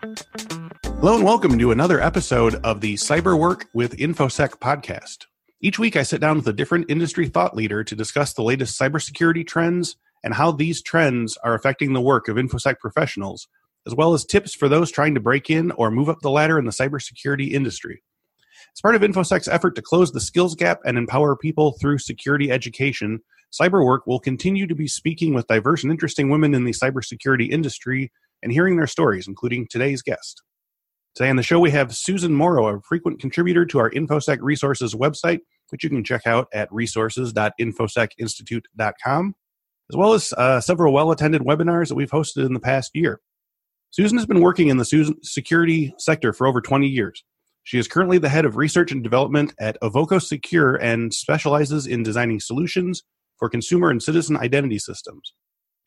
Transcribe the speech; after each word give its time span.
Hello 0.00 1.14
and 1.14 1.24
welcome 1.24 1.58
to 1.58 1.72
another 1.72 2.00
episode 2.00 2.54
of 2.64 2.80
the 2.80 2.94
Cyber 2.94 3.38
Work 3.38 3.66
with 3.74 3.98
InfoSec 3.98 4.58
podcast. 4.58 5.26
Each 5.60 5.78
week, 5.78 5.94
I 5.94 6.04
sit 6.04 6.22
down 6.22 6.36
with 6.36 6.48
a 6.48 6.54
different 6.54 6.90
industry 6.90 7.28
thought 7.28 7.54
leader 7.54 7.84
to 7.84 7.94
discuss 7.94 8.32
the 8.32 8.42
latest 8.42 8.80
cybersecurity 8.80 9.46
trends 9.46 9.96
and 10.24 10.32
how 10.32 10.52
these 10.52 10.82
trends 10.82 11.36
are 11.44 11.52
affecting 11.52 11.92
the 11.92 12.00
work 12.00 12.28
of 12.28 12.36
InfoSec 12.36 12.78
professionals, 12.78 13.46
as 13.86 13.94
well 13.94 14.14
as 14.14 14.24
tips 14.24 14.54
for 14.54 14.70
those 14.70 14.90
trying 14.90 15.14
to 15.14 15.20
break 15.20 15.50
in 15.50 15.70
or 15.72 15.90
move 15.90 16.08
up 16.08 16.20
the 16.22 16.30
ladder 16.30 16.58
in 16.58 16.64
the 16.64 16.70
cybersecurity 16.70 17.50
industry. 17.50 18.02
As 18.74 18.80
part 18.80 18.94
of 18.94 19.02
InfoSec's 19.02 19.48
effort 19.48 19.74
to 19.74 19.82
close 19.82 20.12
the 20.12 20.20
skills 20.20 20.54
gap 20.54 20.80
and 20.86 20.96
empower 20.96 21.36
people 21.36 21.76
through 21.78 21.98
security 21.98 22.50
education, 22.50 23.20
CyberWork 23.52 24.00
will 24.06 24.20
continue 24.20 24.66
to 24.66 24.74
be 24.74 24.88
speaking 24.88 25.34
with 25.34 25.46
diverse 25.46 25.82
and 25.82 25.92
interesting 25.92 26.30
women 26.30 26.54
in 26.54 26.64
the 26.64 26.72
cybersecurity 26.72 27.50
industry 27.50 28.10
and 28.42 28.52
hearing 28.52 28.76
their 28.76 28.86
stories, 28.86 29.26
including 29.28 29.66
today's 29.68 30.02
guest. 30.02 30.42
Today 31.14 31.30
on 31.30 31.36
the 31.36 31.42
show, 31.42 31.58
we 31.58 31.72
have 31.72 31.94
Susan 31.94 32.32
Morrow, 32.32 32.68
a 32.68 32.80
frequent 32.82 33.20
contributor 33.20 33.66
to 33.66 33.80
our 33.80 33.90
InfoSec 33.90 34.38
Resources 34.40 34.94
website, 34.94 35.40
which 35.70 35.82
you 35.82 35.90
can 35.90 36.04
check 36.04 36.24
out 36.26 36.46
at 36.52 36.72
resources.infosecinstitute.com, 36.72 39.34
as 39.90 39.96
well 39.96 40.12
as 40.12 40.32
uh, 40.34 40.60
several 40.60 40.92
well 40.92 41.10
attended 41.10 41.42
webinars 41.42 41.88
that 41.88 41.96
we've 41.96 42.10
hosted 42.10 42.46
in 42.46 42.54
the 42.54 42.60
past 42.60 42.92
year. 42.94 43.20
Susan 43.90 44.16
has 44.18 44.26
been 44.26 44.40
working 44.40 44.68
in 44.68 44.76
the 44.76 45.16
security 45.22 45.92
sector 45.98 46.32
for 46.32 46.46
over 46.46 46.60
20 46.60 46.86
years. 46.86 47.24
She 47.64 47.76
is 47.78 47.88
currently 47.88 48.18
the 48.18 48.28
head 48.28 48.44
of 48.44 48.56
research 48.56 48.92
and 48.92 49.02
development 49.02 49.52
at 49.58 49.76
Avoco 49.82 50.22
Secure 50.22 50.76
and 50.76 51.12
specializes 51.12 51.88
in 51.88 52.04
designing 52.04 52.38
solutions 52.40 53.02
for 53.36 53.48
consumer 53.48 53.90
and 53.90 54.00
citizen 54.02 54.36
identity 54.36 54.78
systems. 54.78 55.34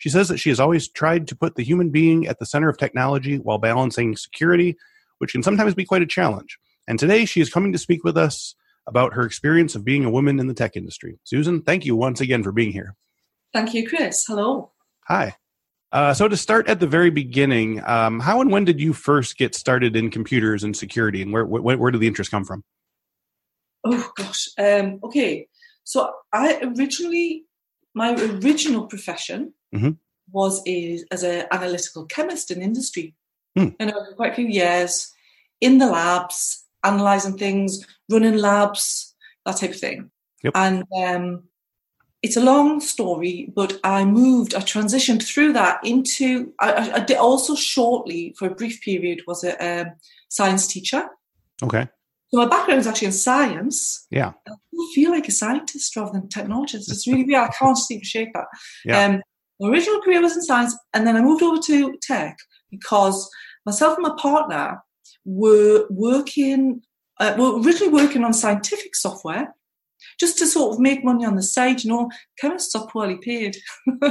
She 0.03 0.09
says 0.09 0.27
that 0.27 0.37
she 0.37 0.49
has 0.49 0.59
always 0.59 0.89
tried 0.89 1.29
to 1.29 1.35
put 1.35 1.55
the 1.55 1.63
human 1.63 1.89
being 1.89 2.27
at 2.27 2.37
the 2.37 2.45
center 2.45 2.67
of 2.67 2.77
technology 2.77 3.37
while 3.37 3.57
balancing 3.57 4.17
security, 4.17 4.75
which 5.19 5.31
can 5.31 5.41
sometimes 5.41 5.75
be 5.75 5.85
quite 5.85 6.01
a 6.01 6.05
challenge. 6.05 6.59
And 6.89 6.99
today 6.99 7.23
she 7.23 7.39
is 7.39 7.49
coming 7.49 7.71
to 7.71 7.77
speak 7.77 8.03
with 8.03 8.17
us 8.17 8.53
about 8.85 9.13
her 9.13 9.23
experience 9.23 9.75
of 9.75 9.85
being 9.85 10.03
a 10.03 10.09
woman 10.09 10.41
in 10.41 10.47
the 10.47 10.53
tech 10.53 10.75
industry. 10.75 11.19
Susan, 11.23 11.61
thank 11.61 11.85
you 11.85 11.95
once 11.95 12.19
again 12.19 12.43
for 12.43 12.51
being 12.51 12.73
here. 12.73 12.97
Thank 13.53 13.73
you, 13.73 13.87
Chris. 13.87 14.25
Hello. 14.27 14.73
Hi. 15.07 15.37
Uh, 15.93 16.13
so, 16.13 16.27
to 16.27 16.35
start 16.35 16.67
at 16.67 16.81
the 16.81 16.87
very 16.87 17.09
beginning, 17.09 17.81
um, 17.85 18.19
how 18.19 18.41
and 18.41 18.51
when 18.51 18.65
did 18.65 18.81
you 18.81 18.91
first 18.91 19.37
get 19.37 19.55
started 19.55 19.95
in 19.95 20.11
computers 20.11 20.65
and 20.65 20.75
security, 20.75 21.21
and 21.21 21.31
where 21.31 21.45
where, 21.45 21.77
where 21.77 21.91
did 21.91 22.01
the 22.01 22.07
interest 22.07 22.29
come 22.29 22.43
from? 22.43 22.65
Oh 23.85 24.11
gosh. 24.17 24.49
Um, 24.59 24.99
okay. 25.05 25.47
So 25.85 26.11
I 26.33 26.59
originally, 26.61 27.45
my 27.95 28.15
original 28.15 28.85
profession 28.87 29.53
mm-hmm. 29.73 29.91
was 30.31 30.61
as 31.11 31.23
an 31.23 31.45
analytical 31.51 32.05
chemist 32.05 32.51
in 32.51 32.61
industry. 32.61 33.15
Mm. 33.57 33.75
And 33.79 33.91
over 33.91 34.13
quite 34.15 34.31
a 34.31 34.35
few 34.35 34.47
years 34.47 35.11
in 35.61 35.77
the 35.77 35.87
labs, 35.87 36.65
analyzing 36.83 37.37
things, 37.37 37.85
running 38.09 38.37
labs, 38.37 39.15
that 39.45 39.57
type 39.57 39.71
of 39.71 39.79
thing. 39.79 40.11
Yep. 40.43 40.53
And 40.55 40.83
um, 40.97 41.43
it's 42.21 42.37
a 42.37 42.41
long 42.41 42.79
story, 42.79 43.51
but 43.55 43.79
I 43.83 44.05
moved, 44.05 44.55
I 44.55 44.59
transitioned 44.59 45.23
through 45.23 45.53
that 45.53 45.85
into, 45.85 46.53
I, 46.59 46.91
I 46.95 46.99
did 46.99 47.17
also 47.17 47.55
shortly 47.55 48.33
for 48.37 48.47
a 48.47 48.55
brief 48.55 48.81
period 48.81 49.21
was 49.27 49.43
a 49.43 49.81
um, 49.81 49.87
science 50.29 50.67
teacher. 50.67 51.07
Okay. 51.61 51.87
So 52.29 52.39
my 52.39 52.47
background 52.47 52.79
is 52.79 52.87
actually 52.87 53.07
in 53.07 53.13
science. 53.13 54.07
Yeah. 54.09 54.33
I 54.47 54.91
feel 54.95 55.11
like 55.11 55.27
a 55.27 55.31
scientist 55.31 55.95
rather 55.95 56.13
than 56.13 56.23
a 56.23 56.27
technologist. 56.27 56.91
It's 56.91 57.05
really 57.07 57.23
weird. 57.23 57.43
I 57.43 57.53
can't 57.53 57.77
seem 57.77 57.99
to 57.99 58.05
shake 58.05 58.33
that. 58.33 58.47
Yeah. 58.83 59.05
Um, 59.05 59.21
my 59.63 59.69
original 59.69 60.01
career 60.01 60.21
was 60.21 60.35
in 60.35 60.41
science, 60.41 60.77
and 60.93 61.07
then 61.07 61.15
I 61.15 61.21
moved 61.21 61.41
over 61.41 61.57
to 61.61 61.97
tech 62.01 62.37
because 62.69 63.29
myself 63.65 63.97
and 63.97 64.03
my 64.03 64.13
partner 64.21 64.83
were 65.23 65.85
working, 65.89 66.81
uh, 67.19 67.35
were 67.37 67.61
originally 67.61 67.93
working 67.93 68.25
on 68.25 68.33
scientific 68.33 68.93
software 68.93 69.55
just 70.19 70.37
to 70.39 70.45
sort 70.45 70.73
of 70.73 70.79
make 70.81 71.05
money 71.05 71.23
on 71.23 71.35
the 71.35 71.43
side. 71.43 71.83
You 71.83 71.91
know, 71.91 72.11
chemists 72.39 72.75
are 72.75 72.85
poorly 72.87 73.17
paid. 73.21 73.55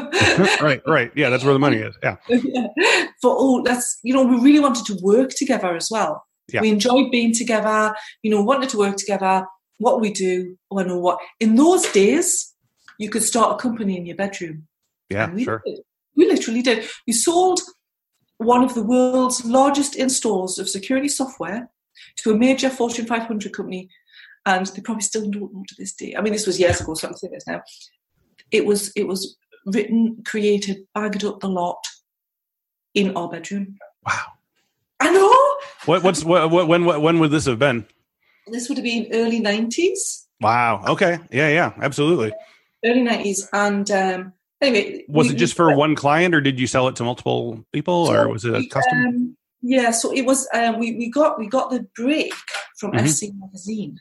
right, 0.61 0.81
right. 0.87 1.13
Yeah, 1.15 1.29
that's 1.29 1.45
where 1.45 1.53
the 1.53 1.59
money 1.59 1.77
is. 1.77 1.95
Yeah. 2.03 2.17
yeah. 2.29 3.07
For 3.21 3.31
all 3.31 3.63
that's, 3.63 3.99
you 4.03 4.15
know, 4.15 4.25
we 4.25 4.37
really 4.37 4.61
wanted 4.61 4.87
to 4.87 4.99
work 5.03 5.31
together 5.37 5.77
as 5.77 5.91
well. 5.91 6.25
Yeah. 6.51 6.63
We 6.63 6.71
enjoyed 6.71 7.11
being 7.11 7.35
together, 7.35 7.95
you 8.23 8.31
know, 8.31 8.43
wanted 8.43 8.71
to 8.71 8.79
work 8.79 8.97
together. 8.97 9.47
What 9.79 10.01
we 10.01 10.13
do, 10.13 10.57
oh, 10.71 10.79
I 10.79 10.85
know 10.85 10.99
what. 10.99 11.19
In 11.41 11.57
those 11.57 11.91
days, 11.93 12.55
you 12.99 13.11
could 13.11 13.23
start 13.23 13.53
a 13.53 13.63
company 13.63 13.99
in 13.99 14.07
your 14.07 14.17
bedroom. 14.17 14.67
Yeah, 15.13 15.31
we 15.33 15.45
sure. 15.45 15.63
Did. 15.65 15.81
We 16.17 16.27
literally 16.27 16.63
did. 16.63 16.87
We 17.07 17.13
sold 17.13 17.61
one 18.39 18.65
of 18.65 18.75
the 18.75 18.83
world's 18.83 19.45
largest 19.45 19.97
installs 19.97 20.59
of 20.59 20.69
security 20.69 21.09
software 21.09 21.71
to 22.17 22.31
a 22.33 22.37
major 22.37 22.69
Fortune 22.69 23.07
500 23.07 23.53
company, 23.53 23.89
and 24.47 24.67
they 24.67 24.83
probably 24.83 25.03
still 25.03 25.31
don't 25.31 25.55
know 25.55 25.65
to 25.69 25.75
this 25.79 25.95
day. 25.95 26.15
I 26.17 26.21
mean, 26.21 26.33
this 26.33 26.47
was 26.47 26.59
years 26.59 26.81
ago, 26.81 26.95
so 26.95 27.09
I'm 27.09 27.15
saying 27.15 27.33
this 27.33 27.47
now. 27.47 27.63
It 28.51 28.67
was 28.67 28.93
it 28.97 29.07
was 29.07 29.37
written, 29.67 30.23
created, 30.27 30.87
bagged 30.95 31.25
up 31.25 31.41
the 31.41 31.49
lot 31.49 31.83
in 32.95 33.17
our 33.17 33.29
bedroom. 33.29 33.77
Wow. 34.07 34.25
I 35.01 35.11
know. 35.11 35.57
What, 35.87 36.03
what's 36.03 36.25
what, 36.25 36.51
what, 36.51 36.69
when 36.69 36.85
what, 36.85 37.01
when 37.01 37.19
would 37.19 37.31
this 37.31 37.47
have 37.47 37.59
been? 37.59 37.87
This 38.49 38.69
would 38.69 38.79
have 38.79 38.85
been 38.85 39.09
early 39.13 39.41
nineties. 39.41 40.27
Wow. 40.41 40.85
Okay. 40.89 41.19
Yeah. 41.31 41.49
Yeah. 41.49 41.73
Absolutely. 41.81 42.33
Early 42.85 43.03
nineties, 43.03 43.49
and 43.53 43.89
um, 43.91 44.33
anyway, 44.63 45.05
was 45.09 45.29
we, 45.29 45.35
it 45.35 45.39
just 45.39 45.55
we, 45.55 45.57
for 45.57 45.73
uh, 45.73 45.77
one 45.77 45.95
client, 45.95 46.35
or 46.35 46.41
did 46.41 46.59
you 46.59 46.67
sell 46.67 46.89
it 46.89 46.97
to 46.97 47.05
multiple 47.05 47.65
people, 47.73 48.07
so 48.07 48.15
or 48.15 48.29
was 48.29 48.45
it 48.45 48.55
a 48.55 48.67
custom? 48.69 48.99
Um, 48.99 49.37
yeah. 49.61 49.91
So 49.91 50.13
it 50.13 50.25
was. 50.25 50.49
Uh, 50.55 50.75
we 50.79 50.97
we 50.97 51.11
got 51.11 51.39
we 51.39 51.47
got 51.49 51.71
the 51.71 51.87
break 51.95 52.33
from 52.79 52.93
mm-hmm. 52.93 53.07
SC 53.07 53.35
Magazine. 53.35 53.99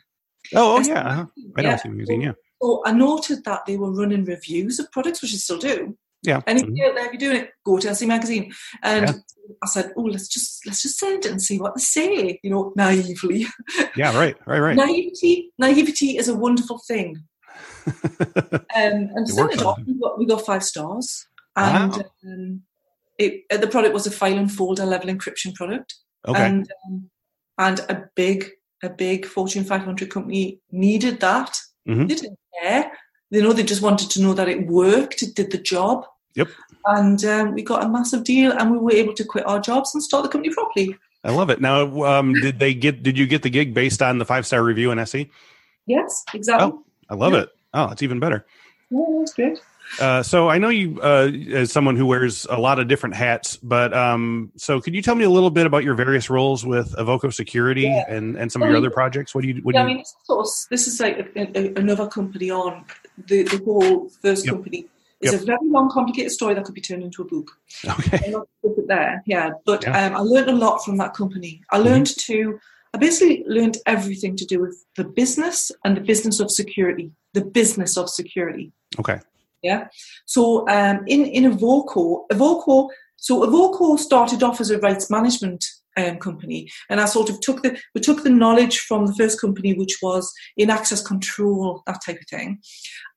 Oh, 0.56 0.78
oh 0.78 0.80
yeah. 0.82 1.08
Uh-huh. 1.08 1.26
I 1.58 1.62
know 1.62 1.70
yeah. 1.70 1.76
SC 1.76 1.86
Magazine. 1.86 2.22
Yeah. 2.22 2.34
So 2.62 2.82
I 2.86 2.92
noted 2.92 3.44
that 3.46 3.66
they 3.66 3.78
were 3.78 3.92
running 3.92 4.24
reviews 4.24 4.80
of 4.80 4.92
products, 4.92 5.22
which 5.22 5.32
they 5.32 5.38
still 5.38 5.58
do. 5.58 5.98
Yeah. 6.24 6.42
And 6.46 6.60
if 6.60 6.66
mm-hmm. 6.66 6.76
you're, 6.76 6.98
if 6.98 7.14
you're 7.14 7.20
doing 7.20 7.42
it, 7.42 7.52
go 7.66 7.80
to 7.80 7.96
SC 7.96 8.06
Magazine. 8.06 8.54
And 8.84 9.08
yeah. 9.08 9.14
I 9.64 9.68
said, 9.68 9.92
"Oh, 9.98 10.04
let's 10.04 10.28
just 10.28 10.66
let's 10.66 10.84
just 10.84 11.00
send 11.00 11.26
it 11.26 11.32
and 11.32 11.42
see 11.42 11.60
what 11.60 11.76
they 11.76 11.82
say." 11.82 12.40
You 12.44 12.52
know, 12.52 12.74
naively. 12.76 13.48
Yeah, 13.96 14.16
right, 14.18 14.36
right, 14.46 14.60
right. 14.60 14.76
naivety, 14.78 15.52
naivety 15.58 16.18
is 16.18 16.28
a 16.28 16.36
wonderful 16.36 16.80
thing. 16.88 17.18
Um, 17.88 18.64
and 18.74 19.30
it 19.30 19.62
off, 19.64 19.80
we 19.86 20.00
got, 20.00 20.20
we 20.20 20.26
got 20.26 20.46
five 20.46 20.64
stars, 20.64 21.28
and 21.56 21.92
wow. 21.92 22.04
um, 22.26 22.62
it, 23.18 23.46
uh, 23.52 23.58
the 23.58 23.68
product 23.68 23.94
was 23.94 24.08
a 24.08 24.12
file 24.12 24.38
and 24.38 24.52
folder 24.52 24.86
level 24.86 25.10
encryption 25.10 25.54
product. 25.54 25.96
Okay. 26.28 26.44
And 26.44 26.72
um, 26.86 27.10
and 27.58 27.80
a 27.90 28.10
big 28.16 28.50
a 28.84 28.90
big 28.90 29.26
Fortune 29.26 29.64
500 29.64 30.10
company 30.10 30.60
needed 30.72 31.20
that. 31.20 31.56
Mm-hmm. 31.88 32.08
They 32.08 32.16
didn't 32.16 32.40
care. 32.62 32.92
You 33.30 33.42
know, 33.42 33.54
they 33.54 33.64
just 33.64 33.82
wanted 33.82 34.10
to 34.12 34.22
know 34.22 34.34
that 34.34 34.50
it 34.50 34.68
worked, 34.68 35.22
it 35.22 35.36
did 35.36 35.52
the 35.52 35.58
job. 35.58 36.06
Yep. 36.36 36.50
And 36.86 37.24
um, 37.26 37.54
we 37.54 37.62
got 37.62 37.84
a 37.84 37.90
massive 37.90 38.24
deal, 38.24 38.52
and 38.52 38.72
we 38.72 38.78
were 38.78 38.94
able 38.94 39.14
to 39.14 39.24
quit 39.24 39.46
our 39.46 39.60
jobs 39.60 39.94
and 39.94 40.04
start 40.04 40.24
the 40.24 40.30
company 40.30 40.54
properly. 40.54 40.96
I 41.24 41.32
love 41.32 41.50
it. 41.50 41.62
Now, 41.62 42.04
um, 42.04 42.34
did 42.34 42.58
they 42.58 42.74
get? 42.74 43.04
Did 43.04 43.18
you 43.18 43.28
get 43.28 43.44
the 43.44 43.50
gig 43.50 43.74
based 43.74 44.02
on 44.02 44.18
the 44.18 44.26
five 44.26 44.48
star 44.48 44.64
review 44.64 44.92
in 44.92 45.06
SC? 45.06 45.28
Yes, 45.86 46.24
exactly. 46.34 46.72
Oh, 46.74 46.84
I 47.10 47.16
love 47.16 47.34
yeah. 47.34 47.42
it. 47.42 47.50
Oh, 47.74 47.90
it's 47.90 48.04
even 48.04 48.20
better. 48.20 48.46
That's 48.92 49.34
great. 49.34 49.60
Uh, 50.00 50.24
so 50.24 50.50
I 50.50 50.58
know 50.58 50.70
you 50.70 51.02
uh, 51.02 51.30
as 51.52 51.72
someone 51.72 51.98
who 51.98 52.06
wears 52.06 52.46
a 52.50 52.58
lot 52.58 52.80
of 52.80 52.88
different 52.88 53.16
hats, 53.16 53.58
but 53.58 53.94
um, 53.94 54.52
so 54.56 54.80
could 54.80 54.96
you 54.96 55.02
tell 55.02 55.16
me 55.16 55.26
a 55.26 55.30
little 55.30 55.50
bit 55.50 55.66
about 55.66 55.84
your 55.84 55.96
various 55.96 56.30
roles 56.30 56.66
with 56.66 56.94
Avoco 56.96 57.34
Security 57.34 57.84
yeah. 57.84 58.06
and, 58.08 58.38
and 58.38 58.52
some 58.52 58.62
well, 58.62 58.70
of 58.70 58.72
your 58.72 58.78
other 58.78 58.90
projects? 58.90 59.36
What 59.36 59.42
do 59.42 59.50
you? 59.50 59.62
What 59.64 59.76
yeah, 59.76 59.84
do 59.84 59.90
you... 59.90 59.94
I 59.94 59.98
mean, 59.98 60.06
sort 60.24 60.46
of, 60.46 60.52
this 60.70 60.88
is 60.88 61.00
like 61.00 61.18
a, 61.36 61.58
a, 61.58 61.74
another 61.80 62.08
company 62.08 62.52
on 62.52 62.86
the, 63.28 63.44
the 63.44 63.62
whole 63.66 64.10
first 64.22 64.46
yep. 64.46 64.56
company 64.56 64.88
it's 65.22 65.34
yep. 65.34 65.42
a 65.42 65.46
very 65.46 65.60
long, 65.64 65.90
complicated 65.90 66.32
story 66.32 66.56
that 66.56 66.66
could 66.66 66.74
be 66.74 66.82
turned 66.82 67.04
into 67.04 67.22
a 67.22 67.26
book. 67.26 67.52
Okay. 67.86 68.34
There, 68.88 69.22
yeah. 69.28 69.52
But 69.66 69.84
yeah. 69.84 70.08
Um, 70.08 70.16
I 70.16 70.20
learned 70.20 70.50
a 70.50 70.54
lot 70.54 70.84
from 70.84 70.98
that 70.98 71.14
company. 71.14 71.62
I 71.70 71.78
learned 71.78 72.08
mm-hmm. 72.08 72.34
to, 72.34 72.60
I 72.94 72.98
basically 72.98 73.44
learned 73.48 73.78
everything 73.86 74.36
to 74.38 74.46
do 74.46 74.60
with 74.60 74.84
the 74.98 75.04
business 75.04 75.72
and 75.86 75.96
the 75.96 76.02
business 76.02 76.40
of 76.40 76.50
security. 76.50 77.12
The 77.34 77.46
business 77.46 77.98
of 77.98 78.10
security. 78.10 78.74
Okay. 79.00 79.20
Yeah. 79.62 79.88
So 80.26 80.68
um, 80.68 81.04
in 81.08 81.26
in 81.26 81.52
Avoco, 81.52 82.26
Avoco, 82.32 82.90
so 83.18 83.42
Avoco 83.42 83.98
started 84.00 84.44
off 84.44 84.60
as 84.60 84.72
a 84.72 84.80
rights 84.80 85.10
management 85.10 85.64
um, 85.98 86.18
company, 86.18 86.70
and 86.90 87.00
I 87.00 87.06
sort 87.06 87.30
of 87.30 87.40
took 87.42 87.62
the 87.62 87.78
we 87.94 88.02
took 88.02 88.24
the 88.24 88.30
knowledge 88.30 88.80
from 88.80 89.06
the 89.06 89.14
first 89.14 89.40
company, 89.40 89.74
which 89.74 90.00
was 90.02 90.32
in 90.58 90.70
access 90.70 91.02
control, 91.02 91.84
that 91.86 92.02
type 92.06 92.20
of 92.20 92.28
thing, 92.28 92.60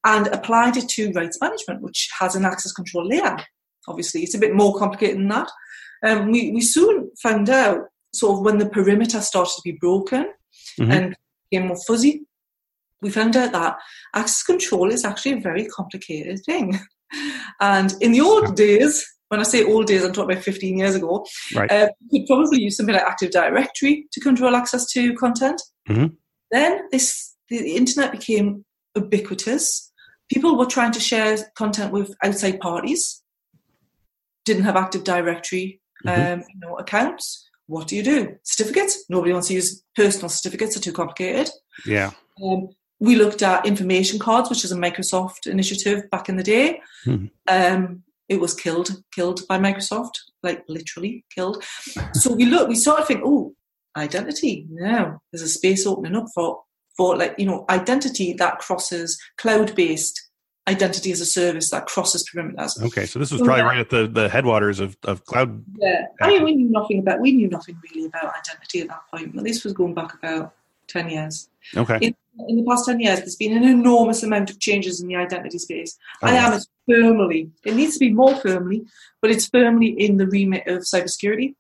and 0.05 0.27
applied 0.29 0.77
it 0.77 0.89
to 0.91 1.13
rights 1.13 1.39
management, 1.41 1.83
which 1.83 2.11
has 2.19 2.35
an 2.35 2.45
access 2.45 2.73
control 2.73 3.07
layer. 3.09 3.37
Obviously, 3.89 4.23
it's 4.23 4.35
a 4.35 4.39
bit 4.39 4.55
more 4.55 4.79
complicated 4.79 5.19
than 5.19 5.29
that. 5.29 5.51
Um, 6.05 6.31
we 6.31 6.53
we 6.53 6.61
soon 6.61 7.11
found 7.23 7.49
out 7.49 7.81
sort 8.13 8.39
of 8.39 8.45
when 8.45 8.59
the 8.59 8.69
perimeter 8.69 9.21
started 9.21 9.55
to 9.57 9.63
be 9.65 9.73
broken 9.73 10.33
mm-hmm. 10.79 10.91
and 10.91 11.17
became 11.51 11.69
more 11.69 11.81
fuzzy. 11.87 12.27
We 13.05 13.11
found 13.11 13.37
out 13.37 13.53
that 13.53 13.77
access 14.15 14.43
control 14.43 14.91
is 14.91 15.05
actually 15.05 15.33
a 15.33 15.41
very 15.41 15.67
complicated 15.67 16.41
thing. 16.45 16.81
And 17.61 17.95
in 18.01 18.11
the 18.11 18.23
old 18.23 18.57
days, 18.57 19.07
when 19.29 19.39
I 19.39 19.45
say 19.45 19.63
old 19.63 19.87
days, 19.87 20.03
I'm 20.03 20.13
talking 20.13 20.33
about 20.33 20.43
15 20.43 20.79
years 20.79 20.97
ago. 20.97 21.25
Right. 21.55 21.71
Uh, 21.71 21.89
you 22.11 22.21
could 22.21 22.27
probably 22.27 22.61
use 22.61 22.77
something 22.77 22.93
like 22.93 23.05
Active 23.05 23.31
Directory 23.31 24.09
to 24.11 24.21
control 24.21 24.57
access 24.57 24.91
to 24.93 25.15
content. 25.15 25.63
Mm-hmm. 25.89 26.07
Then 26.51 26.81
this 26.91 27.37
the 27.51 27.77
internet 27.77 28.11
became 28.11 28.65
ubiquitous. 28.97 29.93
People 30.29 30.59
were 30.59 30.67
trying 30.67 30.91
to 30.91 30.99
share 30.99 31.39
content 31.57 31.93
with 31.93 32.17
outside 32.25 32.59
parties. 32.59 33.23
Didn't 34.45 34.65
have 34.65 34.75
Active 34.75 35.05
Directory 35.05 35.81
mm-hmm. 36.07 36.33
um, 36.33 36.45
you 36.53 36.61
know, 36.61 36.77
accounts. 36.77 37.49
What 37.67 37.89
do 37.89 37.97
you 37.97 38.03
do? 38.03 38.37
Certificates? 38.43 39.05
Nobody 39.09 39.33
wants 39.33 39.49
to 39.49 39.55
use 39.55 39.83
personal 39.97 40.29
certificates; 40.29 40.75
they 40.75 40.81
are 40.81 40.83
too 40.83 40.93
complicated. 40.93 41.51
Yeah. 41.87 42.11
Um, 42.43 42.69
we 43.01 43.17
looked 43.17 43.43
at 43.43 43.67
information 43.67 44.19
cards, 44.19 44.49
which 44.49 44.65
is 44.65 44.73
a 44.73 44.77
Microsoft 44.77 45.47
initiative 45.47 46.09
back 46.11 46.29
in 46.29 46.37
the 46.37 46.43
day. 46.43 46.81
Mm-hmm. 47.07 47.27
Um, 47.49 48.03
it 48.29 48.41
was 48.41 48.55
killed, 48.55 48.91
killed 49.15 49.41
by 49.49 49.59
Microsoft, 49.59 50.13
like 50.43 50.65
literally 50.69 51.25
killed. 51.35 51.63
So 52.15 52.33
we 52.33 52.47
look, 52.47 52.69
we 52.69 52.75
sort 52.75 53.01
of 53.01 53.07
think, 53.07 53.23
oh, 53.25 53.55
identity. 53.97 54.67
Now 54.71 55.21
there's 55.33 55.43
a 55.43 55.49
space 55.49 55.87
opening 55.87 56.17
up 56.17 56.27
for 56.35 56.63
for 56.97 57.17
like 57.17 57.35
you 57.39 57.47
know 57.47 57.65
identity 57.69 58.33
that 58.35 58.59
crosses 58.59 59.21
cloud-based 59.39 60.31
identity 60.67 61.13
as 61.13 61.21
a 61.21 61.27
service 61.27 61.71
that 61.71 61.87
crosses 61.87 62.29
perimeters. 62.29 62.83
Okay, 62.83 63.05
so 63.07 63.19
this 63.19 63.31
was 63.31 63.43
probably 63.43 63.63
right 63.63 63.79
at 63.79 63.91
the, 63.91 64.07
the 64.07 64.29
headwaters 64.29 64.81
of, 64.81 64.97
of 65.05 65.25
cloud. 65.27 65.63
Yeah, 65.79 66.07
I 66.23 66.29
mean, 66.29 66.45
we 66.45 66.55
knew 66.55 66.71
nothing 66.71 67.01
about 67.01 67.21
we 67.21 67.33
knew 67.33 67.49
nothing 67.49 67.77
really 67.83 68.07
about 68.07 68.33
identity 68.37 68.81
at 68.81 68.89
that 68.89 69.03
point. 69.11 69.35
But 69.35 69.45
this 69.45 69.65
was 69.65 69.73
going 69.73 69.95
back 69.95 70.15
about 70.15 70.55
ten 70.89 71.11
years. 71.11 71.49
Okay. 71.77 72.15
In 72.49 72.57
the 72.57 72.65
past 72.69 72.87
ten 72.87 73.01
years, 73.01 73.21
there's 73.21 73.37
been 73.37 73.57
an 73.57 73.65
enormous 73.65 74.23
amount 74.23 74.51
of 74.51 74.59
changes 74.59 75.01
in 75.01 75.09
the 75.09 75.17
identity 75.17 75.59
space. 75.59 75.97
Oh, 76.23 76.29
I 76.29 76.33
am 76.33 76.61
firmly. 76.89 77.51
It 77.65 77.75
needs 77.75 77.95
to 77.95 78.01
be 78.01 78.13
more 78.13 78.35
firmly, 78.37 78.85
but 79.23 79.31
it's 79.31 79.49
firmly 79.49 79.89
in 79.89 80.17
the 80.17 80.27
remit 80.27 80.67
of 80.67 80.83
cybersecurity. 80.83 81.55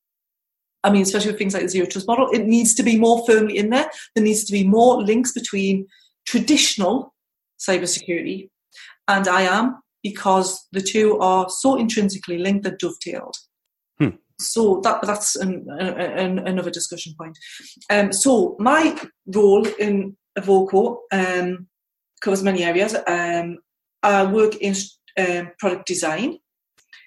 I 0.82 0.90
mean, 0.90 1.02
especially 1.02 1.30
with 1.30 1.38
things 1.38 1.54
like 1.54 1.62
the 1.62 1.68
zero 1.68 1.86
trust 1.86 2.06
model, 2.06 2.28
it 2.32 2.44
needs 2.44 2.74
to 2.74 2.82
be 2.82 2.98
more 2.98 3.24
firmly 3.26 3.56
in 3.56 3.70
there. 3.70 3.88
There 4.14 4.24
needs 4.24 4.44
to 4.44 4.52
be 4.52 4.64
more 4.64 5.02
links 5.02 5.32
between 5.32 5.86
traditional 6.26 7.14
cybersecurity 7.58 8.50
and 9.08 9.26
IAM 9.26 9.82
because 10.02 10.66
the 10.72 10.82
two 10.82 11.18
are 11.18 11.48
so 11.48 11.76
intrinsically 11.76 12.38
linked 12.38 12.64
that 12.64 12.78
dovetailed. 12.78 13.36
Hmm. 13.98 14.16
So 14.38 14.80
that 14.82 15.00
that's 15.02 15.36
an, 15.36 15.66
an, 15.70 16.40
another 16.40 16.70
discussion 16.70 17.14
point. 17.18 17.38
Um, 17.88 18.12
so 18.12 18.56
my 18.58 19.00
role 19.26 19.66
in 19.78 20.16
Avoco 20.38 20.98
um, 21.12 21.68
covers 22.20 22.42
many 22.42 22.64
areas. 22.64 22.94
Um, 23.06 23.58
I 24.02 24.24
work 24.24 24.56
in 24.56 24.74
um, 25.18 25.50
product 25.58 25.86
design. 25.86 26.38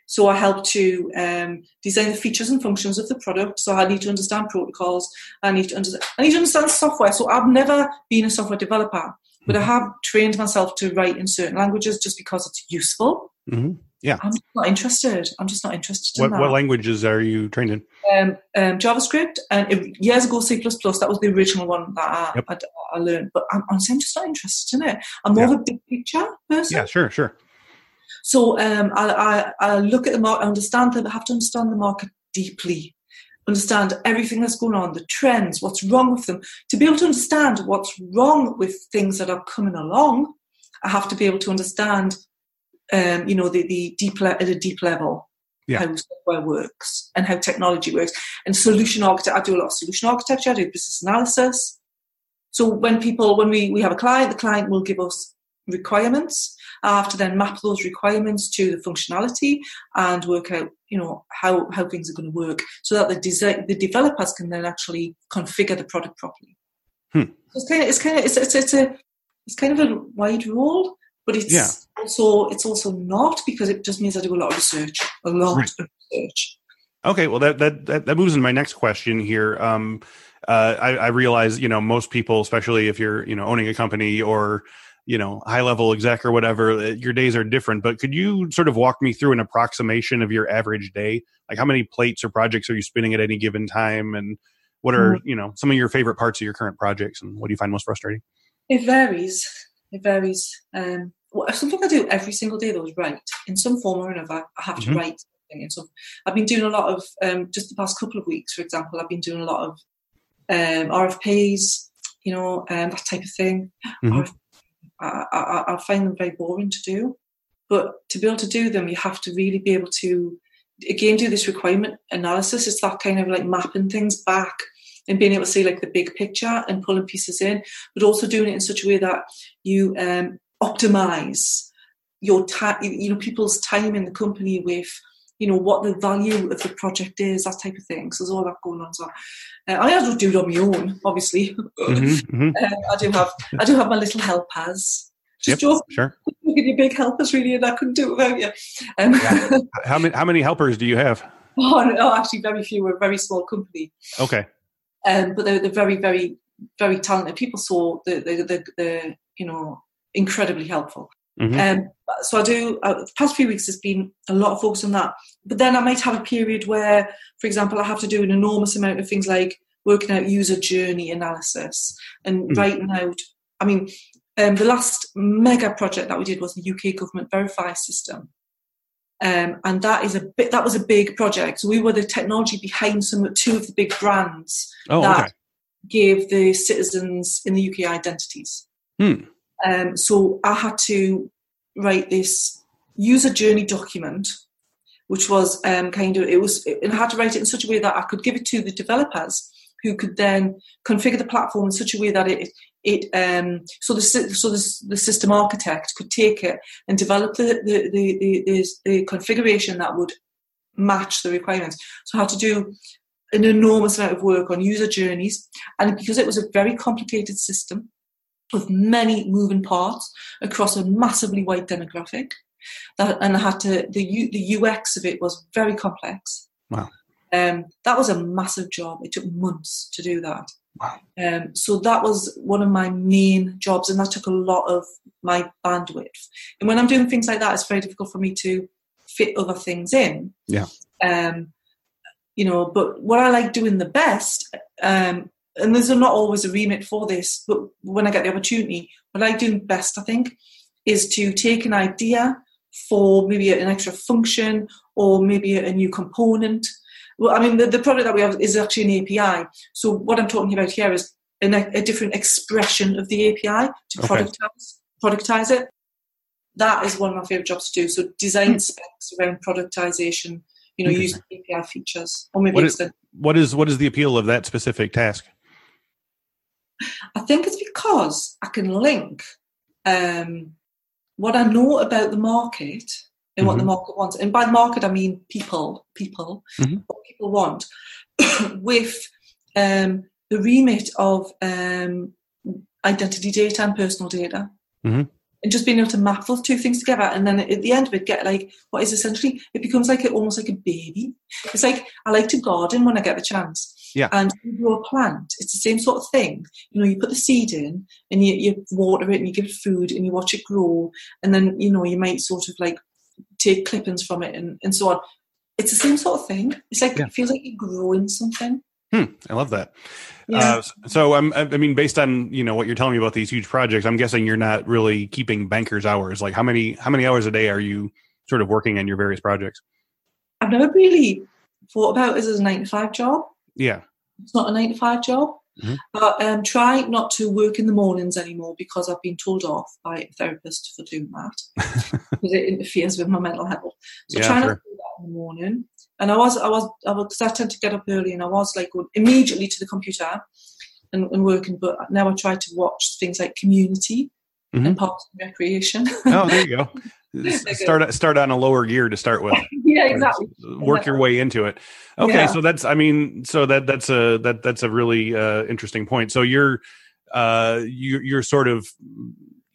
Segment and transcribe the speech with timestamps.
[0.10, 3.60] So I help to um, design the features and functions of the product.
[3.60, 5.10] So I need to understand protocols.
[5.44, 6.04] I need to understand.
[6.18, 7.12] I need to understand software.
[7.12, 9.14] So I've never been a software developer,
[9.46, 9.68] but I mm-hmm.
[9.68, 13.34] have trained myself to write in certain languages just because it's useful.
[13.50, 13.74] Mm-hmm.
[14.04, 15.28] Yeah, I'm not interested.
[15.40, 16.22] I'm just not interested.
[16.22, 17.84] What, in what languages are you trained in?
[18.14, 20.62] Um, um, JavaScript and it, years ago C++.
[20.62, 22.46] That was the original one that I, yep.
[22.48, 22.58] I,
[22.94, 23.32] I learned.
[23.34, 25.04] But I'm, I'm just not interested in it.
[25.26, 25.54] I'm more yeah.
[25.54, 26.78] of a big picture person.
[26.78, 27.38] Yeah, sure, sure.
[28.28, 31.72] So um, I, I, I, look at the market, understand that I have to understand
[31.72, 32.94] the market deeply,
[33.48, 36.42] understand everything that's going on, the trends, what's wrong with them.
[36.70, 40.34] To be able to understand what's wrong with things that are coming along,
[40.84, 42.18] I have to be able to understand,
[42.94, 45.30] um, you know, the, the deep le- at a deep level.
[45.70, 45.80] Yeah.
[45.80, 48.14] How software works and how technology works,
[48.46, 49.36] and solution architect.
[49.36, 50.52] I do a lot of solution architecture.
[50.52, 51.78] I do business analysis.
[52.52, 55.36] So when people, when we, we have a client, the client will give us
[55.68, 56.56] requirements.
[56.84, 59.60] I have to then map those requirements to the functionality
[59.96, 63.20] and work out, you know, how, how things are going to work so that the
[63.20, 66.56] design, the developers can then actually configure the product properly.
[67.12, 67.34] Hmm.
[67.52, 68.96] So it's kind of, it's kind of, it's, it's, it's a,
[69.46, 70.97] it's kind of a wide role,
[71.28, 71.68] but it's yeah.
[72.02, 75.30] also, it's also not because it just means I do a lot of research, a
[75.30, 75.70] lot right.
[75.80, 76.58] of research.
[77.06, 79.58] Okay, well that, that that that moves into my next question here.
[79.60, 80.02] Um,
[80.48, 83.76] uh, I, I realize you know most people, especially if you're you know owning a
[83.76, 84.64] company or
[85.08, 88.52] you know high level exec or whatever uh, your days are different but could you
[88.52, 92.24] sort of walk me through an approximation of your average day like how many plates
[92.24, 94.38] or projects are you spinning at any given time and
[94.82, 95.28] what are mm-hmm.
[95.28, 97.58] you know some of your favorite parts of your current projects and what do you
[97.58, 98.22] find most frustrating
[98.70, 99.48] it varies
[99.92, 103.80] it varies um well, something i do every single day though is write in some
[103.82, 104.98] form or another i have to mm-hmm.
[104.98, 105.86] write something and so
[106.26, 109.00] i've been doing a lot of um just the past couple of weeks for example
[109.00, 109.80] i've been doing a lot of
[110.50, 111.90] um rfps
[112.24, 113.72] you know um, that type of thing
[114.04, 114.22] mm-hmm.
[115.00, 117.18] I, I, I find them very boring to do.
[117.70, 120.40] But to be able to do them, you have to really be able to,
[120.90, 122.68] again, do this requirement analysis.
[122.68, 124.54] It's that kind of like mapping things back
[125.08, 127.64] and being able to see like the big picture and pulling pieces in,
[127.94, 129.24] but also doing it in such a way that
[129.64, 131.70] you um, optimize
[132.22, 134.90] your time, you know, people's time in the company with
[135.40, 138.12] you know what the value of the project is, that type of thing.
[138.12, 138.94] So there's all that going on.
[138.94, 141.50] So uh, I don't do it on my own, obviously.
[141.50, 142.50] Mm-hmm, mm-hmm.
[142.60, 145.12] Uh, I do have I do have my little helpers.
[145.40, 146.18] Just yep, sure.
[146.44, 148.52] Look at your big helpers, really, and I couldn't do it without you.
[148.98, 149.60] Um, yeah.
[149.86, 151.24] How many how many helpers do you have?
[151.60, 152.84] Oh, no, actually, very few.
[152.84, 153.92] We're a very small company.
[154.20, 154.46] Okay.
[155.08, 156.38] Um, but they're, they're very, very,
[156.78, 157.60] very talented people.
[157.60, 159.84] So the the, the, the you know
[160.18, 161.10] incredibly helpful.
[161.40, 161.80] Mm-hmm.
[161.80, 161.90] Um,
[162.22, 162.80] so I do.
[162.82, 165.14] Uh, the past few weeks has been a lot of focus on that.
[165.46, 167.10] But then I might have a period where,
[167.40, 170.60] for example, I have to do an enormous amount of things like working out user
[170.60, 172.60] journey analysis and mm-hmm.
[172.60, 173.20] writing out.
[173.60, 173.88] I mean,
[174.38, 178.30] um, the last mega project that we did was the UK government Verify system,
[179.24, 180.52] um, and that is a bit.
[180.52, 181.60] That was a big project.
[181.60, 185.32] So we were the technology behind some two of the big brands oh, that okay.
[185.88, 188.68] gave the citizens in the UK identities.
[189.00, 189.26] Hmm.
[189.66, 191.30] Um, so I had to
[191.76, 192.64] write this
[192.96, 194.28] user journey document,
[195.08, 197.66] which was um, kind of it was, and I had to write it in such
[197.66, 199.52] a way that I could give it to the developers,
[199.84, 202.50] who could then configure the platform in such a way that it
[202.84, 207.62] it um, so the so the, the system architect could take it and develop the
[207.66, 210.12] the, the the, the configuration that would
[210.76, 211.78] match the requirements.
[212.06, 212.74] So I had to do
[213.34, 215.48] an enormous amount of work on user journeys,
[215.80, 217.90] and because it was a very complicated system
[218.54, 220.12] with many moving parts
[220.42, 222.32] across a massively wide demographic,
[222.98, 226.48] that and I had to the U, the UX of it was very complex.
[226.70, 226.90] Wow.
[227.34, 229.00] Um, that was a massive job.
[229.04, 230.50] It took months to do that.
[230.80, 231.00] Wow.
[231.18, 234.86] Um, so that was one of my main jobs, and that took a lot of
[235.24, 236.28] my bandwidth.
[236.60, 238.68] And when I'm doing things like that, it's very difficult for me to
[239.08, 240.34] fit other things in.
[240.48, 240.68] Yeah.
[241.04, 241.54] Um,
[242.36, 246.52] you know, but what I like doing the best, um, and there's not always a
[246.52, 250.38] remit for this, but when I get the opportunity, what I do best, I think,
[250.86, 252.38] is to take an idea
[252.90, 256.68] for maybe an extra function or maybe a new component
[257.18, 259.48] well, I mean, the, the product that we have is actually an API.
[259.74, 261.12] So what I'm talking about here is
[261.42, 264.08] an, a different expression of the API to okay.
[264.08, 265.68] productize, productize it.
[266.56, 267.88] That is one of my favorite jobs to do.
[267.88, 268.58] So design hmm.
[268.60, 270.42] specs around productization,
[270.78, 272.82] you know, using API features or maybe what is,
[273.14, 275.26] what is what is the appeal of that specific task?
[277.16, 279.24] I think it's because I can link
[279.86, 280.54] um,
[281.16, 282.92] what I know about the market
[283.36, 283.48] and mm-hmm.
[283.48, 283.68] what the mm-hmm.
[283.68, 284.16] market wants.
[284.18, 286.78] And by the market, I mean people, people, mm-hmm.
[286.88, 287.66] what people want,
[288.56, 289.08] with
[289.56, 292.14] um, the remit of um,
[292.86, 294.50] identity data and personal data.
[294.86, 295.04] Mm-hmm.
[295.44, 297.88] And just being able to map those two things together, and then at the end
[297.88, 301.14] of it, get like what is essentially it becomes like a, almost like a baby.
[301.54, 303.77] It's like I like to garden when I get the chance.
[303.96, 304.10] Yeah.
[304.12, 306.46] And you grow a plant, it's the same sort of thing.
[306.72, 309.46] You know, you put the seed in and you, you water it and you give
[309.46, 310.92] it food and you watch it grow.
[311.24, 312.80] And then, you know, you might sort of like
[313.40, 315.00] take clippings from it and, and so on.
[315.58, 316.56] It's the same sort of thing.
[316.72, 317.06] It's like yeah.
[317.06, 318.62] it feels like you're growing something.
[318.92, 319.74] Hmm, I love that.
[320.28, 320.58] Yeah.
[320.58, 323.30] Uh, so I'm, I mean, based on you know what you're telling me about these
[323.30, 326.22] huge projects, I'm guessing you're not really keeping bankers' hours.
[326.22, 327.92] Like how many how many hours a day are you
[328.30, 329.62] sort of working on your various projects?
[330.40, 331.24] I've never really
[331.74, 333.24] thought about it as a nine to five job.
[333.58, 333.82] Yeah,
[334.24, 335.36] it's not a nine to five job.
[335.64, 335.76] Mm-hmm.
[335.92, 339.66] But um, try not to work in the mornings anymore because I've been told off
[339.84, 341.42] by a therapist for doing that
[342.12, 343.74] because it interferes with my mental health.
[344.10, 344.50] So yeah, try sure.
[344.50, 345.66] not to do that in the morning.
[346.00, 348.22] And I was, I was, I was, because I tend to get up early, and
[348.22, 350.22] I was like going immediately to the computer
[350.94, 351.58] and, and working.
[351.58, 354.12] But now I try to watch things like Community
[354.56, 354.66] mm-hmm.
[354.66, 355.88] and Parks and Recreation.
[356.06, 356.70] oh, there you go.
[357.54, 359.36] start start on a lower gear to start with.
[359.64, 360.28] yeah, exactly.
[360.60, 361.58] Work your way into it.
[361.98, 362.26] Okay, yeah.
[362.28, 366.12] so that's I mean, so that that's a that that's a really uh, interesting point.
[366.12, 366.62] So you're
[367.14, 368.68] uh you you're sort of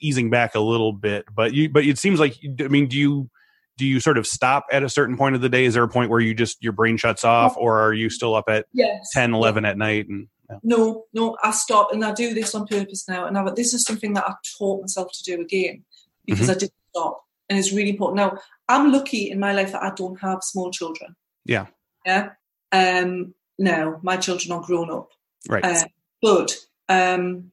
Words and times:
easing 0.00 0.30
back 0.30 0.54
a 0.54 0.60
little 0.60 0.92
bit, 0.92 1.24
but 1.34 1.52
you 1.52 1.68
but 1.68 1.84
it 1.84 1.98
seems 1.98 2.18
like 2.18 2.36
I 2.60 2.68
mean, 2.68 2.88
do 2.88 2.96
you 2.96 3.30
do 3.78 3.86
you 3.86 4.00
sort 4.00 4.18
of 4.18 4.26
stop 4.26 4.66
at 4.70 4.82
a 4.82 4.88
certain 4.88 5.16
point 5.16 5.34
of 5.34 5.40
the 5.40 5.48
day? 5.48 5.64
Is 5.64 5.74
there 5.74 5.82
a 5.82 5.88
point 5.88 6.10
where 6.10 6.20
you 6.20 6.34
just 6.34 6.62
your 6.62 6.72
brain 6.72 6.96
shuts 6.96 7.24
off, 7.24 7.56
or 7.56 7.80
are 7.80 7.92
you 7.92 8.10
still 8.10 8.34
up 8.34 8.48
at 8.48 8.66
yes. 8.72 9.10
10, 9.12 9.34
11 9.34 9.64
at 9.64 9.78
night 9.78 10.08
and 10.08 10.28
no, 10.62 11.04
no, 11.12 11.36
I 11.42 11.50
stop 11.52 11.92
and 11.92 12.04
I 12.04 12.12
do 12.12 12.34
this 12.34 12.54
on 12.54 12.66
purpose 12.66 13.08
now. 13.08 13.26
And 13.26 13.38
I, 13.38 13.50
this 13.54 13.72
is 13.72 13.84
something 13.84 14.12
that 14.14 14.24
I 14.26 14.34
taught 14.58 14.82
myself 14.82 15.10
to 15.12 15.22
do 15.24 15.40
again 15.40 15.84
because 16.26 16.42
mm-hmm. 16.42 16.50
I 16.50 16.54
didn't 16.54 16.72
stop 16.90 17.24
and 17.48 17.58
it's 17.58 17.72
really 17.72 17.90
important. 17.90 18.16
Now, 18.16 18.38
I'm 18.68 18.92
lucky 18.92 19.30
in 19.30 19.38
my 19.38 19.52
life 19.52 19.72
that 19.72 19.82
I 19.82 19.92
don't 19.94 20.18
have 20.20 20.42
small 20.42 20.70
children. 20.70 21.14
Yeah. 21.44 21.66
Yeah. 22.06 22.30
Um, 22.72 23.34
no, 23.58 24.00
my 24.02 24.16
children 24.16 24.52
are 24.52 24.62
grown 24.62 24.90
up. 24.90 25.10
Right. 25.48 25.64
Uh, 25.64 25.84
but 26.20 26.56
um, 26.88 27.52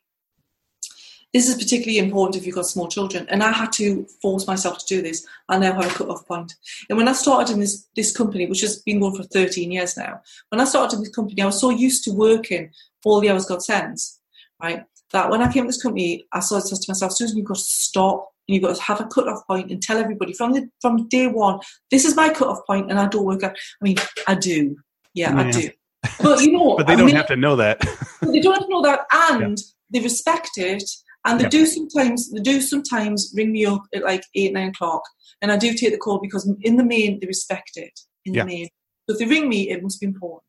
this 1.34 1.48
is 1.48 1.56
particularly 1.56 2.00
important 2.00 2.36
if 2.36 2.46
you've 2.46 2.56
got 2.56 2.66
small 2.66 2.88
children. 2.88 3.28
And 3.30 3.44
I 3.44 3.52
had 3.52 3.72
to 3.74 4.08
force 4.22 4.48
myself 4.48 4.80
to 4.80 4.86
do 4.86 5.02
this. 5.02 5.26
I 5.48 5.58
now 5.58 5.74
have 5.74 5.92
a 5.92 5.94
cut-off 5.94 6.28
point. 6.28 6.56
And 6.90 6.98
when 6.98 7.08
I 7.08 7.14
started 7.14 7.54
in 7.54 7.60
this, 7.60 7.88
this 7.96 8.16
company, 8.16 8.48
which 8.48 8.62
has 8.62 8.82
been 8.82 9.00
going 9.00 9.16
for 9.16 9.24
13 9.24 9.72
years 9.72 9.98
now, 9.98 10.22
when 10.50 10.62
I 10.62 10.66
started 10.66 10.98
in 10.98 11.04
this 11.04 11.14
company, 11.14 11.42
I 11.42 11.48
was 11.48 11.60
so 11.60 11.70
used 11.70 12.04
to 12.06 12.12
working 12.12 12.72
all 13.06 13.22
the 13.22 13.30
hours 13.30 13.46
God 13.46 13.62
sends, 13.62 14.20
right? 14.62 14.86
That 15.12 15.30
when 15.30 15.42
I 15.42 15.52
came 15.52 15.64
to 15.64 15.68
this 15.68 15.82
company, 15.82 16.28
I 16.34 16.40
started 16.40 16.76
to 16.76 16.86
myself, 16.88 17.14
Susan, 17.16 17.38
you've 17.38 17.48
got 17.48 17.58
to 17.58 17.64
stop 17.64 18.30
and 18.48 18.56
you've 18.56 18.64
got 18.64 18.76
to 18.76 18.82
have 18.82 19.00
a 19.00 19.06
cut-off 19.06 19.46
point 19.48 19.72
and 19.72 19.82
tell 19.82 19.98
everybody 19.98 20.34
from 20.34 20.54
the 20.54 20.68
from 20.82 21.08
day 21.08 21.28
one, 21.28 21.60
this 21.92 22.06
is 22.06 22.16
my 22.16 22.30
cut-off 22.30 22.66
point, 22.66 22.90
and 22.90 23.00
I 23.00 23.08
don't 23.08 23.26
work 23.26 23.44
out. 23.44 23.52
I 23.52 23.84
mean, 23.84 23.98
I 24.28 24.36
do, 24.36 24.76
yeah, 25.14 25.34
yeah. 25.34 25.40
I 25.40 25.52
do. 25.52 25.70
But 26.22 26.42
you 26.42 26.52
know, 26.52 26.76
but 26.78 26.88
they 26.88 26.94
I 26.94 26.96
don't 26.96 27.08
mean, 27.08 27.16
have 27.16 27.28
to 27.28 27.36
know 27.36 27.56
that. 27.58 27.80
they 28.22 28.40
don't 28.40 28.54
have 28.54 28.64
to 28.64 28.70
know 28.70 28.82
that, 28.82 29.02
and 29.32 29.58
yeah. 29.58 29.64
they 29.92 30.04
respect 30.04 30.52
it. 30.58 30.84
And 31.26 31.40
they 31.40 31.44
yeah. 31.44 31.50
do 31.50 31.66
sometimes 31.66 32.32
they 32.32 32.40
do 32.40 32.62
sometimes 32.62 33.32
ring 33.36 33.52
me 33.52 33.66
up 33.66 33.84
at 33.94 34.04
like 34.04 34.24
eight 34.36 34.54
nine 34.54 34.70
o'clock, 34.70 35.04
and 35.42 35.52
I 35.52 35.58
do 35.58 35.74
take 35.74 35.92
the 35.92 35.98
call 35.98 36.20
because 36.20 36.50
in 36.62 36.78
the 36.78 36.86
main 36.86 37.20
they 37.20 37.28
respect 37.28 37.72
it. 37.76 38.00
In 38.26 38.34
the 38.34 38.46
main, 38.46 38.68
so 39.08 39.14
if 39.14 39.20
they 39.20 39.26
ring 39.26 39.50
me, 39.50 39.70
it 39.70 39.84
must 39.84 40.00
be 40.00 40.08
important. 40.08 40.44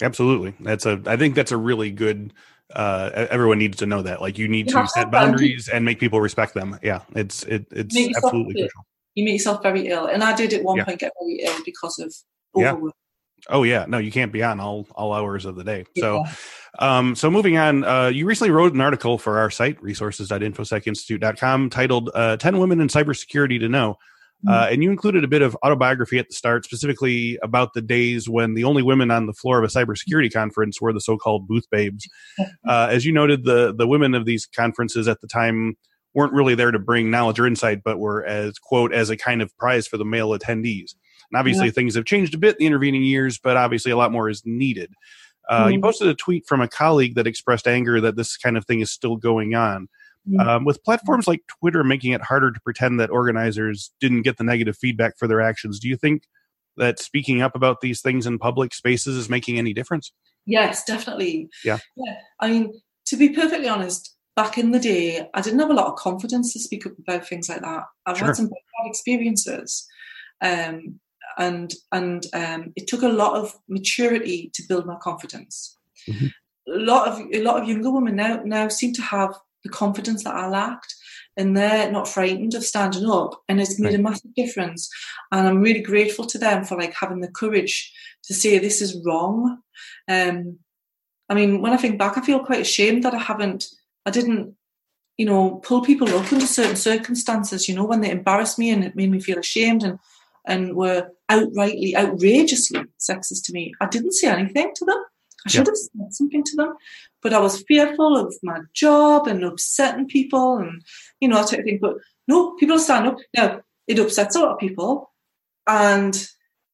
Absolutely, 0.00 0.54
that's 0.60 0.86
a. 0.86 1.00
I 1.06 1.16
think 1.16 1.34
that's 1.34 1.52
a 1.52 1.56
really 1.56 1.90
good 1.90 2.32
uh, 2.74 3.26
everyone 3.30 3.58
needs 3.58 3.78
to 3.78 3.86
know 3.86 4.02
that. 4.02 4.20
Like 4.20 4.38
you 4.38 4.48
need 4.48 4.70
you 4.70 4.80
to 4.80 4.88
set 4.88 5.10
boundaries 5.10 5.68
and 5.68 5.84
make 5.84 6.00
people 6.00 6.20
respect 6.20 6.54
them. 6.54 6.78
Yeah, 6.82 7.02
it's 7.14 7.42
it, 7.44 7.66
it's 7.70 7.96
absolutely 8.16 8.54
crucial. 8.54 8.86
You 9.14 9.24
make 9.24 9.34
yourself 9.34 9.62
very 9.62 9.88
ill, 9.88 10.06
and 10.06 10.24
I 10.24 10.34
did 10.34 10.52
at 10.52 10.62
one 10.62 10.78
yeah. 10.78 10.84
point 10.84 11.00
get 11.00 11.12
very 11.20 11.40
ill 11.42 11.64
because 11.64 11.98
of 11.98 12.14
overwork. 12.56 12.94
Yeah. 12.94 12.98
Oh 13.48 13.64
yeah, 13.64 13.86
no, 13.88 13.98
you 13.98 14.12
can't 14.12 14.32
be 14.32 14.42
on 14.42 14.60
all 14.60 14.86
all 14.94 15.12
hours 15.12 15.44
of 15.44 15.56
the 15.56 15.64
day. 15.64 15.84
So, 15.98 16.24
um, 16.78 17.16
so 17.16 17.30
moving 17.30 17.58
on, 17.58 17.82
uh, 17.82 18.06
you 18.06 18.24
recently 18.24 18.52
wrote 18.52 18.72
an 18.72 18.80
article 18.80 19.18
for 19.18 19.38
our 19.38 19.50
site 19.50 19.82
resources.infosecinstitute.com 19.82 21.70
titled 21.70 22.10
uh, 22.14 22.36
"10 22.36 22.58
Women 22.58 22.80
in 22.80 22.88
Cybersecurity 22.88 23.58
to 23.60 23.68
Know." 23.68 23.98
Uh, 24.46 24.52
mm-hmm. 24.52 24.72
and 24.74 24.82
you 24.82 24.90
included 24.90 25.22
a 25.22 25.28
bit 25.28 25.42
of 25.42 25.56
autobiography 25.64 26.18
at 26.18 26.28
the 26.28 26.34
start, 26.34 26.64
specifically 26.64 27.38
about 27.42 27.74
the 27.74 27.82
days 27.82 28.28
when 28.28 28.54
the 28.54 28.64
only 28.64 28.82
women 28.82 29.10
on 29.10 29.26
the 29.26 29.32
floor 29.32 29.58
of 29.58 29.64
a 29.64 29.68
cybersecurity 29.68 30.32
conference 30.32 30.80
were 30.80 30.92
the 30.92 31.00
so-called 31.00 31.46
booth 31.46 31.68
babes. 31.70 32.08
Uh, 32.68 32.88
as 32.90 33.04
you 33.04 33.12
noted, 33.12 33.44
the 33.44 33.74
the 33.74 33.86
women 33.86 34.14
of 34.14 34.24
these 34.24 34.46
conferences 34.46 35.08
at 35.08 35.20
the 35.20 35.26
time 35.26 35.76
weren't 36.14 36.32
really 36.32 36.54
there 36.54 36.70
to 36.70 36.78
bring 36.78 37.10
knowledge 37.10 37.38
or 37.38 37.46
insight, 37.46 37.82
but 37.84 37.98
were 37.98 38.24
as 38.24 38.58
quote 38.58 38.92
as 38.92 39.10
a 39.10 39.16
kind 39.16 39.42
of 39.42 39.56
prize 39.58 39.86
for 39.86 39.96
the 39.96 40.04
male 40.04 40.30
attendees. 40.30 40.94
And 41.30 41.38
obviously, 41.38 41.66
yeah. 41.66 41.72
things 41.72 41.94
have 41.94 42.04
changed 42.04 42.34
a 42.34 42.38
bit 42.38 42.56
in 42.56 42.58
the 42.60 42.66
intervening 42.66 43.02
years, 43.02 43.38
but 43.38 43.56
obviously, 43.56 43.90
a 43.90 43.96
lot 43.96 44.12
more 44.12 44.28
is 44.28 44.42
needed. 44.44 44.92
Uh, 45.48 45.64
mm-hmm. 45.64 45.72
You 45.72 45.80
posted 45.80 46.08
a 46.08 46.14
tweet 46.14 46.46
from 46.46 46.60
a 46.60 46.68
colleague 46.68 47.14
that 47.16 47.26
expressed 47.26 47.66
anger 47.66 48.00
that 48.00 48.16
this 48.16 48.36
kind 48.36 48.56
of 48.56 48.64
thing 48.64 48.80
is 48.80 48.90
still 48.90 49.16
going 49.16 49.54
on. 49.54 49.88
Mm-hmm. 50.28 50.48
Um, 50.48 50.64
with 50.64 50.84
platforms 50.84 51.26
like 51.26 51.42
Twitter 51.58 51.82
making 51.82 52.12
it 52.12 52.22
harder 52.22 52.52
to 52.52 52.60
pretend 52.60 53.00
that 53.00 53.10
organizers 53.10 53.90
didn't 54.00 54.22
get 54.22 54.36
the 54.36 54.44
negative 54.44 54.76
feedback 54.76 55.18
for 55.18 55.26
their 55.26 55.40
actions, 55.40 55.80
do 55.80 55.88
you 55.88 55.96
think 55.96 56.24
that 56.76 57.00
speaking 57.00 57.42
up 57.42 57.56
about 57.56 57.80
these 57.80 58.00
things 58.00 58.26
in 58.26 58.38
public 58.38 58.72
spaces 58.72 59.16
is 59.16 59.28
making 59.28 59.58
any 59.58 59.72
difference? 59.72 60.12
Yes, 60.46 60.84
definitely. 60.84 61.48
Yeah. 61.64 61.78
Yeah. 61.96 62.16
I 62.40 62.50
mean, 62.50 62.72
to 63.06 63.16
be 63.16 63.30
perfectly 63.30 63.68
honest, 63.68 64.16
back 64.36 64.58
in 64.58 64.70
the 64.70 64.78
day, 64.78 65.28
I 65.34 65.40
didn't 65.40 65.58
have 65.58 65.70
a 65.70 65.74
lot 65.74 65.88
of 65.88 65.96
confidence 65.96 66.52
to 66.52 66.60
speak 66.60 66.86
up 66.86 66.92
about 66.98 67.26
things 67.26 67.48
like 67.48 67.62
that. 67.62 67.84
I've 68.06 68.18
sure. 68.18 68.28
had 68.28 68.36
some 68.36 68.46
bad 68.46 68.86
experiences. 68.86 69.86
Um, 70.40 71.00
and 71.38 71.72
and 71.92 72.26
um, 72.34 72.72
it 72.76 72.86
took 72.86 73.02
a 73.02 73.08
lot 73.08 73.36
of 73.36 73.54
maturity 73.68 74.50
to 74.54 74.62
build 74.68 74.86
my 74.86 74.96
confidence. 74.96 75.78
Mm-hmm. 76.08 76.26
A 76.72 76.78
lot 76.78 77.08
of 77.08 77.20
a 77.32 77.42
lot 77.42 77.60
of 77.60 77.68
younger 77.68 77.90
women 77.90 78.16
now 78.16 78.42
now 78.44 78.68
seem 78.68 78.92
to 78.94 79.02
have 79.02 79.34
the 79.64 79.70
confidence 79.70 80.24
that 80.24 80.34
I 80.34 80.48
lacked, 80.48 80.94
and 81.36 81.56
they're 81.56 81.90
not 81.90 82.08
frightened 82.08 82.54
of 82.54 82.64
standing 82.64 83.08
up, 83.08 83.40
and 83.48 83.60
it's 83.60 83.78
made 83.78 83.90
right. 83.90 84.00
a 84.00 84.02
massive 84.02 84.34
difference. 84.34 84.90
And 85.30 85.46
I'm 85.46 85.60
really 85.60 85.80
grateful 85.80 86.26
to 86.26 86.38
them 86.38 86.64
for 86.64 86.76
like 86.76 86.94
having 86.94 87.20
the 87.20 87.30
courage 87.30 87.92
to 88.24 88.34
say 88.34 88.58
this 88.58 88.80
is 88.80 89.00
wrong. 89.04 89.58
Um, 90.08 90.58
I 91.28 91.34
mean, 91.34 91.62
when 91.62 91.72
I 91.72 91.78
think 91.78 91.98
back, 91.98 92.18
I 92.18 92.20
feel 92.20 92.44
quite 92.44 92.60
ashamed 92.60 93.04
that 93.04 93.14
I 93.14 93.18
haven't, 93.18 93.66
I 94.04 94.10
didn't, 94.10 94.54
you 95.16 95.26
know, 95.26 95.60
pull 95.64 95.82
people 95.82 96.08
up 96.08 96.32
under 96.32 96.46
certain 96.46 96.76
circumstances. 96.76 97.68
You 97.68 97.74
know, 97.74 97.84
when 97.84 98.00
they 98.00 98.10
embarrassed 98.10 98.58
me 98.58 98.70
and 98.70 98.84
it 98.84 98.96
made 98.96 99.10
me 99.10 99.20
feel 99.20 99.38
ashamed 99.38 99.82
and 99.82 99.98
and 100.46 100.74
were 100.74 101.08
outrightly, 101.30 101.94
outrageously 101.94 102.82
sexist 102.98 103.44
to 103.44 103.52
me. 103.52 103.72
I 103.80 103.86
didn't 103.86 104.12
say 104.12 104.28
anything 104.28 104.72
to 104.74 104.84
them. 104.84 105.02
I 105.46 105.50
should 105.50 105.66
have 105.66 105.76
said 105.76 106.12
something 106.12 106.44
to 106.44 106.56
them, 106.56 106.74
but 107.22 107.32
I 107.32 107.40
was 107.40 107.62
fearful 107.62 108.16
of 108.16 108.34
my 108.42 108.60
job 108.74 109.26
and 109.26 109.44
upsetting 109.44 110.06
people 110.06 110.58
and 110.58 110.82
you 111.20 111.28
know 111.28 111.36
that 111.36 111.48
type 111.48 111.60
of 111.60 111.64
thing. 111.64 111.78
But 111.80 111.96
no, 112.28 112.52
people 112.56 112.78
stand 112.78 113.08
up. 113.08 113.16
Now 113.36 113.60
it 113.86 113.98
upsets 113.98 114.36
a 114.36 114.40
lot 114.40 114.52
of 114.52 114.58
people, 114.58 115.10
and 115.66 116.28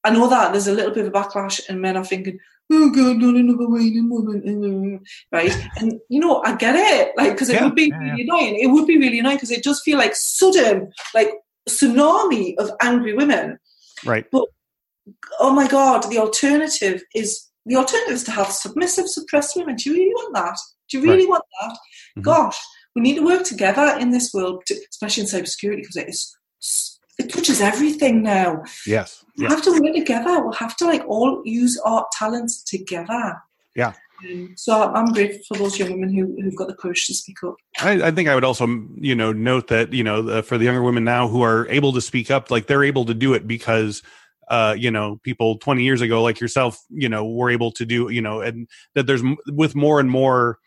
I 0.04 0.10
know 0.10 0.28
that 0.28 0.52
there's 0.52 0.68
a 0.68 0.72
little 0.72 0.92
bit 0.92 1.06
of 1.06 1.14
a 1.14 1.18
backlash, 1.18 1.60
and 1.68 1.80
men 1.80 1.96
are 1.96 2.04
thinking, 2.04 2.38
"Oh 2.70 2.90
God, 2.90 3.16
not 3.16 3.36
another 3.36 3.68
whining 3.68 4.10
woman," 4.10 5.00
uh, 5.02 5.36
right? 5.36 5.54
And 5.78 6.00
you 6.08 6.20
know, 6.20 6.42
I 6.44 6.56
get 6.56 6.76
it, 6.76 7.12
like 7.16 7.32
because 7.32 7.48
it 7.48 7.54
yeah, 7.54 7.64
would 7.64 7.74
be 7.74 7.88
yeah, 7.88 7.98
really 7.98 8.24
yeah. 8.24 8.34
annoying. 8.34 8.58
It 8.60 8.68
would 8.68 8.86
be 8.86 8.98
really 8.98 9.20
annoying 9.20 9.36
because 9.36 9.50
it 9.50 9.64
does 9.64 9.80
feel 9.82 9.98
like 9.98 10.14
sudden, 10.14 10.92
like 11.14 11.30
tsunami 11.68 12.54
of 12.58 12.70
angry 12.82 13.14
women. 13.14 13.58
Right. 14.04 14.26
But 14.30 14.44
oh 15.40 15.52
my 15.52 15.68
God, 15.68 16.02
the 16.10 16.18
alternative 16.18 17.02
is 17.14 17.47
the 17.68 17.76
alternative 17.76 18.14
is 18.14 18.24
to 18.24 18.30
have 18.32 18.50
submissive, 18.50 19.08
suppressed 19.08 19.56
women. 19.56 19.76
Do 19.76 19.90
you 19.90 19.96
really 19.96 20.14
want 20.14 20.34
that? 20.34 20.58
Do 20.90 20.98
you 20.98 21.04
really 21.04 21.24
right. 21.24 21.30
want 21.30 21.44
that? 21.60 21.72
Mm-hmm. 21.72 22.22
Gosh, 22.22 22.58
we 22.94 23.02
need 23.02 23.16
to 23.16 23.24
work 23.24 23.44
together 23.44 23.96
in 24.00 24.10
this 24.10 24.32
world, 24.34 24.64
especially 24.90 25.22
in 25.22 25.28
cybersecurity, 25.28 25.82
because 25.82 25.96
it 25.96 26.08
is 26.08 26.34
it 27.18 27.32
touches 27.32 27.60
everything 27.60 28.22
now. 28.22 28.62
Yes. 28.86 29.24
We 29.36 29.44
yes. 29.44 29.52
have 29.52 29.62
to 29.62 29.72
work 29.72 29.94
together. 29.94 30.40
We'll 30.40 30.52
have 30.52 30.76
to 30.76 30.86
like 30.86 31.04
all 31.06 31.42
use 31.44 31.80
our 31.84 32.06
talents 32.12 32.62
together. 32.62 33.42
Yeah. 33.74 33.92
Um, 34.24 34.54
so 34.56 34.92
I'm 34.92 35.12
grateful 35.12 35.42
for 35.48 35.62
those 35.62 35.78
young 35.78 35.92
women 35.92 36.14
who, 36.14 36.36
who've 36.40 36.56
got 36.56 36.68
the 36.68 36.74
courage 36.74 37.06
to 37.06 37.14
speak 37.14 37.42
up. 37.44 37.54
I, 37.80 38.08
I 38.08 38.10
think 38.10 38.28
I 38.28 38.34
would 38.34 38.44
also, 38.44 38.66
you 38.96 39.14
know, 39.14 39.32
note 39.32 39.68
that 39.68 39.92
you 39.92 40.02
know 40.02 40.28
uh, 40.28 40.42
for 40.42 40.58
the 40.58 40.64
younger 40.64 40.82
women 40.82 41.04
now 41.04 41.28
who 41.28 41.42
are 41.42 41.68
able 41.68 41.92
to 41.92 42.00
speak 42.00 42.30
up, 42.30 42.50
like 42.50 42.66
they're 42.66 42.84
able 42.84 43.04
to 43.06 43.14
do 43.14 43.34
it 43.34 43.46
because 43.46 44.02
uh, 44.50 44.74
you 44.78 44.90
know, 44.90 45.20
people 45.22 45.58
20 45.58 45.82
years 45.82 46.00
ago, 46.00 46.22
like 46.22 46.40
yourself, 46.40 46.78
you 46.90 47.08
know, 47.08 47.26
were 47.26 47.50
able 47.50 47.70
to 47.72 47.84
do, 47.84 48.10
you 48.10 48.22
know, 48.22 48.40
and 48.40 48.68
that 48.94 49.06
there's 49.06 49.22
with 49.46 49.74
more 49.74 50.00
and 50.00 50.10
more, 50.10 50.58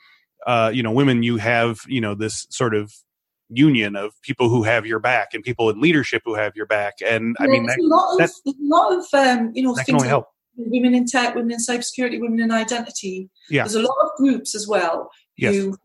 uh, 0.46 0.72
you 0.74 0.84
know, 0.84 0.92
women, 0.92 1.24
you 1.24 1.38
have, 1.38 1.80
you 1.88 2.02
know, 2.02 2.16
this 2.16 2.48
sort 2.50 2.76
of 2.76 2.94
union 3.50 3.96
of 3.96 4.14
people 4.22 4.50
who 4.50 4.64
have 4.64 4.86
your 4.86 5.00
back 5.00 5.34
and 5.34 5.44
people 5.44 5.70
in 5.70 5.80
leadership 5.82 6.22
who 6.26 6.36
have 6.36 6.56
your 6.56 6.66
back. 6.66 6.96
And 7.06 7.36
I 7.40 7.48
mean, 7.48 7.66
that, 7.66 7.80
a 7.80 7.84
lot 7.84 8.22
of, 8.22 8.30
a 8.48 8.54
lot 8.62 8.94
of, 8.94 9.06
um, 9.14 9.52
you 9.54 9.64
know, 9.64 9.76
things 9.76 10.04
help. 10.04 10.28
women 10.56 10.96
in 10.96 11.06
tech, 11.06 11.36
women 11.36 11.52
in 11.52 11.58
cybersecurity, 11.58 12.20
women 12.22 12.40
in 12.40 12.52
identity. 12.52 13.30
Yeah. 13.50 13.64
There's 13.64 13.76
a 13.76 13.82
lot 13.82 13.98
of 14.04 14.12
groups 14.18 14.56
as 14.56 14.68
well. 14.68 15.10
Yes. 15.38 15.56
Who, 15.56 15.78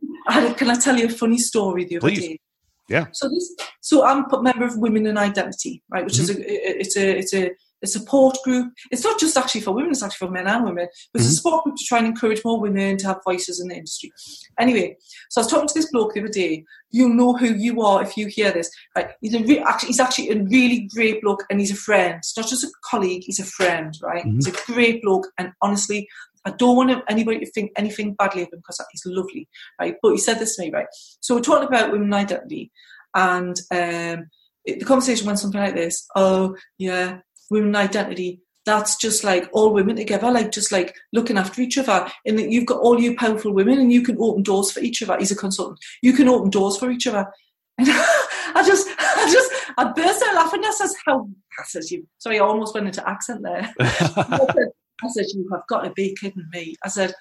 can 0.55 0.71
I 0.71 0.79
tell 0.79 0.97
you 0.97 1.07
a 1.07 1.11
funny 1.11 1.39
story 1.39 1.85
the 1.85 1.97
other 1.97 2.09
Please. 2.09 2.21
day? 2.21 2.41
Yeah. 2.89 3.07
So 3.13 3.29
this, 3.29 3.53
so 3.81 4.05
I'm 4.05 4.31
a 4.33 4.43
member 4.43 4.65
of 4.65 4.79
Women 4.79 5.07
in 5.07 5.19
Identity, 5.19 5.83
right? 5.91 6.05
Which 6.05 6.15
mm-hmm. 6.15 6.23
is 6.23 6.39
a, 6.39 6.81
it's 6.81 6.97
a, 6.97 7.19
it's 7.19 7.35
a 7.35 7.51
a 7.83 7.87
support 7.87 8.37
group. 8.45 8.73
It's 8.91 9.05
not 9.05 9.21
just 9.21 9.37
actually 9.37 9.61
for 9.61 9.73
women, 9.73 9.93
it's 9.93 10.03
actually 10.03 10.27
for 10.27 10.33
men 10.33 10.47
and 10.47 10.65
women. 10.65 10.89
But 11.13 11.21
it's 11.21 11.27
mm-hmm. 11.27 11.33
a 11.33 11.37
support 11.37 11.65
group 11.65 11.77
to 11.77 11.85
try 11.85 11.99
and 11.99 12.07
encourage 12.07 12.43
more 12.45 12.61
women 12.61 12.97
to 12.99 13.07
have 13.07 13.21
voices 13.25 13.61
in 13.61 13.69
the 13.69 13.77
industry. 13.77 14.13
Anyway, 14.59 14.97
so 15.31 15.41
I 15.41 15.45
was 15.45 15.51
talking 15.51 15.69
to 15.69 15.75
this 15.75 15.91
bloke 15.91 16.15
the 16.15 16.21
other 16.21 16.29
day. 16.29 16.65
You'll 16.91 17.15
know 17.15 17.35
who 17.35 17.55
you 17.55 17.83
are 17.83 18.03
if 18.03 18.17
you 18.17 18.27
hear 18.27 18.53
this. 18.53 18.71
Right? 18.95 19.11
He's, 19.21 19.35
a 19.35 19.41
re- 19.41 19.61
actually, 19.61 19.89
he's 19.89 20.01
actually 20.01 20.31
a 20.31 20.43
really 20.43 20.89
great 20.95 21.23
bloke 21.23 21.45
and 21.51 21.61
he's 21.61 21.73
a 21.73 21.77
friend. 21.77 22.17
It's 22.19 22.37
not 22.37 22.49
just 22.49 22.65
a 22.65 22.71
colleague, 22.85 23.25
he's 23.25 23.41
a 23.41 23.45
friend, 23.45 23.95
right? 24.03 24.25
Mm-hmm. 24.25 24.37
He's 24.37 24.49
a 24.49 24.73
great 24.73 25.03
bloke 25.03 25.29
and 25.39 25.53
honestly, 25.63 26.09
I 26.47 26.51
don't 26.51 26.77
want 26.77 27.03
anybody 27.11 27.41
to 27.41 27.51
think 27.51 27.73
anything 27.77 28.15
badly 28.15 28.43
of 28.43 28.53
him 28.53 28.61
because 28.61 28.81
he's 28.93 29.03
lovely, 29.05 29.49
right? 29.81 29.97
But 30.01 30.13
he 30.13 30.19
said 30.19 30.39
this 30.39 30.55
to 30.57 30.63
me, 30.63 30.71
right? 30.71 30.87
So 31.21 31.35
we're 31.35 31.41
talking 31.41 31.67
about 31.67 31.91
women 31.91 32.15
identity 32.15 32.71
and 33.17 33.61
um, 33.73 34.29
the 34.65 34.85
conversation 34.85 35.27
went 35.27 35.41
something 35.41 35.61
like 35.61 35.75
this. 35.75 36.07
Oh, 36.15 36.57
yeah, 36.79 37.19
women 37.51 37.77
identity 37.77 38.41
that's 38.67 38.97
just 38.97 39.23
like 39.23 39.49
all 39.53 39.73
women 39.73 39.97
together, 39.97 40.31
like 40.31 40.51
just 40.51 40.73
like 40.73 40.95
looking 41.13 41.39
after 41.39 41.63
each 41.63 41.79
other. 41.79 42.11
And 42.27 42.39
that 42.39 42.51
you've 42.51 42.67
got 42.67 42.81
all 42.81 43.01
you 43.01 43.17
powerful 43.17 43.53
women 43.55 43.79
and 43.79 43.93
you 43.93 44.03
can 44.03 44.19
open 44.21 44.43
doors 44.43 44.73
for 44.73 44.81
each 44.81 45.03
other. 45.03 45.17
He's 45.19 45.31
a 45.31 45.37
consultant. 45.37 45.79
You 46.03 46.13
can 46.13 46.29
open 46.29 46.51
doors 46.51 46.77
for 46.77 46.91
each 46.91 47.07
other. 47.07 47.27
And 47.79 47.91
I 47.91 48.67
just, 48.67 48.89
I 48.99 49.31
just, 49.31 49.53
I 49.77 49.93
burst 49.93 50.25
out 50.27 50.35
laughing. 50.35 50.63
I 50.65 50.71
says, 50.71 50.95
how, 51.05 51.29
I 51.59 51.65
says, 51.65 51.91
you, 51.91 52.07
sorry, 52.17 52.39
I 52.39 52.43
almost 52.43 52.75
went 52.75 52.87
into 52.87 53.07
accent 53.07 53.43
there. 53.43 53.71
I 53.81 55.09
said, 55.09 55.27
you 55.35 55.47
have 55.53 55.67
got 55.69 55.83
to 55.83 55.91
be 55.91 56.17
kidding 56.19 56.49
me. 56.53 56.75
I 56.83 56.89
said, 56.89 57.13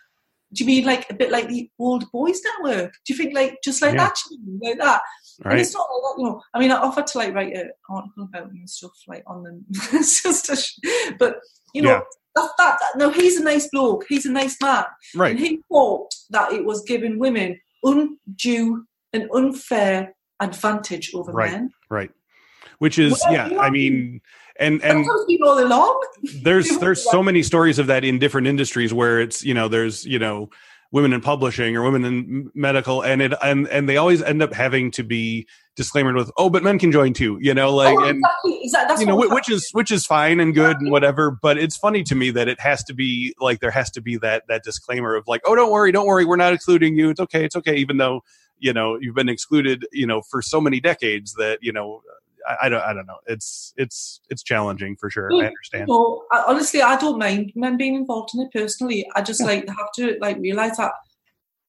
do 0.53 0.63
you 0.63 0.67
mean 0.67 0.85
like 0.85 1.09
a 1.09 1.13
bit 1.13 1.29
like 1.29 1.49
the 1.49 1.69
old 1.77 2.09
boys 2.13 2.39
network? 2.41 2.93
Do 3.05 3.13
you 3.13 3.17
think 3.17 3.35
like 3.35 3.57
just 3.65 3.81
like 3.81 3.95
yeah. 3.95 4.05
that, 4.05 4.15
like 4.61 4.77
that? 4.77 5.01
Right. 5.43 5.53
And 5.53 5.61
it's 5.61 5.73
not 5.73 5.87
like 5.91 6.01
that, 6.01 6.21
you 6.21 6.25
know. 6.25 6.41
I 6.53 6.59
mean, 6.59 6.71
I 6.71 6.77
offered 6.77 7.07
to 7.07 7.17
like 7.17 7.33
write 7.33 7.55
an 7.55 7.71
article 7.89 8.23
about 8.23 8.47
them 8.47 8.57
and 8.57 8.69
stuff 8.69 8.91
like 9.07 9.23
on 9.27 9.43
them. 9.43 9.65
it's 9.93 10.23
just 10.23 10.49
a, 10.49 10.55
sh- 10.55 10.79
but 11.19 11.39
you 11.73 11.81
know, 11.81 11.89
yeah. 11.89 12.01
that, 12.35 12.49
that, 12.57 12.77
that, 12.79 12.97
no, 12.97 13.09
he's 13.09 13.37
a 13.37 13.43
nice 13.43 13.67
bloke. 13.69 14.05
He's 14.07 14.25
a 14.25 14.31
nice 14.31 14.57
man. 14.61 14.85
Right. 15.15 15.31
And 15.31 15.39
he 15.39 15.61
thought 15.69 16.13
that 16.29 16.53
it 16.53 16.65
was 16.65 16.83
giving 16.83 17.19
women 17.19 17.59
undue 17.83 18.85
and 19.13 19.29
unfair 19.33 20.15
advantage 20.39 21.13
over 21.13 21.31
right. 21.31 21.51
men. 21.51 21.71
Right. 21.89 22.11
Which 22.79 22.99
is, 22.99 23.21
well, 23.23 23.33
yeah, 23.33 23.59
I 23.59 23.69
mean, 23.69 24.21
and 24.59 24.83
and 24.83 25.05
all 25.43 25.63
along. 25.63 26.01
there's 26.43 26.77
there's 26.79 27.03
so 27.03 27.21
many 27.21 27.43
stories 27.43 27.79
of 27.79 27.87
that 27.87 28.03
in 28.03 28.19
different 28.19 28.47
industries 28.47 28.93
where 28.93 29.19
it's 29.19 29.43
you 29.43 29.53
know 29.53 29.67
there's 29.67 30.05
you 30.05 30.19
know 30.19 30.49
women 30.91 31.13
in 31.13 31.21
publishing 31.21 31.75
or 31.75 31.83
women 31.83 32.05
in 32.05 32.51
medical 32.53 33.01
and 33.01 33.21
it 33.21 33.33
and 33.43 33.67
and 33.67 33.89
they 33.89 33.97
always 33.97 34.21
end 34.21 34.41
up 34.41 34.53
having 34.53 34.91
to 34.91 35.03
be 35.03 35.47
disclaimed 35.75 36.15
with 36.15 36.31
oh 36.37 36.49
but 36.49 36.63
men 36.63 36.79
can 36.79 36.91
join 36.91 37.13
too 37.13 37.37
you 37.41 37.53
know 37.53 37.73
like 37.73 37.97
oh, 37.97 38.03
and 38.03 38.19
exactly. 38.19 38.59
Exactly. 38.63 38.99
you 39.01 39.05
know 39.05 39.17
which 39.17 39.49
is 39.49 39.69
which 39.73 39.91
is 39.91 40.05
fine 40.05 40.39
and 40.39 40.53
good 40.53 40.63
exactly. 40.63 40.85
and 40.85 40.91
whatever 40.91 41.31
but 41.31 41.57
it's 41.57 41.75
funny 41.75 42.03
to 42.03 42.15
me 42.15 42.29
that 42.31 42.47
it 42.47 42.59
has 42.59 42.83
to 42.83 42.93
be 42.93 43.35
like 43.39 43.59
there 43.59 43.71
has 43.71 43.91
to 43.91 44.01
be 44.01 44.17
that 44.17 44.43
that 44.47 44.63
disclaimer 44.63 45.15
of 45.15 45.27
like 45.27 45.41
oh 45.45 45.55
don't 45.55 45.71
worry 45.71 45.91
don't 45.91 46.07
worry 46.07 46.25
we're 46.25 46.35
not 46.35 46.53
excluding 46.53 46.95
you 46.95 47.09
it's 47.09 47.19
okay 47.19 47.43
it's 47.43 47.55
okay 47.55 47.75
even 47.75 47.97
though 47.97 48.21
you 48.59 48.71
know 48.71 48.97
you've 48.99 49.15
been 49.15 49.29
excluded 49.29 49.85
you 49.91 50.07
know 50.07 50.21
for 50.21 50.41
so 50.41 50.61
many 50.61 50.79
decades 50.79 51.33
that 51.33 51.59
you 51.61 51.73
know 51.73 52.01
I, 52.47 52.65
I, 52.65 52.69
don't 52.69 52.81
I 52.81 52.93
don't 52.93 53.05
know. 53.05 53.19
It's 53.27 53.73
it's 53.77 54.21
it's 54.29 54.43
challenging 54.43 54.95
for 54.97 55.09
sure. 55.09 55.31
I 55.33 55.47
understand. 55.47 55.87
You 55.87 55.93
know, 55.93 56.23
honestly, 56.47 56.81
I 56.81 56.97
don't 56.97 57.19
mind 57.19 57.51
men 57.55 57.77
being 57.77 57.95
involved 57.95 58.31
in 58.33 58.41
it 58.41 58.51
personally. 58.51 59.07
I 59.15 59.21
just 59.21 59.41
yeah. 59.41 59.47
like 59.47 59.67
have 59.67 59.91
to 59.95 60.17
like 60.19 60.37
realize 60.37 60.77
that 60.77 60.91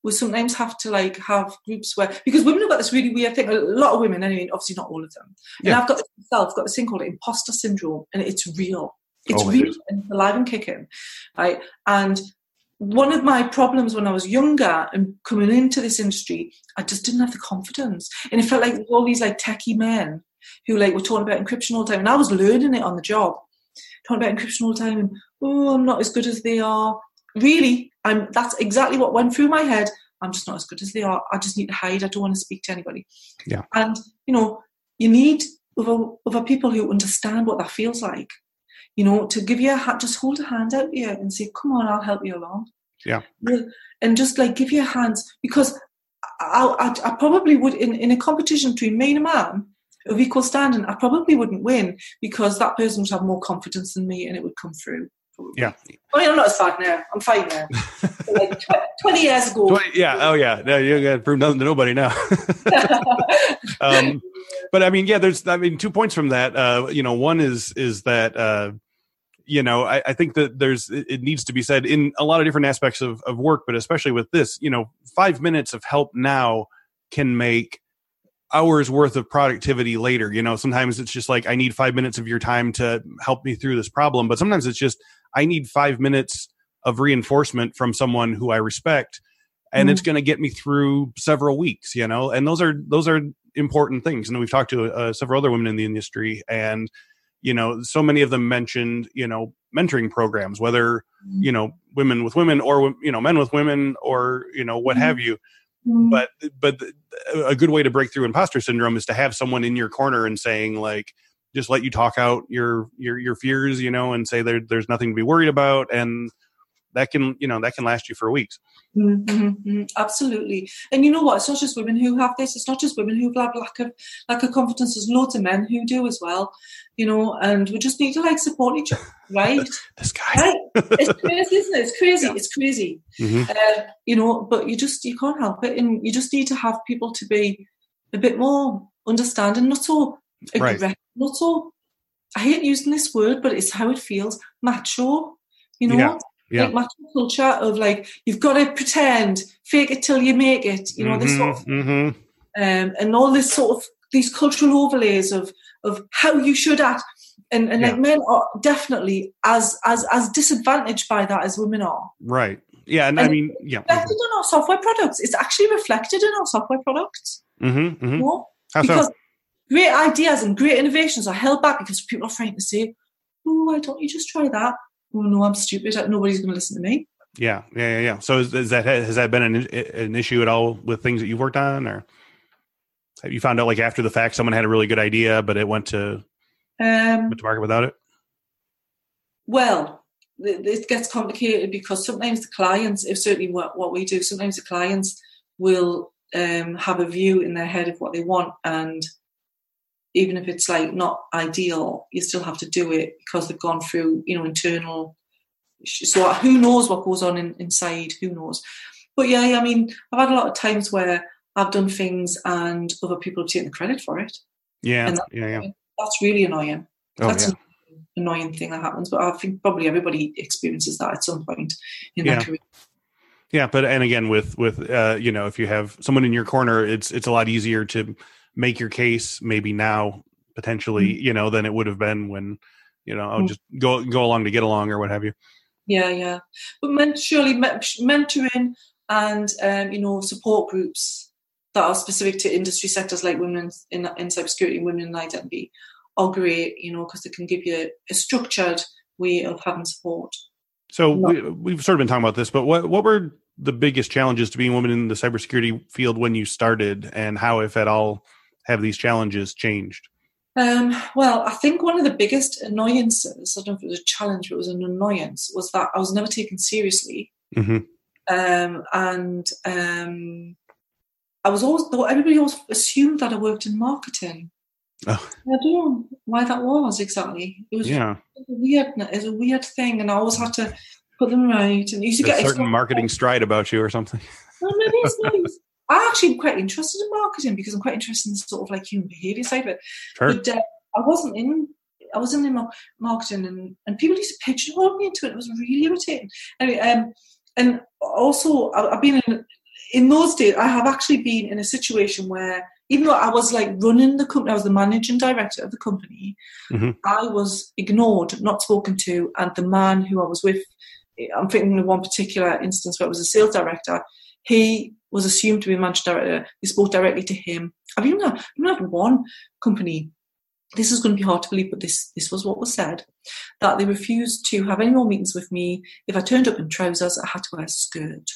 we 0.03 0.13
sometimes 0.13 0.55
have 0.55 0.79
to 0.79 0.91
like 0.91 1.17
have 1.19 1.57
groups 1.67 1.97
where 1.97 2.13
because 2.25 2.45
women 2.45 2.61
have 2.61 2.71
got 2.71 2.79
this 2.79 2.93
really 2.93 3.13
weird 3.13 3.35
thing. 3.35 3.49
A 3.49 3.55
lot 3.55 3.95
of 3.95 4.01
women, 4.01 4.23
anyway, 4.23 4.49
obviously 4.53 4.77
not 4.77 4.89
all 4.89 5.03
of 5.03 5.13
them. 5.15 5.35
And 5.61 5.69
yeah. 5.69 5.81
I've 5.81 5.89
got 5.89 6.01
myself 6.17 6.55
got 6.55 6.63
this 6.65 6.77
thing 6.77 6.87
called 6.87 7.03
imposter 7.03 7.53
syndrome, 7.53 8.05
and 8.15 8.23
it's 8.23 8.47
real. 8.57 8.97
It's 9.27 9.43
oh, 9.43 9.51
real 9.51 9.73
and 9.89 10.05
alive 10.13 10.37
and 10.37 10.47
kicking, 10.47 10.87
right? 11.37 11.61
And 11.89 12.21
one 12.79 13.13
of 13.13 13.25
my 13.25 13.43
problems 13.43 13.95
when 13.95 14.07
I 14.07 14.13
was 14.13 14.29
younger 14.29 14.87
and 14.93 15.15
coming 15.25 15.51
into 15.51 15.81
this 15.81 15.99
industry, 15.99 16.53
I 16.77 16.83
just 16.83 17.05
didn't 17.05 17.21
have 17.21 17.33
the 17.33 17.39
confidence, 17.39 18.11
and 18.31 18.41
it 18.41 18.45
felt 18.45 18.63
like 18.63 18.79
all 18.89 19.05
these 19.05 19.21
like 19.21 19.39
techie 19.39 19.77
men 19.77 20.23
who 20.67 20.77
like 20.77 20.95
were 20.95 21.01
talking 21.01 21.27
about 21.27 21.45
encryption 21.45 21.75
all 21.75 21.85
the 21.85 21.93
time, 21.93 22.01
and 22.01 22.09
I 22.09 22.17
was 22.17 22.31
learning 22.31 22.75
it 22.75 22.83
on 22.83 22.97
the 22.97 23.03
job, 23.03 23.37
talking 24.07 24.23
about 24.23 24.37
encryption 24.37 24.63
all 24.63 24.75
the 24.75 24.81
time, 24.81 24.99
and 24.99 25.11
oh, 25.43 25.75
I'm 25.75 25.85
not 25.85 26.01
as 26.01 26.11
good 26.11 26.27
as 26.27 26.43
they 26.43 26.59
are. 26.59 27.01
Really, 27.37 27.91
I'm. 28.05 28.29
That's 28.33 28.55
exactly 28.59 28.99
what 28.99 29.15
went 29.15 29.35
through 29.35 29.49
my 29.49 29.63
head. 29.63 29.89
I'm 30.23 30.33
just 30.33 30.47
not 30.47 30.57
as 30.57 30.65
good 30.65 30.83
as 30.83 30.93
they 30.93 31.03
are. 31.03 31.23
I 31.33 31.39
just 31.39 31.57
need 31.57 31.69
to 31.69 31.75
hide. 31.75 32.03
I 32.03 32.09
don't 32.09 32.23
want 32.23 32.35
to 32.35 32.41
speak 32.41 32.63
to 32.65 32.73
anybody. 32.73 33.07
Yeah. 33.47 33.63
And 33.75 33.97
you 34.27 34.35
know, 34.35 34.63
you 34.99 35.09
need 35.09 35.45
other 35.79 36.09
other 36.27 36.43
people 36.43 36.71
who 36.71 36.91
understand 36.91 37.47
what 37.47 37.59
that 37.59 37.71
feels 37.71 38.03
like. 38.03 38.31
You 38.97 39.05
know, 39.05 39.27
to 39.27 39.41
give 39.41 39.61
you 39.61 39.73
a 39.73 39.77
hand, 39.77 40.01
just 40.01 40.19
hold 40.19 40.41
a 40.41 40.45
hand 40.45 40.75
out 40.75 40.89
here 40.93 41.11
and 41.11 41.33
say, 41.33 41.51
"Come 41.61 41.73
on, 41.73 41.87
I'll 41.87 42.03
help 42.03 42.25
you 42.25 42.37
along." 42.37 42.67
Yeah. 43.05 43.23
And 44.03 44.17
just 44.17 44.39
like 44.39 44.57
give 44.57 44.73
your 44.73 44.85
hands 44.85 45.25
because 45.43 45.79
I, 46.41 46.75
I, 46.79 47.09
I 47.11 47.17
probably 47.17 47.57
would 47.57 47.75
in, 47.75 47.95
in 47.95 48.11
a 48.11 48.17
competition 48.17 48.73
between 48.73 48.99
me 48.99 49.11
and 49.11 49.19
a 49.19 49.21
man 49.23 49.67
of 50.09 50.21
equal 50.21 50.43
standing, 50.43 50.85
I 50.85 50.95
probably 50.95 51.35
wouldn't 51.35 51.63
win 51.63 51.99
because 52.21 52.59
that 52.59 52.77
person 52.77 53.03
would 53.03 53.11
have 53.11 53.23
more 53.23 53.41
confidence 53.41 53.95
than 53.95 54.07
me 54.07 54.27
and 54.27 54.37
it 54.37 54.43
would 54.43 54.57
come 54.61 54.73
through. 54.73 55.09
Yeah. 55.57 55.73
I 56.15 56.19
mean, 56.19 56.31
I'm 56.31 56.37
not 56.37 56.47
as 56.47 56.57
fat 56.57 56.79
now. 56.81 57.03
I'm 57.13 57.21
fine 57.21 57.47
now. 57.49 57.69
like 58.33 58.59
20 59.03 59.23
years 59.23 59.51
ago. 59.51 59.69
20, 59.69 59.91
yeah. 59.95 60.17
Oh, 60.21 60.33
yeah. 60.33 60.63
No, 60.65 60.79
you 60.79 61.03
got 61.03 61.17
to 61.17 61.19
prove 61.19 61.39
nothing 61.39 61.59
to 61.59 61.65
nobody 61.65 61.93
now. 61.93 62.09
um, 63.83 64.23
but 64.73 64.83
I 64.83 64.89
mean, 64.89 65.07
yeah, 65.07 65.19
there's, 65.19 65.47
I 65.47 65.59
mean, 65.59 65.77
two 65.77 65.91
points 65.91 66.15
from 66.15 66.31
that. 66.31 66.57
Uh, 66.57 66.87
you 66.91 67.03
know, 67.03 67.13
one 67.13 67.41
is, 67.41 67.73
is 67.77 68.03
that, 68.05 68.37
uh, 68.37 68.73
you 69.47 69.63
know, 69.63 69.85
I, 69.85 70.03
I, 70.07 70.13
think 70.13 70.35
that 70.35 70.59
there's 70.59 70.91
it 70.91 71.23
needs 71.23 71.45
to 71.45 71.53
be 71.53 71.63
said 71.63 71.87
in 71.87 72.13
a 72.19 72.25
lot 72.25 72.41
of 72.41 72.47
different 72.47 72.67
aspects 72.67 73.01
of, 73.01 73.23
of 73.23 73.39
work, 73.39 73.63
but 73.67 73.77
especially 73.77 74.13
with 74.13 74.31
this, 74.33 74.59
you 74.61 74.69
know, 74.69 74.91
five 75.15 75.41
minutes 75.41 75.73
of 75.73 75.85
help 75.85 76.11
now 76.15 76.67
can 77.11 77.37
make 77.37 77.81
hours 78.53 78.91
worth 78.91 79.17
of 79.17 79.29
productivity 79.29 79.97
later. 79.97 80.33
You 80.33 80.43
know, 80.43 80.57
sometimes 80.57 80.99
it's 80.99 81.13
just 81.13 81.29
like 81.29 81.47
I 81.47 81.55
need 81.55 81.75
five 81.75 81.95
minutes 81.95 82.19
of 82.19 82.27
your 82.27 82.39
time 82.39 82.73
to 82.73 83.03
help 83.21 83.45
me 83.45 83.55
through 83.55 83.77
this 83.77 83.89
problem, 83.89 84.29
but 84.29 84.39
sometimes 84.39 84.67
it's 84.67 84.79
just 84.79 84.99
I 85.35 85.45
need 85.45 85.69
five 85.69 86.01
minutes 86.01 86.49
of 86.85 87.01
reinforcement 87.01 87.77
from 87.77 87.93
someone 87.93 88.35
who 88.35 88.51
I 88.51 88.57
respect, 88.57 89.21
and 89.73 89.89
mm. 89.89 89.93
it's 89.93 90.03
going 90.03 90.15
to 90.17 90.23
get 90.23 90.41
me 90.41 90.49
through 90.49 91.13
several 91.17 91.57
weeks. 91.57 91.95
You 91.95 92.09
know, 92.09 92.31
and 92.31 92.47
those 92.47 92.61
are 92.61 92.75
those 92.89 93.07
are 93.07 93.21
important 93.55 94.05
things. 94.05 94.29
And 94.29 94.39
we've 94.39 94.51
talked 94.51 94.71
to 94.71 94.93
uh, 94.93 95.13
several 95.13 95.39
other 95.39 95.51
women 95.51 95.67
in 95.67 95.77
the 95.77 95.85
industry, 95.85 96.43
and 96.49 96.91
you 97.47 97.55
know, 97.55 97.83
so 97.83 98.03
many 98.03 98.23
of 98.23 98.31
them 98.31 98.49
mentioned 98.49 99.09
you 99.15 99.27
know 99.27 99.55
mentoring 99.75 100.11
programs, 100.11 100.61
whether 100.61 101.05
mm. 101.27 101.43
you 101.43 101.53
know 101.53 101.73
women 101.95 102.25
with 102.25 102.37
women 102.37 102.61
or 102.61 102.95
you 103.03 103.13
know 103.13 103.21
men 103.21 103.39
with 103.39 103.53
women 103.53 103.97
or 104.03 104.47
you 104.53 104.65
know 104.65 104.79
what 104.79 104.97
mm. 104.97 105.01
have 105.01 105.19
you 105.19 105.39
Mm-hmm. 105.87 106.11
But 106.11 106.31
but 106.59 106.83
a 107.35 107.55
good 107.55 107.71
way 107.71 107.83
to 107.83 107.91
break 107.91 108.13
through 108.13 108.25
imposter 108.25 108.61
syndrome 108.61 108.97
is 108.97 109.07
to 109.07 109.15
have 109.15 109.37
someone 109.37 109.65
in 109.65 109.77
your 109.77 109.89
corner 109.89 110.27
and 110.27 110.39
saying 110.39 110.81
like 110.81 111.13
just 111.55 111.71
let 111.71 111.85
you 111.85 111.91
talk 111.91 112.15
out 112.19 112.43
your 112.49 112.89
your 112.99 113.19
your 113.19 113.37
fears, 113.37 113.81
you 113.81 113.91
know, 113.91 114.13
and 114.13 114.27
say 114.27 114.43
there 114.43 114.61
there's 114.61 114.89
nothing 114.89 115.11
to 115.11 115.15
be 115.15 115.23
worried 115.23 115.49
about 115.49 115.87
and 115.93 116.31
that 116.97 117.13
can 117.13 117.37
you 117.39 117.47
know 117.47 117.61
that 117.61 117.75
can 117.75 117.85
last 117.85 118.09
you 118.09 118.15
for 118.15 118.31
weeks. 118.31 118.59
Mm-hmm, 118.97 119.49
mm-hmm, 119.49 119.83
absolutely. 119.97 120.69
And 120.91 121.05
you 121.05 121.13
know 121.13 121.23
what? 121.23 121.37
It's 121.37 121.49
not 121.49 121.61
just 121.61 121.77
women 121.77 121.97
who 121.97 122.19
have 122.19 122.35
this. 122.37 122.57
It's 122.57 122.69
not 122.69 122.81
just 122.81 122.97
women 122.97 123.17
who 123.17 123.33
have 123.41 123.55
lack 123.55 123.79
of 123.79 123.93
lack 124.29 124.43
of 124.43 124.53
confidence. 124.53 124.95
There's 124.95 125.09
loads 125.09 125.37
of 125.37 125.43
men 125.43 125.67
who 125.71 125.87
do 125.87 126.07
as 126.07 126.19
well 126.21 126.53
you 126.97 127.07
know 127.07 127.35
and 127.43 127.71
we 127.71 127.79
just 127.79 128.01
need 128.01 128.13
to 128.15 128.21
like 128.21 128.39
support 128.39 128.79
each 128.79 128.93
other 128.93 129.03
right? 129.31 129.69
this 129.97 130.13
guy. 130.13 130.23
Right. 130.37 130.57
It's 130.75 131.13
crazy 131.21 131.57
isn't 131.57 131.75
it? 131.75 131.81
It's 131.81 131.99
crazy. 131.99 132.27
Yeah. 132.27 132.35
it's 132.35 132.55
crazy. 132.55 133.01
Mm-hmm. 133.21 133.51
uh, 133.51 133.83
you 134.07 134.17
know 134.17 134.43
but 134.43 134.69
you 134.69 134.77
just 134.77 135.05
you 135.05 135.17
can't 135.17 135.41
help 135.41 135.65
it. 135.65 135.79
And 135.79 136.05
you 136.05 136.13
just 136.13 136.33
need 136.33 136.47
to 136.49 136.55
have 136.55 136.79
people 136.87 137.13
to 137.13 137.27
be 137.27 137.67
a 138.13 138.19
bit 138.19 138.39
more 138.39 138.87
understanding 139.07 139.69
not 139.69 139.85
so 139.85 140.19
aggressive 140.55 140.83
right. 140.83 140.97
not 141.17 141.37
so 141.37 141.73
I 142.37 142.41
hate 142.41 142.65
using 142.65 142.93
this 142.93 143.15
word, 143.15 143.43
but 143.43 143.53
it's 143.53 143.73
how 143.73 143.91
it 143.91 143.99
feels. 143.99 144.39
Macho, 144.61 145.37
you 145.79 145.89
know, 145.89 145.97
yeah 145.97 146.19
yeah. 146.51 146.65
like 146.65 146.75
macho 146.75 147.13
culture 147.13 147.43
of 147.43 147.79
like 147.79 148.09
you've 148.25 148.41
got 148.41 148.55
to 148.55 148.73
pretend, 148.73 149.43
fake 149.65 149.91
it 149.91 150.03
till 150.03 150.23
you 150.23 150.35
make 150.35 150.65
it. 150.65 150.91
You 150.97 151.05
know 151.05 151.13
mm-hmm, 151.13 151.21
this 151.21 151.37
sort 151.37 151.57
of, 151.57 151.65
mm-hmm. 151.67 152.09
um, 152.63 152.95
and 152.99 153.17
all 153.17 153.33
this 153.33 153.53
sort 153.53 153.77
of 153.77 153.85
these 154.13 154.33
cultural 154.35 154.79
overlays 154.79 155.33
of 155.33 155.53
of 155.85 156.03
how 156.13 156.35
you 156.35 156.55
should 156.55 156.81
act. 156.81 157.05
And, 157.53 157.71
and 157.73 157.81
yeah. 157.81 157.91
like 157.91 158.01
men 158.01 158.21
are 158.29 158.49
definitely 158.61 159.33
as 159.45 159.79
as 159.85 160.05
as 160.11 160.29
disadvantaged 160.31 161.09
by 161.09 161.27
that 161.27 161.45
as 161.45 161.57
women 161.59 161.83
are. 161.83 162.11
Right. 162.21 162.61
Yeah, 162.87 163.09
and, 163.09 163.19
and 163.19 163.29
I 163.29 163.31
mean, 163.31 163.55
yeah. 163.63 163.81
Reflected 163.81 164.15
on 164.15 164.39
our 164.39 164.45
software 164.45 164.79
products. 164.79 165.21
It's 165.21 165.35
actually 165.35 165.71
reflected 165.71 166.23
in 166.23 166.31
our 166.39 166.47
software 166.47 166.79
products. 166.83 167.43
Mm-hmm, 167.61 167.79
mm-hmm. 167.79 168.15
You 168.15 168.19
know? 168.19 168.49
because 168.75 169.07
so? 169.07 169.13
great 169.71 169.91
ideas 169.91 170.43
and 170.43 170.57
great 170.57 170.79
innovations 170.79 171.27
are 171.27 171.35
held 171.35 171.63
back 171.63 171.79
because 171.79 172.01
people 172.01 172.27
are 172.27 172.31
afraid 172.31 172.55
to 172.55 172.61
say, 172.61 172.95
"Oh, 173.47 173.65
why 173.65 173.79
don't 173.81 174.01
you 174.01 174.09
just 174.09 174.29
try 174.29 174.49
that?" 174.49 174.75
Oh 175.17 175.23
no, 175.23 175.45
I'm 175.45 175.55
stupid. 175.55 175.95
Nobody's 176.09 176.39
going 176.39 176.51
to 176.51 176.55
listen 176.55 176.77
to 176.77 176.89
me. 176.89 177.07
Yeah, 177.39 177.63
yeah, 177.75 177.99
yeah, 177.99 178.01
yeah. 178.01 178.19
So 178.19 178.39
is, 178.39 178.55
is, 178.55 178.71
that 178.71 178.87
has 178.87 179.17
that 179.17 179.31
been 179.31 179.43
an, 179.43 179.57
an 179.75 180.15
issue 180.15 180.43
at 180.43 180.49
all 180.49 180.75
with 180.75 181.03
things 181.03 181.21
that 181.21 181.27
you've 181.27 181.41
worked 181.41 181.57
on, 181.57 181.87
or 181.87 182.05
have 183.23 183.33
you 183.33 183.41
found 183.41 183.61
out 183.61 183.67
like 183.67 183.79
after 183.79 184.03
the 184.03 184.11
fact 184.11 184.35
someone 184.35 184.53
had 184.53 184.65
a 184.65 184.69
really 184.69 184.87
good 184.87 184.99
idea 184.99 185.43
but 185.43 185.57
it 185.57 185.67
went 185.67 185.87
to 185.87 186.25
um, 186.81 187.29
went 187.29 187.39
to 187.39 187.45
market 187.45 187.61
without 187.61 187.85
it? 187.85 187.95
Well, 189.47 190.05
it 190.39 190.89
gets 190.89 191.11
complicated 191.11 191.71
because 191.71 192.05
sometimes 192.05 192.41
the 192.41 192.49
clients, 192.55 193.05
if 193.05 193.19
certainly 193.19 193.51
what, 193.51 193.79
what 193.79 193.93
we 193.93 194.05
do, 194.05 194.23
sometimes 194.23 194.57
the 194.57 194.63
clients 194.63 195.21
will 195.59 196.13
um, 196.35 196.75
have 196.75 197.01
a 197.01 197.07
view 197.07 197.41
in 197.41 197.55
their 197.55 197.67
head 197.67 197.89
of 197.89 197.99
what 198.01 198.13
they 198.13 198.23
want, 198.23 198.53
and 198.65 199.03
even 200.17 200.39
if 200.39 200.49
it's 200.49 200.69
like 200.69 200.95
not 200.95 201.21
ideal, 201.35 202.09
you 202.11 202.23
still 202.23 202.43
have 202.43 202.57
to 202.59 202.69
do 202.69 202.91
it 202.91 203.19
because 203.19 203.49
they've 203.49 203.59
gone 203.59 203.81
through, 203.81 204.25
you 204.27 204.37
know, 204.37 204.45
internal. 204.45 205.15
So 205.85 206.33
who 206.33 206.59
knows 206.59 206.89
what 206.89 207.05
goes 207.05 207.23
on 207.23 207.37
in, 207.37 207.55
inside? 207.59 208.15
Who 208.21 208.31
knows? 208.31 208.63
But 209.15 209.29
yeah, 209.29 209.59
I 209.59 209.63
mean, 209.63 209.95
I've 210.11 210.21
had 210.21 210.33
a 210.33 210.35
lot 210.35 210.49
of 210.49 210.55
times 210.55 210.91
where 210.91 211.25
I've 211.55 211.71
done 211.71 211.89
things 211.89 212.39
and 212.47 212.93
other 213.03 213.17
people 213.17 213.43
have 213.43 213.51
taken 213.51 213.67
the 213.67 213.77
credit 213.77 214.01
for 214.01 214.19
it. 214.19 214.37
Yeah, 214.83 215.09
and 215.09 215.21
yeah, 215.33 215.47
yeah. 215.49 215.71
That's 215.99 216.19
really 216.23 216.45
annoying. 216.45 216.87
Oh, 217.21 217.29
that's 217.29 217.45
yeah. 217.49 217.55
an 217.91 218.07
annoying 218.17 218.55
thing 218.55 218.71
that 218.71 218.83
happens. 218.83 219.11
But 219.11 219.21
I 219.21 219.33
think 219.33 219.61
probably 219.61 219.87
everybody 219.87 220.33
experiences 220.37 220.97
that 220.99 221.13
at 221.13 221.25
some 221.25 221.45
point 221.45 221.75
in 222.17 222.25
yeah. 222.25 222.37
their 222.37 222.45
career. 222.45 222.59
Yeah, 223.53 223.67
but 223.67 223.85
and 223.85 224.03
again, 224.03 224.29
with 224.29 224.57
with 224.57 224.89
uh, 224.91 225.19
you 225.21 225.31
know, 225.33 225.47
if 225.47 225.59
you 225.59 225.67
have 225.67 225.97
someone 226.01 226.25
in 226.25 226.33
your 226.33 226.45
corner, 226.45 226.85
it's 226.85 227.11
it's 227.11 227.27
a 227.27 227.33
lot 227.33 227.49
easier 227.49 227.85
to 227.87 228.17
make 228.57 228.81
your 228.81 228.89
case 228.89 229.41
maybe 229.43 229.73
now 229.73 230.25
potentially 230.55 231.09
mm-hmm. 231.13 231.25
you 231.27 231.33
know 231.33 231.51
than 231.51 231.67
it 231.67 231.73
would 231.73 231.87
have 231.87 231.99
been 231.99 232.29
when 232.29 232.59
you 233.05 233.15
know 233.15 233.29
I'll 233.29 233.39
mm-hmm. 233.39 233.47
just 233.47 233.61
go 233.79 234.03
go 234.05 234.25
along 234.25 234.45
to 234.45 234.51
get 234.51 234.63
along 234.63 234.91
or 234.91 234.99
what 234.99 235.11
have 235.11 235.23
you 235.23 235.33
yeah 235.87 236.09
yeah 236.09 236.39
but 236.81 236.91
men- 236.91 237.17
surely 237.17 237.55
mentoring 237.55 238.75
and 239.09 239.49
um, 239.63 239.93
you 239.93 240.01
know 240.01 240.21
support 240.21 240.71
groups 240.71 241.31
that 241.75 241.85
are 241.85 241.95
specific 241.95 242.39
to 242.41 242.55
industry 242.55 242.89
sectors 242.89 243.23
like 243.23 243.39
women 243.39 243.71
in, 243.91 244.09
in 244.17 244.29
cybersecurity 244.29 244.79
and 244.79 244.87
women 244.87 245.09
in 245.09 245.15
identity 245.15 245.71
are 246.17 246.33
great 246.33 246.75
you 246.79 246.93
know 246.93 247.05
because 247.05 247.23
they 247.23 247.31
can 247.31 247.47
give 247.47 247.65
you 247.65 247.91
a 248.11 248.15
structured 248.15 248.83
way 249.19 249.45
of 249.45 249.61
having 249.65 249.85
support 249.85 250.35
so 250.91 251.13
we, 251.13 251.43
we've 251.43 251.85
sort 251.85 251.95
of 251.95 251.99
been 251.99 252.09
talking 252.09 252.25
about 252.25 252.35
this 252.35 252.51
but 252.51 252.65
what 252.65 252.89
what 252.89 253.05
were 253.05 253.37
the 253.59 253.73
biggest 253.73 254.11
challenges 254.11 254.51
to 254.51 254.59
being 254.59 254.73
a 254.73 254.75
woman 254.75 254.91
in 254.91 255.09
the 255.09 255.15
cybersecurity 255.15 255.91
field 255.91 256.19
when 256.19 256.35
you 256.35 256.45
started 256.45 257.11
and 257.13 257.39
how 257.39 257.61
if 257.61 257.77
at 257.77 257.89
all 257.89 258.25
have 258.67 258.83
these 258.83 258.97
challenges 258.97 259.55
changed? 259.55 260.09
Um, 260.57 260.97
well, 261.15 261.43
I 261.43 261.51
think 261.51 261.83
one 261.83 261.99
of 261.99 262.05
the 262.05 262.15
biggest 262.15 262.63
annoyances, 262.63 263.57
I 263.57 263.61
don't 263.61 263.75
know 263.75 263.77
if 263.77 263.83
it 263.83 263.91
was 263.91 264.01
a 264.01 264.05
challenge, 264.05 264.49
but 264.49 264.55
it 264.55 264.59
was 264.59 264.69
an 264.69 264.83
annoyance, 264.83 265.53
was 265.55 265.71
that 265.73 265.91
I 265.95 265.99
was 265.99 266.15
never 266.15 266.27
taken 266.27 266.57
seriously. 266.57 267.31
Mm-hmm. 267.55 267.79
Um, 268.29 268.85
and 268.93 269.47
um, 269.67 270.57
I 271.45 271.51
was 271.51 271.63
always, 271.63 271.85
everybody 272.11 272.39
always 272.39 272.57
assumed 272.71 273.21
that 273.21 273.33
I 273.33 273.37
worked 273.37 273.67
in 273.67 273.79
marketing. 273.79 274.51
Oh. 275.07 275.31
I 275.47 275.57
don't 275.63 275.63
know 275.63 276.05
why 276.25 276.45
that 276.45 276.63
was 276.63 277.01
exactly. 277.01 277.67
It 277.71 277.77
was 277.77 277.89
yeah. 277.89 278.17
a 278.37 278.43
weird, 278.49 278.95
it 278.97 279.11
was 279.13 279.25
a 279.27 279.33
weird 279.33 279.65
thing, 279.65 280.01
and 280.01 280.11
I 280.11 280.15
always 280.15 280.39
had 280.39 280.55
to 280.55 280.75
put 281.19 281.31
them 281.31 281.51
right. 281.51 281.93
And 281.93 282.03
used 282.03 282.19
to 282.19 282.25
get 282.25 282.41
a 282.41 282.49
certain 282.49 282.67
marketing 282.67 283.11
stride 283.11 283.43
about 283.43 283.73
you 283.73 283.83
or 283.83 283.91
something. 283.91 284.21
Well, 284.61 284.73
maybe 284.77 284.97
it's, 284.97 285.17
it's, 285.25 285.59
I 285.89 286.09
actually 286.11 286.33
am 286.33 286.39
quite 286.39 286.59
interested 286.59 287.01
in 287.01 287.11
marketing 287.11 287.55
because 287.55 287.75
I'm 287.75 287.81
quite 287.81 287.95
interested 287.95 288.31
in 288.31 288.35
the 288.35 288.39
sort 288.39 288.63
of 288.63 288.71
like 288.71 288.87
human 288.87 289.09
behavior 289.09 289.45
side 289.45 289.63
of 289.63 289.69
it. 289.69 289.79
Sure. 290.17 290.35
But 290.35 290.49
uh, 290.49 290.61
I 290.97 291.01
wasn't 291.01 291.37
in 291.37 291.69
I 292.15 292.19
wasn't 292.19 292.47
in 292.47 292.69
marketing 293.01 293.47
and, 293.47 293.77
and 293.87 293.99
people 293.99 294.17
used 294.17 294.31
to 294.31 294.45
pigeonhole 294.45 294.97
me 294.97 295.07
into 295.07 295.27
it. 295.27 295.33
It 295.33 295.37
was 295.37 295.51
really 295.59 295.85
irritating. 295.85 296.31
Anyway, 296.61 296.79
um, 296.79 297.13
and 297.57 297.81
also 298.01 298.73
I've 298.73 299.03
been 299.03 299.21
in 299.27 299.45
in 299.93 300.09
those 300.09 300.35
days. 300.35 300.55
I 300.57 300.67
have 300.67 300.87
actually 300.87 301.23
been 301.23 301.47
in 301.47 301.59
a 301.59 301.65
situation 301.65 302.29
where 302.29 302.67
even 302.89 303.07
though 303.07 303.15
I 303.15 303.31
was 303.31 303.53
like 303.53 303.75
running 303.79 304.17
the 304.17 304.27
company, 304.27 304.51
I 304.51 304.55
was 304.55 304.65
the 304.65 304.71
managing 304.71 305.19
director 305.19 305.63
of 305.63 305.71
the 305.71 305.77
company. 305.77 306.37
Mm-hmm. 306.73 306.91
I 307.05 307.27
was 307.27 307.73
ignored, 307.77 308.41
not 308.41 308.63
spoken 308.63 308.97
to, 308.99 309.33
and 309.39 309.53
the 309.55 309.67
man 309.67 310.03
who 310.03 310.23
I 310.23 310.27
was 310.27 310.43
with. 310.43 310.63
I'm 311.37 311.49
thinking 311.49 311.79
of 311.79 311.87
one 311.87 312.03
particular 312.03 312.61
instance 312.61 313.01
where 313.01 313.07
it 313.07 313.09
was 313.09 313.21
a 313.21 313.25
sales 313.25 313.55
director. 313.55 314.03
He 314.43 314.93
was 315.17 315.25
assumed 315.25 315.63
to 315.63 315.69
be 315.69 315.75
a 315.75 315.79
managing 315.79 316.13
director. 316.13 316.47
They 316.63 316.69
spoke 316.69 316.93
directly 316.93 317.23
to 317.25 317.35
him. 317.35 317.73
I've 317.97 318.05
even 318.07 318.21
had, 318.21 318.45
even 318.59 318.75
had 318.75 318.87
one 318.89 319.25
company. 319.65 320.11
This 320.77 320.93
is 320.93 321.01
going 321.01 321.17
to 321.17 321.21
be 321.21 321.25
hard 321.25 321.43
to 321.43 321.49
believe, 321.49 321.71
but 321.71 321.81
this 321.81 322.13
this 322.15 322.31
was 322.31 322.45
what 322.45 322.59
was 322.59 322.75
said 322.75 323.05
that 323.61 323.79
they 323.79 323.87
refused 323.87 324.47
to 324.51 324.65
have 324.65 324.81
any 324.81 324.91
more 324.91 325.07
meetings 325.07 325.35
with 325.35 325.51
me. 325.51 325.83
If 326.07 326.17
I 326.17 326.21
turned 326.21 326.49
up 326.49 326.59
in 326.59 326.69
trousers, 326.69 327.19
I 327.19 327.27
had 327.27 327.43
to 327.45 327.49
wear 327.53 327.65
a 327.65 327.69
skirt. 327.69 328.29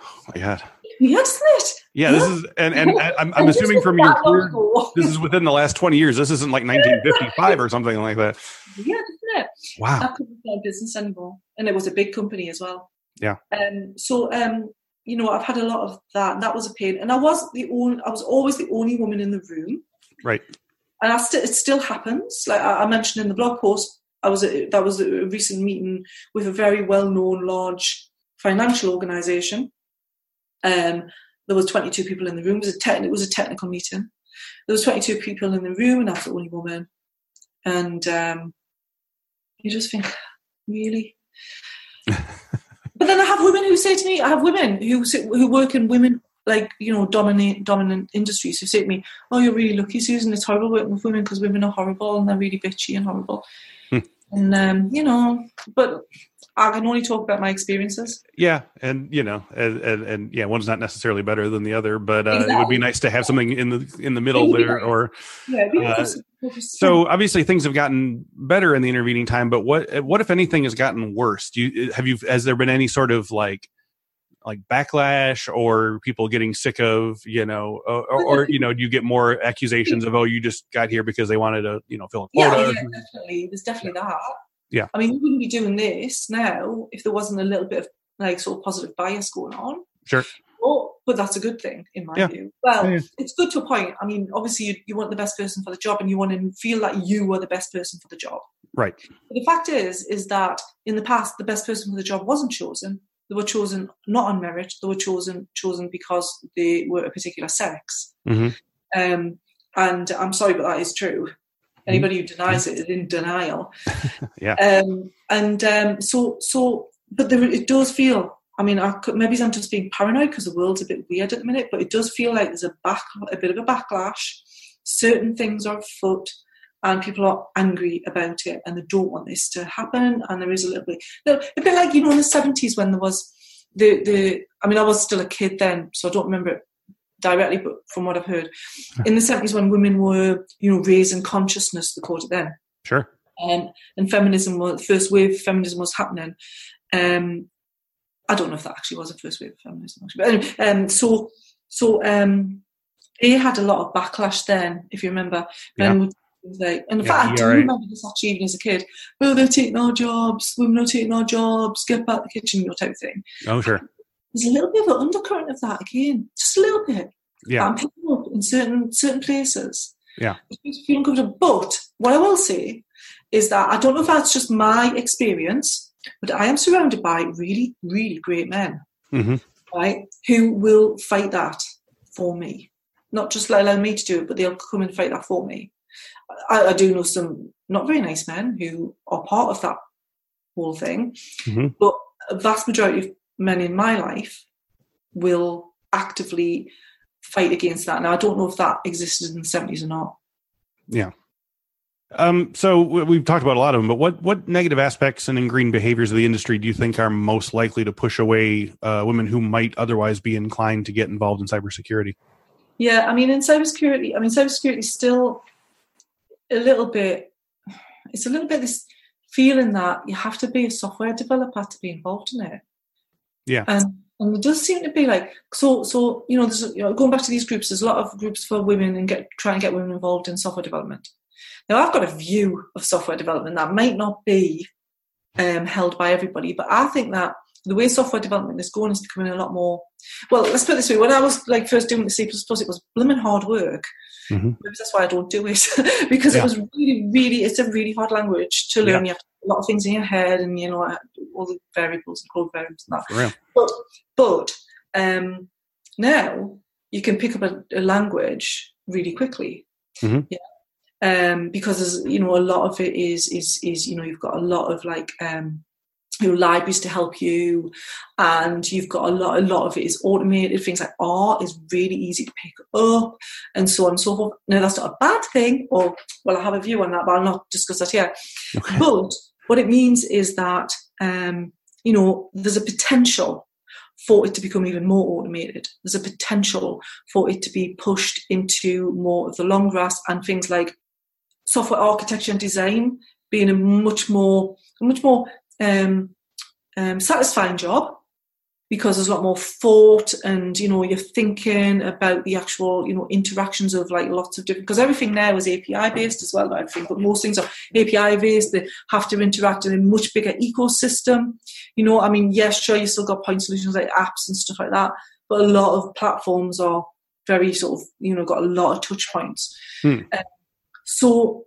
Oh 0.00 0.22
my 0.28 0.40
god! 0.40 0.62
Weird, 1.00 1.26
isn't 1.26 1.42
it? 1.44 1.72
Yeah, 1.94 2.12
this 2.12 2.22
is, 2.22 2.46
and 2.56 2.74
and 2.74 3.00
I'm, 3.18 3.34
I'm 3.34 3.48
assuming 3.52 3.80
from 3.80 3.98
your 3.98 4.14
career, 4.14 4.50
this 4.94 5.06
is 5.06 5.18
within 5.18 5.44
the 5.44 5.50
last 5.50 5.74
20 5.74 5.96
years. 5.96 6.16
This 6.16 6.30
isn't 6.30 6.52
like 6.52 6.64
1955 6.64 7.58
or 7.58 7.68
something 7.68 8.00
like 8.00 8.16
that. 8.18 8.36
Yeah, 8.76 8.94
isn't 8.94 9.40
it? 9.40 9.46
Wow. 9.78 10.00
I 10.02 10.08
couldn't 10.16 10.62
business 10.62 10.94
anymore, 10.94 11.38
and 11.58 11.68
it 11.68 11.74
was 11.74 11.86
a 11.86 11.90
big 11.90 12.12
company 12.12 12.48
as 12.48 12.60
well. 12.60 12.90
Yeah. 13.20 13.36
Um. 13.50 13.94
So 13.96 14.32
um 14.32 14.70
you 15.04 15.16
know, 15.16 15.30
I've 15.30 15.44
had 15.44 15.56
a 15.56 15.66
lot 15.66 15.80
of 15.80 15.98
that, 16.14 16.34
and 16.34 16.42
that 16.42 16.54
was 16.54 16.70
a 16.70 16.74
pain. 16.74 16.98
And 16.98 17.10
I 17.10 17.16
was 17.16 17.50
the 17.52 17.68
only, 17.70 18.02
I 18.04 18.10
was 18.10 18.22
always 18.22 18.56
the 18.56 18.68
only 18.70 18.96
woman 18.96 19.20
in 19.20 19.30
the 19.30 19.42
room. 19.48 19.82
Right. 20.24 20.42
And 21.02 21.12
I 21.12 21.16
st- 21.16 21.44
it 21.44 21.54
still 21.54 21.80
happens. 21.80 22.44
Like 22.46 22.60
I, 22.60 22.82
I 22.82 22.86
mentioned 22.86 23.24
in 23.24 23.28
the 23.28 23.34
blog 23.34 23.60
post, 23.60 24.00
I 24.22 24.28
was 24.28 24.42
that 24.42 24.84
was 24.84 25.00
a 25.00 25.26
recent 25.26 25.62
meeting 25.62 26.04
with 26.34 26.46
a 26.46 26.52
very 26.52 26.82
well-known 26.82 27.44
large 27.44 28.08
financial 28.38 28.92
organisation. 28.92 29.72
Um, 30.62 31.04
there 31.48 31.56
was 31.56 31.66
22 31.66 32.04
people 32.04 32.28
in 32.28 32.36
the 32.36 32.42
room. 32.44 32.58
It 32.58 32.66
was 32.66 32.76
a 32.76 32.78
te- 32.78 33.04
it 33.04 33.10
was 33.10 33.26
a 33.26 33.30
technical 33.30 33.68
meeting. 33.68 34.08
There 34.66 34.74
was 34.74 34.84
22 34.84 35.16
people 35.16 35.52
in 35.54 35.64
the 35.64 35.74
room, 35.74 36.00
and 36.00 36.08
I 36.08 36.12
was 36.12 36.24
the 36.24 36.30
only 36.30 36.48
woman. 36.48 36.88
And 37.64 38.06
um, 38.06 38.54
you 39.58 39.70
just 39.70 39.90
think, 39.90 40.06
really. 40.68 41.16
but 43.02 43.08
then 43.08 43.20
I 43.20 43.24
have 43.24 43.42
women 43.42 43.64
who 43.64 43.76
say 43.76 43.96
to 43.96 44.04
me, 44.04 44.20
I 44.20 44.28
have 44.28 44.42
women 44.42 44.80
who 44.80 45.02
who 45.02 45.50
work 45.50 45.74
in 45.74 45.88
women 45.88 46.22
like 46.46 46.70
you 46.78 46.92
know 46.92 47.04
dominant 47.04 47.64
dominant 47.64 48.10
industries 48.12 48.60
who 48.60 48.66
say 48.66 48.82
to 48.82 48.86
me, 48.86 49.04
"Oh, 49.32 49.40
you're 49.40 49.52
really 49.52 49.76
lucky, 49.76 49.98
Susan. 49.98 50.32
It's 50.32 50.44
horrible 50.44 50.70
working 50.70 50.90
with 50.90 51.04
women 51.04 51.24
because 51.24 51.40
women 51.40 51.64
are 51.64 51.72
horrible 51.72 52.18
and 52.18 52.28
they're 52.28 52.36
really 52.36 52.60
bitchy 52.60 52.96
and 52.96 53.04
horrible." 53.04 53.42
Hmm. 53.90 53.98
And 54.30 54.54
um, 54.54 54.88
you 54.92 55.02
know, 55.02 55.44
but 55.74 56.02
I 56.56 56.70
can 56.70 56.86
only 56.86 57.00
talk 57.00 57.22
about 57.22 57.40
my 57.40 57.48
experiences. 57.48 58.22
Yeah, 58.36 58.62
and 58.82 59.08
you 59.10 59.22
know, 59.22 59.44
and 59.54 59.80
and, 59.80 60.02
and 60.02 60.34
yeah, 60.34 60.44
one's 60.44 60.66
not 60.66 60.78
necessarily 60.78 61.22
better 61.22 61.48
than 61.48 61.62
the 61.62 61.72
other, 61.72 61.98
but 61.98 62.26
uh, 62.26 62.32
exactly. 62.32 62.54
it 62.54 62.58
would 62.58 62.68
be 62.68 62.78
nice 62.78 63.00
to 63.00 63.10
have 63.10 63.24
something 63.24 63.52
in 63.52 63.70
the 63.70 63.96
in 63.98 64.14
the 64.14 64.20
middle 64.20 64.52
there. 64.52 64.78
Or 64.78 65.12
yeah, 65.48 65.70
uh, 65.82 66.50
so 66.60 67.06
obviously 67.06 67.42
things 67.42 67.64
have 67.64 67.72
gotten 67.72 68.26
better 68.34 68.74
in 68.74 68.82
the 68.82 68.90
intervening 68.90 69.24
time, 69.24 69.48
but 69.48 69.60
what 69.60 70.04
what 70.04 70.20
if 70.20 70.30
anything 70.30 70.64
has 70.64 70.74
gotten 70.74 71.14
worse? 71.14 71.48
Do 71.48 71.62
you 71.62 71.92
have 71.92 72.06
you 72.06 72.18
has 72.28 72.44
there 72.44 72.56
been 72.56 72.68
any 72.68 72.86
sort 72.86 73.12
of 73.12 73.30
like 73.30 73.68
like 74.44 74.60
backlash 74.70 75.52
or 75.52 76.00
people 76.00 76.28
getting 76.28 76.52
sick 76.52 76.80
of 76.80 77.20
you 77.24 77.46
know 77.46 77.80
or, 77.86 78.24
or, 78.24 78.46
you 78.48 78.58
know 78.58 78.72
do 78.72 78.82
you 78.82 78.88
get 78.88 79.04
more 79.04 79.40
accusations 79.42 80.04
of 80.04 80.16
oh 80.16 80.24
you 80.24 80.40
just 80.40 80.64
got 80.72 80.90
here 80.90 81.04
because 81.04 81.28
they 81.28 81.36
wanted 81.36 81.62
to 81.62 81.80
you 81.86 81.96
know 81.96 82.08
fill 82.08 82.24
a 82.24 82.28
quota 82.28 82.56
yeah, 82.58 82.82
yeah 82.82 82.88
definitely 82.92 83.46
there's 83.46 83.62
definitely 83.62 83.92
that 83.92 84.18
yeah. 84.72 84.88
I 84.94 84.98
mean, 84.98 85.10
we 85.10 85.18
wouldn't 85.18 85.40
be 85.40 85.46
doing 85.46 85.76
this 85.76 86.28
now 86.28 86.88
if 86.90 87.04
there 87.04 87.12
wasn't 87.12 87.40
a 87.40 87.44
little 87.44 87.66
bit 87.66 87.80
of 87.80 87.88
like 88.18 88.40
sort 88.40 88.58
of 88.58 88.64
positive 88.64 88.96
bias 88.96 89.30
going 89.30 89.54
on. 89.54 89.84
Sure. 90.06 90.24
But, 90.60 90.88
but 91.06 91.16
that's 91.16 91.36
a 91.36 91.40
good 91.40 91.60
thing 91.60 91.84
in 91.94 92.06
my 92.06 92.14
yeah. 92.16 92.26
view. 92.28 92.52
Well, 92.62 92.90
yeah. 92.90 93.00
it's 93.18 93.34
good 93.34 93.50
to 93.52 93.60
a 93.60 93.66
point. 93.66 93.94
I 94.00 94.06
mean, 94.06 94.28
obviously, 94.32 94.66
you, 94.66 94.76
you 94.86 94.96
want 94.96 95.10
the 95.10 95.16
best 95.16 95.36
person 95.36 95.62
for 95.62 95.70
the 95.70 95.76
job 95.76 96.00
and 96.00 96.08
you 96.08 96.18
want 96.18 96.32
to 96.32 96.52
feel 96.52 96.78
like 96.80 96.96
you 97.04 97.32
are 97.32 97.40
the 97.40 97.46
best 97.46 97.72
person 97.72 98.00
for 98.00 98.08
the 98.08 98.16
job. 98.16 98.40
Right. 98.74 98.94
But 98.96 99.34
the 99.34 99.44
fact 99.44 99.68
is, 99.68 100.06
is 100.06 100.26
that 100.28 100.60
in 100.86 100.96
the 100.96 101.02
past, 101.02 101.34
the 101.36 101.44
best 101.44 101.66
person 101.66 101.92
for 101.92 101.96
the 101.96 102.02
job 102.02 102.26
wasn't 102.26 102.52
chosen. 102.52 103.00
They 103.28 103.36
were 103.36 103.42
chosen 103.42 103.88
not 104.06 104.28
on 104.30 104.40
merit. 104.40 104.74
They 104.80 104.88
were 104.88 104.94
chosen 104.94 105.48
chosen 105.54 105.88
because 105.90 106.46
they 106.56 106.86
were 106.88 107.04
a 107.04 107.10
particular 107.10 107.48
sex. 107.48 108.14
Mm-hmm. 108.28 108.48
Um, 109.00 109.38
and 109.76 110.10
I'm 110.12 110.32
sorry, 110.32 110.54
but 110.54 110.64
that 110.64 110.80
is 110.80 110.94
true. 110.94 111.28
Anybody 111.86 112.18
who 112.18 112.26
denies 112.26 112.66
it 112.66 112.78
is 112.78 112.84
in 112.84 113.08
denial. 113.08 113.72
yeah. 114.40 114.54
Um, 114.54 115.10
and 115.30 115.62
um, 115.64 116.00
so, 116.00 116.36
so, 116.40 116.88
but 117.10 117.28
there, 117.28 117.42
it 117.42 117.66
does 117.66 117.90
feel. 117.90 118.38
I 118.58 118.62
mean, 118.62 118.78
I 118.78 118.92
could, 118.92 119.16
maybe 119.16 119.40
I'm 119.42 119.50
just 119.50 119.70
being 119.70 119.90
paranoid 119.90 120.30
because 120.30 120.44
the 120.44 120.54
world's 120.54 120.82
a 120.82 120.86
bit 120.86 121.06
weird 121.10 121.32
at 121.32 121.40
the 121.40 121.44
minute, 121.44 121.68
but 121.70 121.82
it 121.82 121.90
does 121.90 122.12
feel 122.14 122.34
like 122.34 122.48
there's 122.48 122.64
a 122.64 122.74
back, 122.84 123.02
a 123.32 123.36
bit 123.36 123.50
of 123.50 123.56
a 123.56 123.66
backlash. 123.66 124.40
Certain 124.84 125.34
things 125.34 125.66
are 125.66 125.78
afoot, 125.78 126.28
and 126.82 127.02
people 127.02 127.26
are 127.26 127.46
angry 127.56 128.02
about 128.06 128.46
it, 128.46 128.60
and 128.64 128.76
they 128.76 128.82
don't 128.88 129.10
want 129.10 129.26
this 129.26 129.48
to 129.50 129.64
happen. 129.64 130.22
And 130.28 130.40
there 130.40 130.52
is 130.52 130.64
a 130.64 130.68
little 130.68 130.84
bit, 130.84 131.02
a 131.26 131.40
bit 131.56 131.74
like 131.74 131.94
you 131.94 132.02
know 132.02 132.10
in 132.10 132.16
the 132.18 132.24
seventies 132.24 132.76
when 132.76 132.90
there 132.90 133.00
was 133.00 133.32
the 133.74 134.02
the. 134.04 134.42
I 134.62 134.68
mean, 134.68 134.78
I 134.78 134.82
was 134.82 135.02
still 135.02 135.20
a 135.20 135.26
kid 135.26 135.58
then, 135.58 135.90
so 135.94 136.08
I 136.08 136.12
don't 136.12 136.26
remember 136.26 136.50
it 136.50 136.62
directly, 137.22 137.58
but 137.58 137.74
from 137.86 138.04
what 138.04 138.18
I've 138.18 138.26
heard, 138.26 138.50
in 139.06 139.14
the 139.14 139.20
seventies 139.20 139.54
when 139.54 139.70
women 139.70 139.98
were, 139.98 140.44
you 140.58 140.70
know, 140.70 140.82
raising 140.82 141.22
consciousness, 141.22 141.94
they 141.94 142.00
called 142.00 142.24
it 142.24 142.30
then. 142.30 142.54
Sure. 142.84 143.08
Um, 143.42 143.70
and 143.96 144.10
feminism 144.10 144.58
was 144.58 144.84
first 144.84 145.10
wave 145.10 145.40
feminism 145.40 145.78
was 145.78 145.94
happening. 145.94 146.34
Um, 146.92 147.48
I 148.28 148.34
don't 148.34 148.50
know 148.50 148.56
if 148.56 148.64
that 148.64 148.72
actually 148.76 148.98
was 148.98 149.10
a 149.10 149.18
first 149.18 149.40
wave 149.40 149.52
of 149.52 149.60
feminism, 149.60 150.04
actually. 150.04 150.24
but 150.24 150.34
anyway, 150.34 150.70
um, 150.70 150.88
so 150.88 151.30
so 151.68 152.04
um, 152.04 152.62
they 153.20 153.30
had 153.30 153.58
a 153.58 153.62
lot 153.62 153.86
of 153.86 153.94
backlash 153.94 154.44
then, 154.44 154.86
if 154.90 155.02
you 155.02 155.08
remember. 155.08 155.46
Yeah. 155.78 156.06
Like, 156.58 156.84
and 156.90 157.00
in 157.00 157.06
yeah, 157.06 157.12
fact, 157.12 157.32
I 157.32 157.34
do 157.36 157.46
right. 157.46 157.54
remember 157.54 157.86
this 157.88 158.04
actually 158.04 158.30
even 158.30 158.44
as 158.44 158.54
a 158.56 158.58
kid. 158.58 158.84
Oh, 159.20 159.32
they're 159.32 159.46
taking 159.46 159.76
our 159.76 159.92
jobs. 159.92 160.54
Women 160.58 160.82
are 160.82 160.86
taking 160.86 161.12
our 161.12 161.22
jobs. 161.22 161.84
Get 161.86 162.04
back 162.04 162.24
the 162.24 162.40
kitchen, 162.40 162.62
your 162.62 162.74
type 162.74 162.90
of 162.90 162.98
thing. 162.98 163.22
Oh, 163.46 163.60
sure 163.60 163.80
there's 164.34 164.48
a 164.48 164.52
little 164.52 164.72
bit 164.72 164.88
of 164.88 164.96
an 164.96 165.02
undercurrent 165.02 165.50
of 165.50 165.60
that 165.60 165.80
again, 165.82 166.28
just 166.38 166.56
a 166.56 166.60
little 166.60 166.86
bit. 166.86 167.10
Yeah, 167.46 167.66
I'm 167.66 167.74
picking 167.74 168.04
up 168.10 168.26
in 168.32 168.42
certain 168.42 168.92
certain 168.92 169.20
places. 169.20 169.94
Yeah, 170.18 170.36
feeling 170.86 171.04
comfortable. 171.04 171.36
But 171.40 171.78
what 171.98 172.14
I 172.14 172.18
will 172.18 172.36
say 172.36 172.84
is 173.30 173.48
that 173.48 173.70
I 173.70 173.78
don't 173.78 173.94
know 173.94 174.02
if 174.02 174.06
that's 174.06 174.32
just 174.32 174.50
my 174.50 174.94
experience, 174.94 175.92
but 176.20 176.30
I 176.30 176.46
am 176.46 176.56
surrounded 176.56 177.02
by 177.02 177.22
really, 177.36 177.74
really 177.82 178.18
great 178.18 178.48
men, 178.48 178.80
mm-hmm. 179.12 179.36
right, 179.74 180.06
who 180.26 180.52
will 180.52 180.98
fight 180.98 181.30
that 181.32 181.62
for 182.14 182.36
me. 182.36 182.70
Not 183.10 183.30
just 183.30 183.50
allow 183.50 183.76
me 183.76 183.94
to 183.94 184.04
do 184.04 184.20
it, 184.20 184.28
but 184.28 184.36
they'll 184.36 184.56
come 184.56 184.82
and 184.82 184.94
fight 184.94 185.10
that 185.10 185.24
for 185.24 185.46
me. 185.46 185.70
I, 186.48 186.68
I 186.68 186.72
do 186.72 186.94
know 186.94 187.02
some 187.02 187.52
not 187.68 187.86
very 187.86 188.00
nice 188.00 188.28
men 188.28 188.56
who 188.58 188.94
are 189.06 189.24
part 189.24 189.50
of 189.50 189.60
that 189.62 189.76
whole 190.54 190.74
thing, 190.74 191.16
mm-hmm. 191.44 191.68
but 191.80 191.94
a 192.30 192.38
vast 192.38 192.68
majority 192.68 193.08
of 193.08 193.14
men 193.42 193.60
in 193.60 193.74
my 193.74 193.98
life 193.98 194.44
will 195.14 195.72
actively 195.92 196.70
fight 197.20 197.52
against 197.52 197.86
that. 197.86 198.02
Now, 198.02 198.12
I 198.12 198.16
don't 198.16 198.36
know 198.36 198.48
if 198.48 198.56
that 198.56 198.78
existed 198.84 199.30
in 199.30 199.36
the 199.36 199.42
70s 199.42 199.82
or 199.82 199.88
not. 199.88 200.16
Yeah. 200.88 201.10
Um, 202.14 202.54
so 202.54 202.80
we've 202.80 203.24
talked 203.24 203.42
about 203.42 203.56
a 203.56 203.60
lot 203.60 203.74
of 203.74 203.80
them, 203.80 203.88
but 203.88 203.94
what 203.94 204.20
what 204.22 204.46
negative 204.46 204.78
aspects 204.78 205.28
and 205.28 205.38
ingrained 205.38 205.72
behaviors 205.72 206.10
of 206.10 206.16
the 206.18 206.26
industry 206.26 206.58
do 206.58 206.68
you 206.68 206.74
think 206.74 206.98
are 206.98 207.08
most 207.08 207.54
likely 207.54 207.84
to 207.84 207.92
push 207.92 208.18
away 208.18 208.72
uh, 208.82 209.02
women 209.06 209.26
who 209.26 209.40
might 209.40 209.74
otherwise 209.78 210.20
be 210.20 210.36
inclined 210.36 210.84
to 210.86 210.92
get 210.92 211.08
involved 211.08 211.40
in 211.40 211.46
cybersecurity? 211.46 212.16
Yeah, 212.76 213.06
I 213.08 213.14
mean, 213.14 213.30
in 213.30 213.40
cybersecurity, 213.40 214.14
I 214.14 214.18
mean, 214.18 214.30
cybersecurity 214.30 214.78
is 214.78 214.92
still 214.92 215.42
a 216.50 216.56
little 216.56 216.86
bit. 216.86 217.32
It's 218.12 218.26
a 218.26 218.30
little 218.30 218.48
bit 218.48 218.60
this 218.60 218.84
feeling 219.30 219.72
that 219.72 220.02
you 220.06 220.14
have 220.14 220.36
to 220.38 220.48
be 220.48 220.66
a 220.66 220.70
software 220.70 221.14
developer 221.14 221.64
to 221.64 221.78
be 221.80 221.90
involved 221.90 222.34
in 222.34 222.44
it. 222.44 222.60
Yeah. 223.46 223.64
And 223.66 224.02
and 224.22 224.36
it 224.36 224.42
does 224.42 224.62
seem 224.62 224.82
to 224.82 224.90
be 224.90 225.06
like 225.06 225.32
so 225.52 225.82
so 225.82 226.24
you 226.28 226.38
know 226.38 226.46
there's 226.46 226.74
you 226.76 226.82
know, 226.82 226.94
going 226.94 227.10
back 227.10 227.22
to 227.22 227.30
these 227.30 227.44
groups 227.44 227.68
there's 227.68 227.82
a 227.82 227.86
lot 227.86 227.98
of 227.98 228.18
groups 228.18 228.44
for 228.44 228.62
women 228.62 228.96
and 228.96 229.08
get 229.08 229.28
try 229.38 229.52
and 229.52 229.60
get 229.60 229.74
women 229.74 229.90
involved 229.90 230.28
in 230.28 230.36
software 230.36 230.62
development 230.62 231.08
now 231.68 231.78
i've 231.78 231.92
got 231.92 232.04
a 232.04 232.16
view 232.16 232.64
of 232.76 232.84
software 232.84 233.16
development 233.16 233.56
that 233.56 233.74
might 233.74 233.96
not 233.96 234.24
be 234.24 234.66
um, 235.38 235.66
held 235.66 235.98
by 235.98 236.12
everybody 236.12 236.52
but 236.52 236.70
i 236.70 236.86
think 236.88 237.12
that 237.12 237.34
the 237.64 237.74
way 237.74 237.88
software 237.88 238.20
development 238.20 238.60
is 238.60 238.70
going 238.70 238.92
is 238.92 239.00
becoming 239.00 239.32
a 239.32 239.36
lot 239.36 239.52
more 239.52 239.80
well 240.30 240.42
let's 240.42 240.64
put 240.64 240.72
it 240.72 240.76
this 240.76 240.90
way 240.90 240.96
when 240.96 241.12
i 241.12 241.20
was 241.20 241.46
like 241.48 241.68
first 241.68 241.88
doing 241.88 242.04
the 242.04 242.10
c++ 242.10 242.24
it 242.24 242.32
was 242.66 242.82
blooming 242.94 243.18
hard 243.18 243.44
work 243.44 243.84
mm-hmm. 244.30 244.48
maybe 244.48 244.74
that's 244.78 244.92
why 244.92 245.04
i 245.04 245.06
don't 245.06 245.30
do 245.30 245.46
it 245.46 245.66
because 246.08 246.34
yeah. 246.34 246.40
it 246.40 246.44
was 246.44 246.58
really 246.58 247.08
really 247.12 247.44
it's 247.44 247.58
a 247.58 247.70
really 247.70 247.92
hard 247.92 248.10
language 248.10 248.68
to 248.68 248.82
learn 248.82 249.04
yeah. 249.04 249.12
you 249.12 249.14
have 249.14 249.18
a 249.44 249.48
lot 249.48 249.58
of 249.58 249.66
things 249.66 249.86
in 249.86 249.92
your 249.92 250.04
head 250.04 250.40
and 250.40 250.58
you 250.58 250.70
know 250.70 250.96
all 251.34 251.46
the 251.46 251.58
variables 251.74 252.22
and 252.22 252.30
code 252.32 252.50
variables 252.52 252.84
and 252.88 253.00
that. 253.00 253.34
But 253.54 253.70
but 254.16 254.56
um, 254.94 255.48
now 255.98 256.58
you 256.90 257.02
can 257.02 257.16
pick 257.16 257.34
up 257.34 257.42
a, 257.42 257.64
a 257.74 257.80
language 257.80 258.72
really 258.86 259.12
quickly. 259.12 259.66
Mm-hmm. 260.02 260.20
Yeah. 260.30 260.38
Um, 261.02 261.50
because 261.50 262.04
you 262.04 262.20
know 262.20 262.36
a 262.36 262.38
lot 262.38 262.70
of 262.70 262.80
it 262.80 262.94
is 262.94 263.28
is 263.28 263.58
is 263.62 263.88
you 263.88 263.96
know 263.96 264.04
you've 264.04 264.20
got 264.20 264.36
a 264.36 264.40
lot 264.40 264.72
of 264.72 264.84
like 264.84 265.10
um, 265.20 265.64
your 266.22 266.36
libraries 266.36 266.80
to 266.80 266.88
help 266.88 267.20
you 267.20 267.70
and 268.18 268.70
you've 268.70 268.88
got 268.88 269.08
a 269.08 269.12
lot 269.12 269.38
a 269.38 269.46
lot 269.46 269.66
of 269.66 269.76
it 269.76 269.84
is 269.84 270.00
automated 270.04 270.62
things 270.62 270.80
like 270.80 270.90
art 271.00 271.42
is 271.42 271.58
really 271.72 271.94
easy 271.94 272.24
to 272.24 272.32
pick 272.42 272.52
up 272.74 273.16
and 273.54 273.68
so 273.68 273.84
on 273.84 273.90
and 273.90 274.00
so 274.00 274.16
forth 274.16 274.34
now 274.48 274.60
that's 274.60 274.76
not 274.76 274.90
a 274.90 274.96
bad 275.00 275.22
thing 275.32 275.66
or 275.70 275.94
well 276.24 276.36
i 276.36 276.42
have 276.42 276.54
a 276.54 276.60
view 276.60 276.82
on 276.82 276.90
that 276.90 277.02
but 277.04 277.16
i'll 277.16 277.24
not 277.24 277.48
discuss 277.50 277.78
that 277.78 277.90
here 277.90 278.12
okay. 278.56 278.78
but 278.78 279.12
what 279.46 279.58
it 279.58 279.68
means 279.68 280.04
is 280.04 280.36
that, 280.36 280.72
um, 281.00 281.52
you 281.84 281.92
know, 281.92 282.30
there's 282.32 282.56
a 282.56 282.62
potential 282.62 283.46
for 284.06 284.26
it 284.26 284.34
to 284.34 284.40
become 284.40 284.66
even 284.66 284.86
more 284.86 285.20
automated. 285.20 285.68
There's 285.82 285.94
a 285.94 286.00
potential 286.00 286.80
for 287.12 287.28
it 287.30 287.42
to 287.42 287.50
be 287.50 287.74
pushed 287.74 288.24
into 288.30 288.92
more 288.92 289.28
of 289.28 289.36
the 289.36 289.44
long 289.44 289.68
grass 289.68 290.00
and 290.08 290.24
things 290.24 290.50
like 290.50 290.74
software 291.44 291.80
architecture 291.80 292.30
and 292.30 292.40
design 292.40 292.98
being 293.30 293.50
a 293.50 293.54
much 293.54 294.08
more, 294.08 294.56
a 294.80 294.84
much 294.84 295.02
more 295.02 295.26
um, 295.62 296.10
um, 296.76 297.00
satisfying 297.00 297.56
job 297.56 297.94
because 298.72 298.96
there's 298.96 299.08
a 299.08 299.14
lot 299.14 299.22
more 299.22 299.36
thought 299.36 300.14
and 300.24 300.58
you 300.58 300.66
know 300.66 300.82
you're 300.82 300.96
thinking 300.96 301.82
about 301.82 302.24
the 302.24 302.34
actual 302.34 302.88
you 302.88 302.94
know 302.94 303.06
interactions 303.10 303.74
of 303.74 303.90
like 303.90 304.08
lots 304.08 304.38
of 304.38 304.46
different 304.46 304.66
because 304.66 304.78
everything 304.78 305.12
now 305.12 305.36
is 305.36 305.46
API 305.46 305.94
based 305.94 306.22
as 306.22 306.32
well 306.32 306.48
not 306.48 306.60
everything 306.60 306.86
but 306.88 306.98
most 306.98 307.20
things 307.20 307.36
are 307.36 307.48
API 307.76 308.16
based. 308.16 308.52
They 308.52 308.66
have 308.88 309.08
to 309.10 309.20
interact 309.20 309.66
in 309.66 309.74
a 309.74 309.76
much 309.76 310.14
bigger 310.14 310.32
ecosystem. 310.32 311.34
You 311.76 311.84
know 311.84 312.00
I 312.00 312.08
mean? 312.08 312.32
Yes 312.32 312.62
sure 312.62 312.76
you 312.76 312.86
still 312.86 313.04
got 313.04 313.24
point 313.24 313.42
solutions 313.42 313.74
like 313.74 313.90
apps 313.90 314.26
and 314.26 314.36
stuff 314.36 314.58
like 314.58 314.72
that 314.72 314.92
but 315.28 315.42
a 315.42 315.46
lot 315.46 315.76
of 315.76 315.94
platforms 315.94 316.58
are 316.58 316.84
very 317.26 317.52
sort 317.52 317.80
of 317.80 317.86
you 318.00 318.14
know 318.14 318.24
got 318.24 318.42
a 318.42 318.46
lot 318.46 318.76
of 318.76 318.82
touch 318.82 319.06
points. 319.12 319.54
Hmm. 319.82 320.00
uh, 320.12 320.22
so 320.84 321.44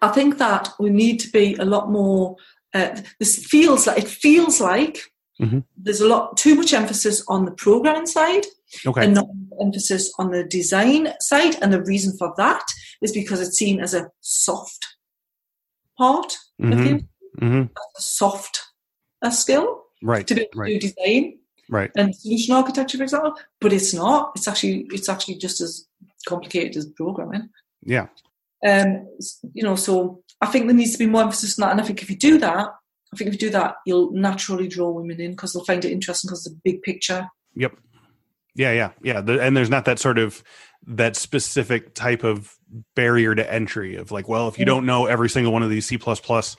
I 0.00 0.08
think 0.08 0.38
that 0.38 0.70
we 0.80 0.90
need 0.90 1.20
to 1.20 1.30
be 1.30 1.54
a 1.54 1.64
lot 1.64 1.90
more 1.90 2.36
uh, 2.74 3.00
this 3.18 3.44
feels 3.46 3.86
like 3.86 3.98
it 3.98 4.08
feels 4.08 4.60
like 4.60 5.12
Mm-hmm. 5.42 5.60
There's 5.76 6.00
a 6.00 6.08
lot 6.08 6.36
too 6.36 6.54
much 6.54 6.72
emphasis 6.72 7.24
on 7.28 7.44
the 7.44 7.50
programming 7.50 8.06
side 8.06 8.44
okay. 8.86 9.04
and 9.04 9.14
not 9.14 9.26
emphasis 9.60 10.12
on 10.18 10.30
the 10.30 10.44
design 10.44 11.08
side. 11.20 11.56
And 11.60 11.72
the 11.72 11.82
reason 11.82 12.16
for 12.16 12.32
that 12.36 12.64
is 13.00 13.12
because 13.12 13.40
it's 13.40 13.58
seen 13.58 13.80
as 13.80 13.92
a 13.92 14.10
soft 14.20 14.86
part 15.98 16.36
mm-hmm. 16.60 16.72
of 16.72 16.78
the 16.78 17.06
mm-hmm. 17.40 17.62
a 17.62 18.00
soft 18.00 18.62
a 19.22 19.32
skill, 19.32 19.82
right? 20.02 20.26
To 20.26 20.34
be 20.34 20.42
able 20.42 20.50
right. 20.54 20.68
to 20.68 20.78
do 20.78 20.88
design, 20.88 21.38
right, 21.68 21.90
and 21.96 22.14
solution 22.14 22.54
architecture, 22.54 22.98
for 22.98 23.04
example. 23.04 23.34
But 23.60 23.72
it's 23.72 23.92
not. 23.92 24.32
It's 24.36 24.46
actually 24.46 24.86
it's 24.90 25.08
actually 25.08 25.36
just 25.36 25.60
as 25.60 25.86
complicated 26.26 26.76
as 26.76 26.86
programming. 26.86 27.48
Yeah. 27.82 28.06
Um, 28.64 29.08
you 29.54 29.64
know, 29.64 29.74
so 29.74 30.21
I 30.42 30.46
think 30.46 30.66
there 30.66 30.74
needs 30.74 30.92
to 30.92 30.98
be 30.98 31.06
more 31.06 31.22
emphasis 31.22 31.58
on 31.58 31.62
that. 31.62 31.72
And 31.72 31.80
I 31.80 31.84
think 31.84 32.02
if 32.02 32.10
you 32.10 32.16
do 32.16 32.36
that, 32.38 32.68
I 33.12 33.16
think 33.16 33.28
if 33.28 33.34
you 33.34 33.48
do 33.48 33.50
that, 33.50 33.76
you'll 33.86 34.10
naturally 34.12 34.66
draw 34.66 34.90
women 34.90 35.20
in 35.20 35.30
because 35.30 35.52
they'll 35.52 35.64
find 35.64 35.84
it 35.84 35.92
interesting 35.92 36.28
because 36.28 36.46
it's 36.46 36.54
a 36.54 36.60
big 36.64 36.82
picture. 36.82 37.28
Yep. 37.54 37.76
Yeah, 38.54 38.72
yeah, 38.72 38.90
yeah. 39.02 39.18
And 39.18 39.56
there's 39.56 39.70
not 39.70 39.84
that 39.86 39.98
sort 39.98 40.18
of 40.18 40.42
that 40.86 41.16
specific 41.16 41.94
type 41.94 42.24
of 42.24 42.54
barrier 42.96 43.34
to 43.34 43.52
entry 43.52 43.96
of 43.96 44.10
like, 44.10 44.28
well, 44.28 44.48
if 44.48 44.58
you 44.58 44.64
don't 44.64 44.84
know 44.84 45.06
every 45.06 45.30
single 45.30 45.52
one 45.52 45.62
of 45.62 45.70
these 45.70 45.86
C 45.86 45.96
plus 45.96 46.20
plus, 46.20 46.56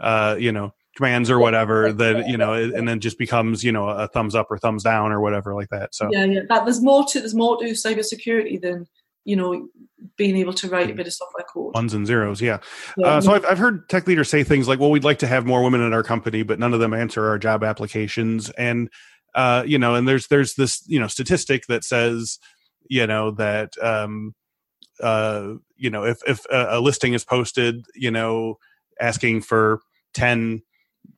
uh, 0.00 0.36
you 0.38 0.50
know, 0.50 0.72
commands 0.96 1.30
or 1.30 1.38
whatever, 1.38 1.92
that 1.92 2.26
you 2.26 2.36
know, 2.36 2.54
and 2.54 2.88
then 2.88 3.00
just 3.00 3.18
becomes 3.18 3.62
you 3.62 3.70
know 3.70 3.88
a 3.88 4.08
thumbs 4.08 4.34
up 4.34 4.46
or 4.50 4.58
thumbs 4.58 4.82
down 4.82 5.12
or 5.12 5.20
whatever 5.20 5.54
like 5.54 5.68
that. 5.68 5.94
So 5.94 6.08
yeah, 6.10 6.24
yeah. 6.24 6.40
That, 6.48 6.64
there's 6.64 6.82
more 6.82 7.04
to 7.06 7.20
there's 7.20 7.34
more 7.34 7.58
to 7.58 7.64
cybersecurity 7.66 8.60
than 8.60 8.86
you 9.26 9.36
know 9.36 9.68
being 10.16 10.36
able 10.36 10.54
to 10.54 10.68
write 10.68 10.90
a 10.90 10.94
bit 10.94 11.06
of 11.06 11.12
software 11.12 11.44
code. 11.52 11.74
Ones 11.74 11.92
and 11.92 12.06
zeros, 12.06 12.40
yeah. 12.40 12.58
yeah. 12.96 13.06
Uh, 13.06 13.20
so 13.20 13.32
I've, 13.32 13.44
I've 13.44 13.58
heard 13.58 13.88
tech 13.88 14.06
leaders 14.06 14.30
say 14.30 14.44
things 14.44 14.68
like, 14.68 14.78
"Well, 14.78 14.90
we'd 14.90 15.04
like 15.04 15.18
to 15.18 15.26
have 15.26 15.44
more 15.44 15.62
women 15.62 15.82
in 15.82 15.92
our 15.92 16.04
company, 16.04 16.42
but 16.42 16.58
none 16.58 16.72
of 16.72 16.80
them 16.80 16.94
answer 16.94 17.28
our 17.28 17.38
job 17.38 17.64
applications." 17.64 18.50
And 18.50 18.88
uh, 19.34 19.64
you 19.66 19.78
know, 19.78 19.96
and 19.96 20.06
there's 20.08 20.28
there's 20.28 20.54
this 20.54 20.82
you 20.86 21.00
know 21.00 21.08
statistic 21.08 21.66
that 21.66 21.84
says, 21.84 22.38
you 22.88 23.06
know, 23.06 23.32
that 23.32 23.72
um, 23.82 24.34
uh, 25.02 25.54
you 25.76 25.90
know, 25.90 26.04
if 26.04 26.18
if 26.26 26.46
a, 26.46 26.78
a 26.78 26.80
listing 26.80 27.12
is 27.12 27.24
posted, 27.24 27.84
you 27.94 28.12
know, 28.12 28.58
asking 29.00 29.42
for 29.42 29.80
ten 30.14 30.62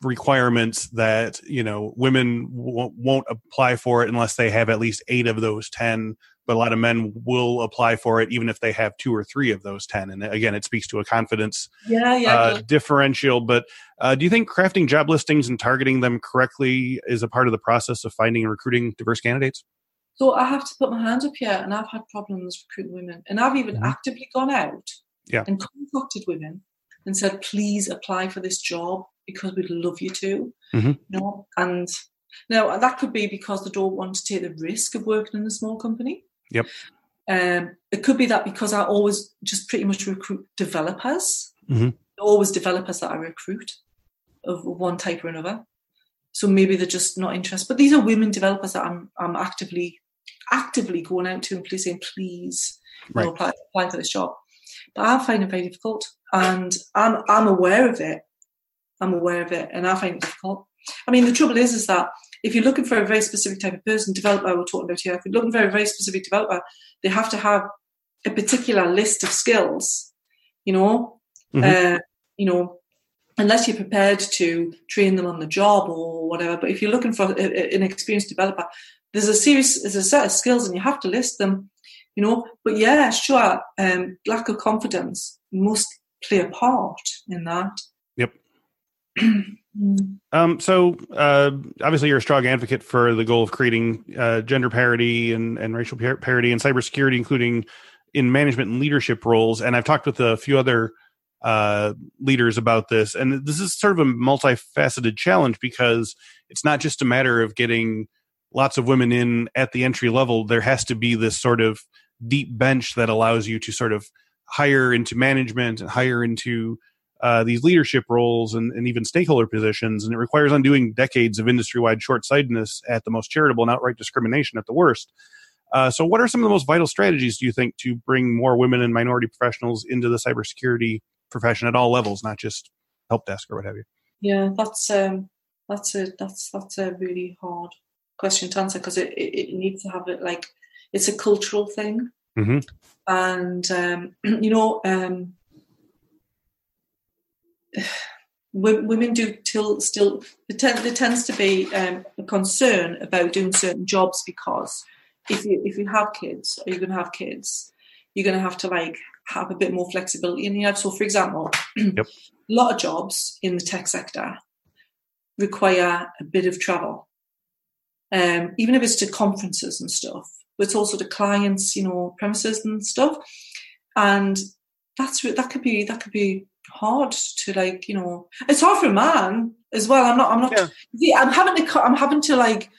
requirements 0.03 0.88
that 0.90 1.40
you 1.44 1.62
know 1.62 1.92
women 1.97 2.51
w- 2.57 2.92
won't 2.97 3.27
apply 3.29 3.77
for 3.77 4.03
it 4.03 4.09
unless 4.09 4.37
they 4.37 4.51
have 4.51 4.71
at 4.71 4.79
least 4.79 5.03
eight 5.09 5.27
of 5.27 5.40
those 5.40 5.71
10 5.71 6.14
but 6.48 6.56
a 6.56 6.58
lot 6.58 6.72
of 6.72 6.78
men 6.78 7.12
will 7.24 7.61
apply 7.61 7.94
for 7.94 8.20
it 8.20 8.32
even 8.32 8.48
if 8.48 8.58
they 8.58 8.72
have 8.72 8.96
two 8.96 9.14
or 9.14 9.22
three 9.22 9.52
of 9.52 9.62
those 9.62 9.87
10 9.87 10.11
and 10.11 10.24
again 10.24 10.54
it 10.54 10.64
speaks 10.64 10.88
to 10.88 10.98
a 10.98 11.04
confidence 11.04 11.68
yeah, 11.87 12.16
yeah, 12.16 12.34
uh, 12.34 12.54
yeah. 12.54 12.62
differential 12.66 13.40
but 13.40 13.66
uh, 14.00 14.16
do 14.16 14.24
you 14.24 14.30
think 14.30 14.50
crafting 14.50 14.88
job 14.88 15.08
listings 15.08 15.48
and 15.48 15.61
targeting 15.61 16.00
them 16.00 16.18
correctly 16.18 17.00
is 17.06 17.22
a 17.22 17.28
part 17.28 17.46
of 17.46 17.52
the 17.52 17.58
process 17.58 18.04
of 18.04 18.12
finding 18.14 18.42
and 18.42 18.50
recruiting 18.50 18.92
diverse 18.98 19.20
candidates 19.20 19.62
so 20.16 20.32
i 20.32 20.44
have 20.44 20.64
to 20.66 20.74
put 20.80 20.90
my 20.90 21.00
hand 21.00 21.22
up 21.24 21.32
here 21.37 21.61
and 21.62 21.72
i've 21.72 21.88
had 21.92 22.00
problems 22.11 22.64
recruiting 22.68 22.96
women 22.96 23.22
and 23.28 23.38
i've 23.38 23.56
even 23.56 23.76
mm-hmm. 23.76 23.84
actively 23.84 24.28
gone 24.34 24.50
out 24.50 24.88
yeah. 25.26 25.44
and 25.46 25.62
contacted 25.92 26.24
women 26.26 26.62
and 27.06 27.16
said 27.16 27.40
please 27.42 27.88
apply 27.88 28.28
for 28.28 28.40
this 28.40 28.58
job 28.58 29.04
because 29.26 29.54
we'd 29.54 29.70
love 29.70 30.00
you 30.00 30.11
to 30.11 30.52
mm-hmm. 30.74 30.88
you 30.88 30.98
know 31.11 31.46
and 31.58 31.88
now 32.48 32.76
that 32.76 32.98
could 32.98 33.12
be 33.12 33.26
because 33.26 33.64
they 33.64 33.70
don't 33.70 33.96
want 33.96 34.14
to 34.14 34.24
take 34.24 34.42
the 34.42 34.54
risk 34.62 34.94
of 34.94 35.04
working 35.06 35.40
in 35.40 35.46
a 35.46 35.50
small 35.50 35.76
company 35.76 36.24
Yep. 36.50 36.66
Um, 37.30 37.76
it 37.92 38.02
could 38.02 38.16
be 38.16 38.26
that 38.26 38.44
because 38.44 38.72
I 38.72 38.84
always 38.84 39.34
just 39.44 39.68
pretty 39.68 39.84
much 39.84 40.06
recruit 40.06 40.46
developers, 40.56 41.52
mm-hmm. 41.70 41.90
always 42.20 42.50
developers 42.50 43.00
that 43.00 43.11
I 43.11 43.16
recruit 43.16 43.72
of 44.44 44.64
one 44.64 44.96
type 44.96 45.24
or 45.24 45.28
another. 45.28 45.64
So 46.32 46.46
maybe 46.46 46.76
they're 46.76 46.87
just 46.87 47.18
not 47.18 47.34
interested. 47.34 47.68
But 47.68 47.78
these 47.78 47.92
are 47.92 48.00
women 48.00 48.30
developers 48.30 48.72
that 48.72 48.87
I'm 48.87 49.11
I'm 49.18 49.37
actively 49.37 50.00
actively 50.52 51.02
going 51.02 51.26
out 51.26 51.42
to 51.44 51.56
and 51.56 51.64
please 51.64 51.84
saying, 51.84 52.00
please 52.14 52.78
right. 53.12 53.24
know, 53.24 53.32
apply, 53.32 53.52
apply 53.74 53.90
for 53.90 53.96
this 53.96 54.11
job. 54.11 54.32
But 54.94 55.06
I 55.06 55.24
find 55.24 55.42
it 55.42 55.50
very 55.50 55.64
difficult, 55.64 56.08
and 56.32 56.74
I'm 56.94 57.22
I'm 57.28 57.46
aware 57.46 57.88
of 57.88 58.00
it. 58.00 58.22
I'm 59.00 59.14
aware 59.14 59.42
of 59.42 59.52
it, 59.52 59.68
and 59.72 59.87
I 59.87 59.94
find 59.94 60.16
it 60.16 60.22
difficult. 60.22 60.66
I 61.06 61.11
mean, 61.11 61.24
the 61.24 61.32
trouble 61.32 61.58
is, 61.58 61.74
is 61.74 61.87
that 61.87 62.08
if 62.42 62.55
you're 62.55 62.64
looking 62.64 62.85
for 62.85 62.98
a 62.98 63.07
very 63.07 63.20
specific 63.20 63.61
type 63.61 63.74
of 63.74 63.85
person, 63.85 64.14
developer 64.14 64.57
we're 64.57 64.64
talking 64.64 64.88
about 64.88 65.01
here, 65.01 65.14
if 65.14 65.22
you're 65.24 65.33
looking 65.33 65.53
for 65.53 65.62
a 65.62 65.70
very 65.70 65.87
specific 65.87 66.24
developer, 66.24 66.61
they 67.03 67.09
have 67.09 67.31
to 67.31 67.37
have 67.37 67.62
a 68.27 68.31
particular 68.31 68.92
list 68.92 69.22
of 69.22 69.31
skills, 69.31 70.12
you 70.64 70.72
know, 70.72 71.20
mm-hmm. 71.55 71.94
uh, 71.94 71.98
you 72.37 72.46
know, 72.46 72.79
unless 73.38 73.66
you're 73.66 73.77
prepared 73.77 74.18
to 74.18 74.74
train 74.88 75.16
them 75.16 75.27
on 75.27 75.40
the 75.40 75.46
job 75.46 75.88
or 75.88 76.29
whatever. 76.29 76.57
But 76.57 76.70
if 76.70 76.83
you're 76.83 76.90
looking 76.90 77.12
for 77.12 77.33
a, 77.33 77.40
a, 77.40 77.74
an 77.74 77.83
experienced 77.83 78.29
developer, 78.29 78.66
there's 79.12 79.29
a 79.29 79.35
series, 79.35 79.83
there's 79.83 79.96
a 79.96 80.03
set 80.03 80.27
of 80.27 80.33
skills, 80.33 80.66
and 80.66 80.74
you 80.74 80.83
have 80.83 81.01
to 81.01 81.09
list 81.09 81.38
them, 81.38 81.70
you 82.14 82.22
know. 82.22 82.46
But 82.64 82.77
yeah, 82.77 83.11
sure, 83.11 83.61
um, 83.79 84.18
lack 84.27 84.48
of 84.48 84.59
confidence 84.59 85.38
must 85.53 85.87
play 86.24 86.40
a 86.40 86.48
part 86.48 87.01
in 87.29 87.44
that. 87.44 87.81
Yep. 88.16 88.33
Um, 90.33 90.61
so 90.61 90.96
uh, 91.14 91.50
obviously, 91.83 92.09
you're 92.09 92.18
a 92.18 92.22
strong 92.22 92.46
advocate 92.46 92.83
for 92.83 93.14
the 93.14 93.24
goal 93.24 93.42
of 93.42 93.50
creating 93.50 94.04
uh, 94.18 94.40
gender 94.42 94.70
parity 94.70 95.33
and, 95.33 95.59
and 95.59 95.76
racial 95.76 95.98
parity 95.98 96.52
in 96.52 96.59
cybersecurity, 96.59 97.16
including 97.16 97.64
in 98.14 98.33
management 98.33 98.70
and 98.70 98.81
leadership 98.81 99.24
roles. 99.24 99.61
And 99.61 99.76
I've 99.76 99.85
talked 99.85 100.07
with 100.07 100.20
a 100.20 100.37
few 100.37 100.59
other 100.59 100.92
uh, 101.42 101.94
leaders 102.20 102.59
about 102.59 102.88
this, 102.88 103.14
and 103.14 103.46
this 103.46 103.61
is 103.61 103.78
sort 103.78 103.98
of 103.98 104.07
a 104.07 104.11
multifaceted 104.11 105.16
challenge 105.16 105.59
because 105.61 106.16
it's 106.48 106.64
not 106.64 106.81
just 106.81 107.02
a 107.02 107.04
matter 107.04 107.40
of 107.42 107.54
getting 107.54 108.09
lots 108.54 108.78
of 108.78 108.88
women 108.88 109.12
in 109.12 109.48
at 109.54 109.72
the 109.72 109.85
entry 109.85 110.09
level. 110.09 110.44
There 110.44 110.62
has 110.62 110.85
to 110.87 110.94
be 110.94 111.14
this 111.14 111.40
sort 111.40 111.61
of 111.61 111.81
deep 112.26 112.57
bench 112.57 112.94
that 112.96 113.09
allows 113.09 113.46
you 113.46 113.59
to 113.61 113.72
sort 113.72 113.92
of 113.92 114.07
hire 114.44 114.92
into 114.92 115.14
management 115.16 115.81
and 115.81 115.90
hire 115.90 116.24
into 116.24 116.78
uh, 117.20 117.42
these 117.44 117.64
leadership 117.64 118.04
roles 118.09 118.54
and, 118.54 118.72
and, 118.72 118.87
even 118.87 119.04
stakeholder 119.04 119.46
positions, 119.46 120.04
and 120.04 120.14
it 120.14 120.18
requires 120.18 120.52
undoing 120.52 120.92
decades 120.92 121.38
of 121.38 121.48
industry-wide 121.48 122.00
short-sightedness 122.00 122.81
at 122.88 123.04
the 123.04 123.11
most 123.11 123.28
charitable 123.28 123.64
and 123.64 123.70
outright 123.70 123.96
discrimination 123.96 124.57
at 124.57 124.66
the 124.66 124.72
worst. 124.72 125.12
Uh, 125.72 125.90
so, 125.90 126.04
what 126.04 126.20
are 126.20 126.28
some 126.28 126.42
of 126.42 126.44
the 126.44 126.50
most 126.50 126.66
vital 126.66 126.87
strategies 126.87 127.38
do 127.38 127.44
you 127.44 127.52
think 127.52 127.76
to 127.76 127.96
bring 127.96 128.37
more 128.37 128.57
women 128.57 128.81
and 128.81 128.94
minority 128.94 129.26
professionals 129.26 129.85
into 129.88 130.09
the 130.09 130.16
cybersecurity 130.16 131.00
profession 131.31 131.66
at 131.68 131.74
all 131.74 131.90
levels, 131.90 132.22
not 132.22 132.38
just 132.38 132.70
help 133.11 133.26
desk 133.26 133.50
or 133.50 133.57
what 133.57 133.64
have 133.64 133.76
you? 133.76 133.85
Yeah, 134.20 134.50
that's 134.57 134.88
um, 134.88 135.28
that's 135.68 135.94
a 135.94 136.12
that's 136.18 136.50
that's 136.50 136.78
a 136.78 136.92
really 136.94 137.37
hard 137.40 137.70
question 138.16 138.48
to 138.50 138.61
answer 138.61 138.78
because 138.78 138.96
it, 138.96 139.12
it, 139.14 139.38
it 139.38 139.54
needs 139.54 139.83
to 139.83 139.88
have 139.90 140.09
it 140.09 140.22
like 140.22 140.46
it's 140.92 141.09
a 141.09 141.16
cultural 141.16 141.66
thing, 141.66 142.11
mm-hmm. 142.38 142.59
and 143.07 143.70
um, 143.70 144.14
you 144.42 144.50
know. 144.50 144.81
Um, 144.85 145.35
women 148.52 149.12
do 149.12 149.35
till 149.44 149.81
still 149.81 150.22
there, 150.48 150.94
tends 150.94 151.24
to 151.24 151.33
be 151.35 151.72
um, 151.74 152.04
a 152.18 152.22
concern 152.22 152.96
about 153.02 153.33
doing 153.33 153.52
certain 153.52 153.87
jobs 153.87 154.22
because 154.24 154.85
if 155.28 155.44
you 155.44 155.61
if 155.64 155.76
you 155.76 155.87
have 155.87 156.12
kids 156.14 156.59
or 156.59 156.70
you're 156.70 156.81
going 156.81 156.90
to 156.90 156.96
have 156.96 157.12
kids 157.12 157.72
you're 158.14 158.24
going 158.24 158.37
to 158.37 158.42
have 158.42 158.57
to 158.57 158.68
like 158.68 158.96
have 159.28 159.50
a 159.50 159.54
bit 159.54 159.72
more 159.72 159.90
flexibility. 159.90 160.46
In 160.46 160.54
the 160.54 160.74
so 160.74 160.90
for 160.90 161.04
example 161.04 161.50
yep. 161.76 161.98
a 161.98 162.04
lot 162.48 162.72
of 162.72 162.81
jobs 162.81 163.38
in 163.42 163.57
the 163.57 163.64
tech 163.64 163.87
sector 163.87 164.38
require 165.37 166.09
a 166.18 166.24
bit 166.24 166.46
of 166.46 166.59
travel. 166.59 167.07
Um, 168.11 168.54
even 168.57 168.74
if 168.74 168.83
it's 168.83 168.96
to 168.96 169.07
conferences 169.07 169.83
and 169.83 169.90
stuff 169.90 170.28
but 170.59 170.64
it's 170.64 170.74
also 170.74 170.96
to 170.98 171.04
clients 171.04 171.76
you 171.76 171.85
know 171.85 172.14
premises 172.18 172.64
and 172.64 172.85
stuff. 172.85 173.16
And 173.96 174.38
that's 174.98 175.22
that 175.22 175.50
could 175.50 175.62
be 175.62 175.85
that 175.85 176.02
could 176.02 176.12
be 176.12 176.46
hard 176.68 177.12
to 177.12 177.52
like 177.54 177.88
you 177.88 177.94
know 177.94 178.28
it's 178.48 178.61
hard 178.61 178.78
for 178.78 178.87
a 178.87 178.92
man 178.92 179.52
as 179.72 179.88
well 179.88 180.04
i'm 180.04 180.16
not 180.16 180.31
i'm 180.31 180.40
not 180.40 180.52
yeah. 180.52 180.66
see, 180.96 181.14
i'm 181.14 181.33
having 181.33 181.66
to 181.66 181.81
i'm 181.83 181.96
having 181.96 182.20
to 182.20 182.37
like 182.37 182.70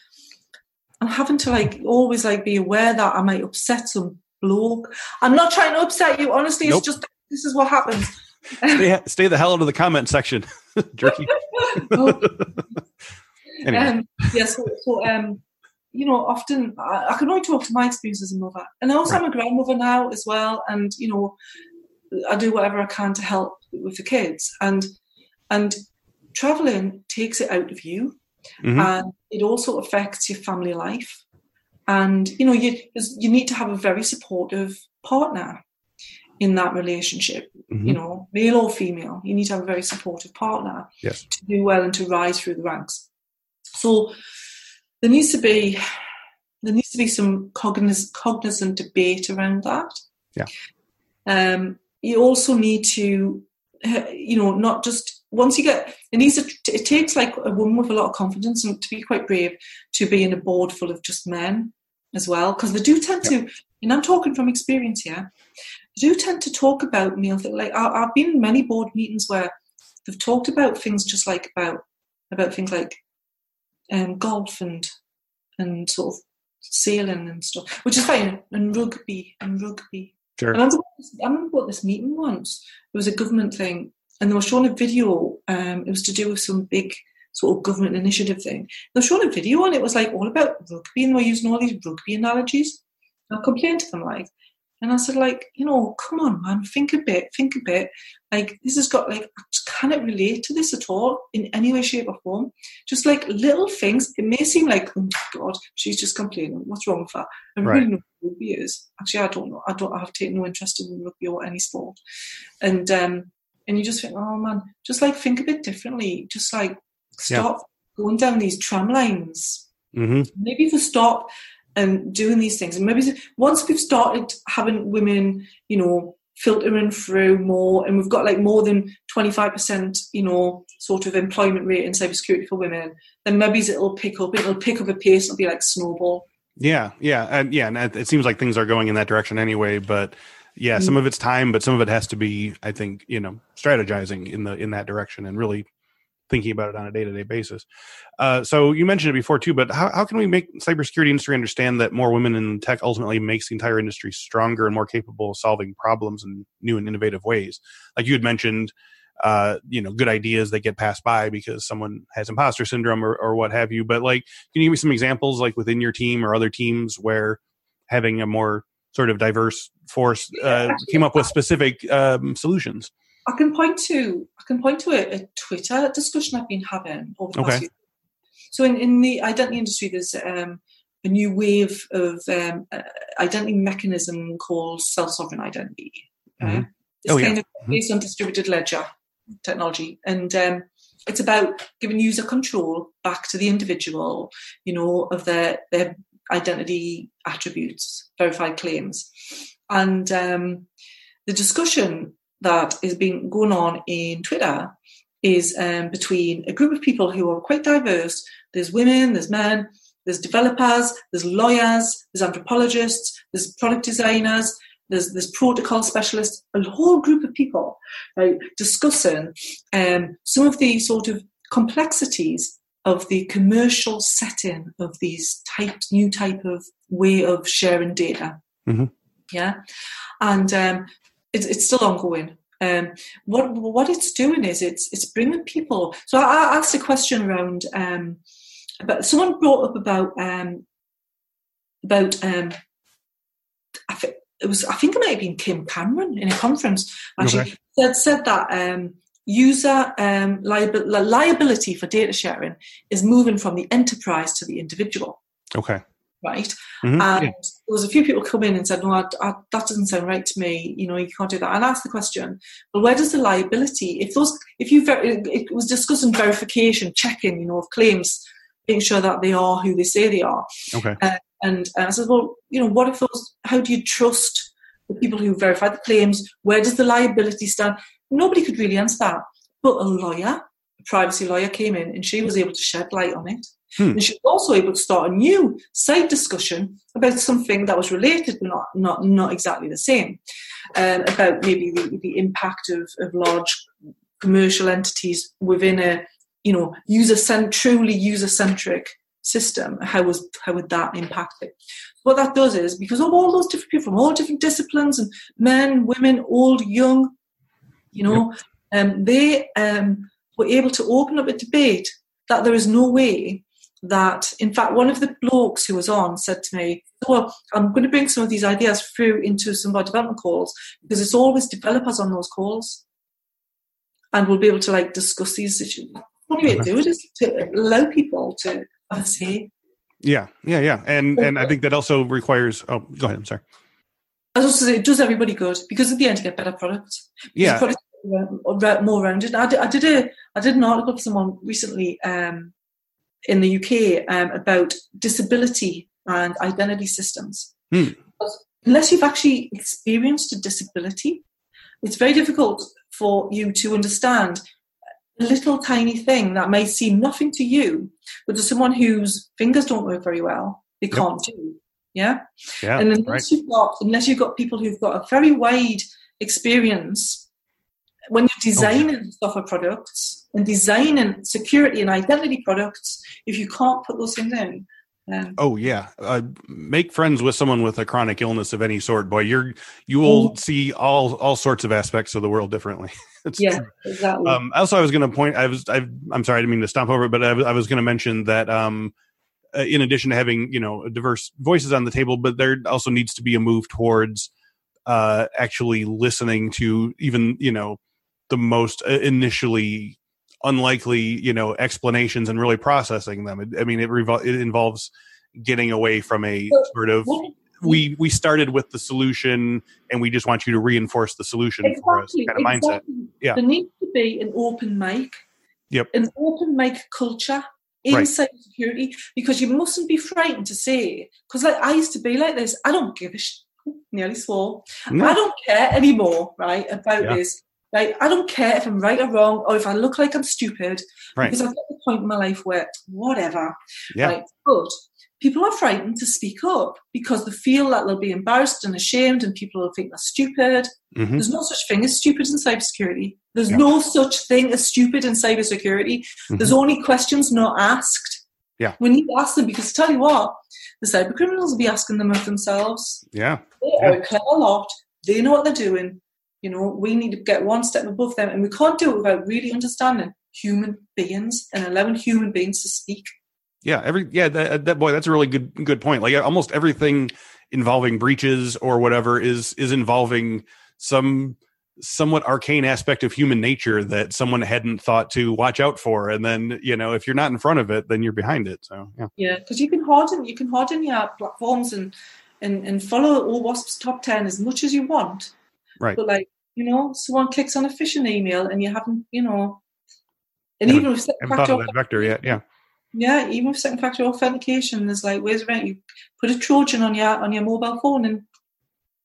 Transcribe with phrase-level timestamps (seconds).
[1.01, 5.35] i'm having to like always like be aware that i might upset some bloke i'm
[5.35, 6.77] not trying to upset you honestly nope.
[6.77, 8.07] it's just this is what happens
[8.43, 10.43] stay, stay the hell out of the comment section
[10.95, 11.27] jerky
[11.91, 12.21] oh.
[13.65, 13.85] anyway.
[13.85, 15.41] um, yeah so, so um
[15.91, 18.91] you know, often I, I, can only talk to my experience as a mother, and
[18.91, 19.23] I also right.
[19.23, 20.63] I'm a grandmother now as well.
[20.67, 21.35] And you know,
[22.29, 24.85] I do whatever I can to help with the kids, and
[25.49, 25.75] and
[26.33, 28.17] traveling takes it out of you,
[28.63, 28.79] mm-hmm.
[28.79, 31.25] and it also affects your family life.
[31.87, 32.79] And you know, you
[33.17, 35.63] you need to have a very supportive partner
[36.39, 37.51] in that relationship.
[37.71, 37.87] Mm-hmm.
[37.87, 41.25] You know, male or female, you need to have a very supportive partner yes.
[41.25, 43.09] to do well and to rise through the ranks.
[43.63, 44.13] So
[45.01, 45.77] there needs to be
[46.61, 49.91] there needs to be some cognizant, cognizant debate around that.
[50.35, 50.45] Yeah.
[51.25, 53.43] Um, you also need to,
[54.11, 57.89] you know, not just once you get it needs it takes like a woman with
[57.89, 59.55] a lot of confidence and to be quite brave
[59.93, 61.71] to be in a board full of just men
[62.15, 63.47] as well because they do tend to
[63.81, 65.31] and i'm talking from experience here
[65.95, 69.25] they do tend to talk about things like I, i've been in many board meetings
[69.27, 69.51] where
[70.05, 71.81] they've talked about things just like about
[72.31, 72.95] about things like
[73.91, 74.89] um, golf and
[75.57, 76.21] and sort of
[76.61, 80.49] sailing and stuff which is fine and rugby and rugby Sure.
[80.49, 80.77] I remember,
[81.21, 82.65] I remember what this meeting once.
[82.93, 85.37] It was a government thing, and they were showing a video.
[85.49, 86.93] Um, it was to do with some big
[87.33, 88.69] sort of government initiative thing.
[88.93, 91.29] They were showing a video, and it was like all about rugby, and they were
[91.33, 92.81] using all these rugby analogies.
[93.29, 94.29] I complained to them like,
[94.81, 97.89] and I said like, you know, come on, man, think a bit, think a bit.
[98.31, 99.29] Like this has got like,
[99.65, 102.51] can cannot relate to this at all in any way, shape, or form?
[102.87, 104.13] Just like little things.
[104.17, 106.61] It may seem like, oh my God, she's just complaining.
[106.65, 107.25] What's wrong with her?
[107.57, 107.79] I Right.
[107.79, 108.89] really know what rugby is.
[109.01, 109.61] Actually, I don't know.
[109.67, 109.93] I don't.
[109.93, 111.97] I have taken no interest in rugby or any sport.
[112.61, 113.31] And um,
[113.67, 116.27] and you just think, oh man, just like think a bit differently.
[116.31, 116.77] Just like
[117.11, 117.65] stop
[117.97, 121.27] going down these tram lines hmm maybe if we stop
[121.75, 123.01] and doing these things and maybe
[123.37, 128.63] once we've started having women you know filtering through more and we've got like more
[128.63, 132.93] than 25% you know sort of employment rate in cybersecurity for women
[133.25, 136.25] then maybe it'll pick up it'll pick up a pace it'll be like snowball
[136.57, 139.79] Yeah, yeah, and yeah, and it seems like things are going in that direction anyway.
[139.79, 140.13] But
[140.55, 140.83] yeah, Mm.
[140.83, 143.39] some of it's time, but some of it has to be, I think, you know,
[143.55, 145.65] strategizing in the in that direction and really
[146.29, 147.65] thinking about it on a day to day basis.
[148.17, 151.35] Uh, so you mentioned it before too, but how how can we make cybersecurity industry
[151.35, 155.31] understand that more women in tech ultimately makes the entire industry stronger and more capable
[155.31, 157.59] of solving problems in new and innovative ways?
[157.97, 158.71] Like you had mentioned.
[159.21, 163.17] Uh, you know, good ideas that get passed by because someone has imposter syndrome or,
[163.17, 163.83] or what have you.
[163.83, 164.23] But like,
[164.53, 167.41] can you give me some examples, like within your team or other teams, where
[167.87, 168.63] having a more
[168.93, 172.91] sort of diverse force uh, came up with specific um, solutions?
[173.29, 177.15] I can point to i can point to a, a twitter discussion i've been having
[177.19, 177.59] over the past Okay.
[177.59, 177.69] few
[178.51, 180.59] so in, in the identity industry there's um,
[181.03, 182.81] a new wave of um, uh,
[183.19, 185.91] identity mechanism called self-sovereign identity
[186.41, 186.67] uh, Mhm.
[187.03, 187.27] it's Oh, yeah.
[187.27, 187.71] kind of Mhm.
[187.73, 188.85] based on distributed ledger
[189.43, 190.63] technology and um,
[191.07, 194.31] it's about giving user control back to the individual
[194.65, 195.95] you know of their their
[196.31, 199.11] identity attributes verified claims
[199.69, 200.67] and um,
[201.27, 204.71] the discussion that is being going on in twitter
[205.21, 208.23] is um, between a group of people who are quite diverse
[208.53, 209.67] there's women there's men
[210.05, 214.57] there's developers there's lawyers there's anthropologists there's product designers
[214.89, 217.77] there's there's protocol specialists, a whole group of people
[218.17, 219.33] right, discussing
[219.71, 226.09] um, some of the sort of complexities of the commercial setting of these types, new
[226.09, 228.41] type of way of sharing data.
[228.67, 228.91] Mhm.
[229.31, 229.61] Yeah,
[230.21, 230.85] and um,
[231.33, 232.37] it's, it's still ongoing.
[232.61, 232.91] Um,
[233.25, 235.95] what what it's doing is it's it's bringing people.
[236.07, 237.65] So I, I asked a question around.
[237.73, 238.17] Um,
[238.81, 240.65] about someone brought up about um,
[241.83, 242.51] about um,
[243.89, 246.97] I think it was I think it might have been Kim Cameron in a conference
[247.19, 247.55] actually Okay.
[247.77, 248.93] said said that um,
[249.25, 252.55] user um, liabi- li- liability for data sharing
[252.89, 255.21] is moving from the enterprise to the individual,
[255.55, 255.81] Okay.
[256.23, 256.53] Right?
[256.83, 257.01] Mhm.
[257.01, 257.31] And Yeah.
[257.31, 257.33] there
[257.67, 260.25] was a few people come in and said, "No, I, I, that doesn't sound right
[260.25, 260.73] to me.
[260.77, 262.39] You know, you can't do that." And I asked the question,
[262.73, 263.99] "Well, where does the liability?
[263.99, 268.23] If those, if you, ver- it was discussing verification, checking, you know, of claims,
[268.67, 270.45] making sure that they are who they say they are."
[270.75, 270.95] Okay.
[271.41, 274.51] And uh, I said, well, you know, what if those, how do you trust
[274.89, 276.27] the people who verify the claims?
[276.41, 277.75] Where does the liability stand?
[278.11, 279.21] Nobody could really answer that.
[279.63, 280.41] But a lawyer,
[280.79, 283.45] a privacy lawyer came in and she was able to shed light on it.
[283.77, 283.91] Hmm.
[283.91, 287.91] And she was also able to start a new side discussion about something that was
[287.91, 290.19] related but not, not, not exactly the same.
[290.75, 293.65] Um, about maybe the, the impact of, of large
[294.21, 296.05] commercial entities within a,
[296.43, 298.89] you know, user cent truly user centric
[299.21, 301.55] system, how was how would that impact it?
[302.03, 305.11] What that does is because of all those different people from all different disciplines and
[305.37, 307.11] men, women, old, young,
[307.91, 308.33] you know,
[308.73, 311.89] um, they um, were able to open up a debate
[312.29, 313.43] that there is no way
[313.83, 317.71] that, in fact, one of the blokes who was on said to me, "Well, I'm
[317.71, 321.01] going to bring some of these ideas through into some of our development calls because
[321.01, 322.85] it's always developers on those calls,
[324.13, 325.91] and we'll be able to like discuss these issues."
[326.27, 329.49] What way to do it is to allow people to have a say.
[329.99, 330.27] Yeah.
[330.43, 330.59] Yeah.
[330.59, 330.83] Yeah.
[330.85, 332.63] And and I think that also requires.
[332.69, 333.17] Oh, go ahead.
[333.17, 333.41] I'm sorry.
[334.35, 336.51] I was also say it does everybody good because at the end you get better
[336.51, 337.09] products.
[337.33, 337.59] Yeah.
[338.83, 339.33] more rounded.
[339.33, 342.53] I did, I did a I did an article for someone recently um,
[343.27, 347.53] in the UK um, about disability and identity systems.
[347.73, 347.89] Hmm.
[348.65, 351.23] Unless you've actually experienced a disability,
[351.81, 354.41] it's very difficult for you to understand
[355.19, 357.91] a little tiny thing that may seem nothing to you,
[358.25, 360.95] but to someone whose fingers don't work very well, they yep.
[360.95, 361.55] can't do.
[361.93, 362.19] Yeah.
[362.61, 362.79] Yeah.
[362.79, 363.31] And unless right.
[363.31, 365.81] you've got unless you've got people who've got a very wide
[366.19, 367.29] experience
[368.09, 369.11] when you're designing yeah.
[369.21, 374.65] software products and designing security and identity products, if you can't put those things in,
[375.11, 379.09] um, oh yeah, uh, make friends with someone with a chronic illness of any sort.
[379.09, 379.53] Boy, you're
[379.87, 380.39] you will mm.
[380.39, 382.91] see all all sorts of aspects of the world differently.
[383.39, 383.67] yeah, true.
[383.85, 384.29] exactly.
[384.29, 385.35] Um, also, I was going to point.
[385.35, 385.65] I was.
[385.67, 386.37] i am sorry.
[386.37, 388.49] I didn't mean to stomp over it, but I, I was going to mention that.
[388.49, 388.93] Um,
[389.57, 392.91] uh, in addition to having you know diverse voices on the table, but there also
[392.91, 394.29] needs to be a move towards
[394.85, 397.77] uh, actually listening to even you know
[398.29, 399.98] the most uh, initially
[400.43, 404.91] unlikely you know explanations and really processing them i mean it, revol- it involves
[405.43, 407.07] getting away from a sort of
[407.61, 409.61] we we started with the solution
[409.91, 412.69] and we just want you to reinforce the solution exactly, for us kind of exactly.
[412.69, 415.13] mindset yeah there needs to be an open mic
[415.69, 417.43] yep an open mic culture
[417.83, 418.07] in right.
[418.07, 422.35] cybersecurity because you mustn't be frightened to say because like I used to be like
[422.35, 422.59] this.
[422.65, 423.39] I don't give a sh-
[423.91, 424.63] nearly swore.
[424.91, 425.07] No.
[425.07, 427.15] I don't care anymore, right, about yeah.
[427.15, 427.41] this.
[427.71, 430.23] Like, I don't care if I'm right or wrong or if I look like I'm
[430.23, 430.81] stupid
[431.15, 431.29] right.
[431.29, 433.55] because I've got the point in my life where whatever.
[433.95, 434.07] Yeah.
[434.07, 434.23] Right?
[434.45, 434.69] But
[435.21, 439.23] people are frightened to speak up because they feel that they'll be embarrassed and ashamed
[439.23, 440.67] and people will think they're stupid.
[440.97, 441.11] Mm-hmm.
[441.11, 443.17] There's no such thing as stupid in cybersecurity.
[443.35, 443.57] There's yeah.
[443.57, 445.99] no such thing as stupid in cybersecurity.
[445.99, 446.37] Mm-hmm.
[446.37, 448.25] There's only questions not asked.
[448.57, 448.75] Yeah.
[448.79, 450.33] We need to ask them because tell you what,
[450.81, 453.07] the cyber criminals will be asking them of themselves.
[453.11, 453.39] Yeah.
[453.61, 453.89] They yeah.
[453.89, 454.69] are clever lot.
[455.05, 456.01] They know what they're doing.
[456.41, 458.97] You know, we need to get one step above them, and we can't do it
[458.97, 463.05] without really understanding human beings and allowing human beings to speak.
[463.63, 466.01] Yeah, every yeah, that, uh, that boy, that's a really good good point.
[466.01, 467.11] Like almost everything
[467.51, 470.43] involving breaches or whatever is is involving
[470.77, 471.35] some
[471.81, 476.25] somewhat arcane aspect of human nature that someone hadn't thought to watch out for and
[476.25, 478.91] then you know if you're not in front of it then you're behind it so
[478.97, 481.95] yeah yeah because you can harden you can harden your platforms and
[482.41, 485.31] and and follow all OWASP's top 10 as much as you want
[485.79, 485.95] Right.
[485.95, 489.61] But like, you know, someone clicks on a phishing email and you haven't, you know,
[490.61, 492.41] and even with second factor that vector yet, yeah.
[492.93, 495.67] Yeah, even with second factor authentication, there's like ways around.
[495.67, 495.77] You
[496.19, 498.23] put a Trojan on your on your mobile phone, and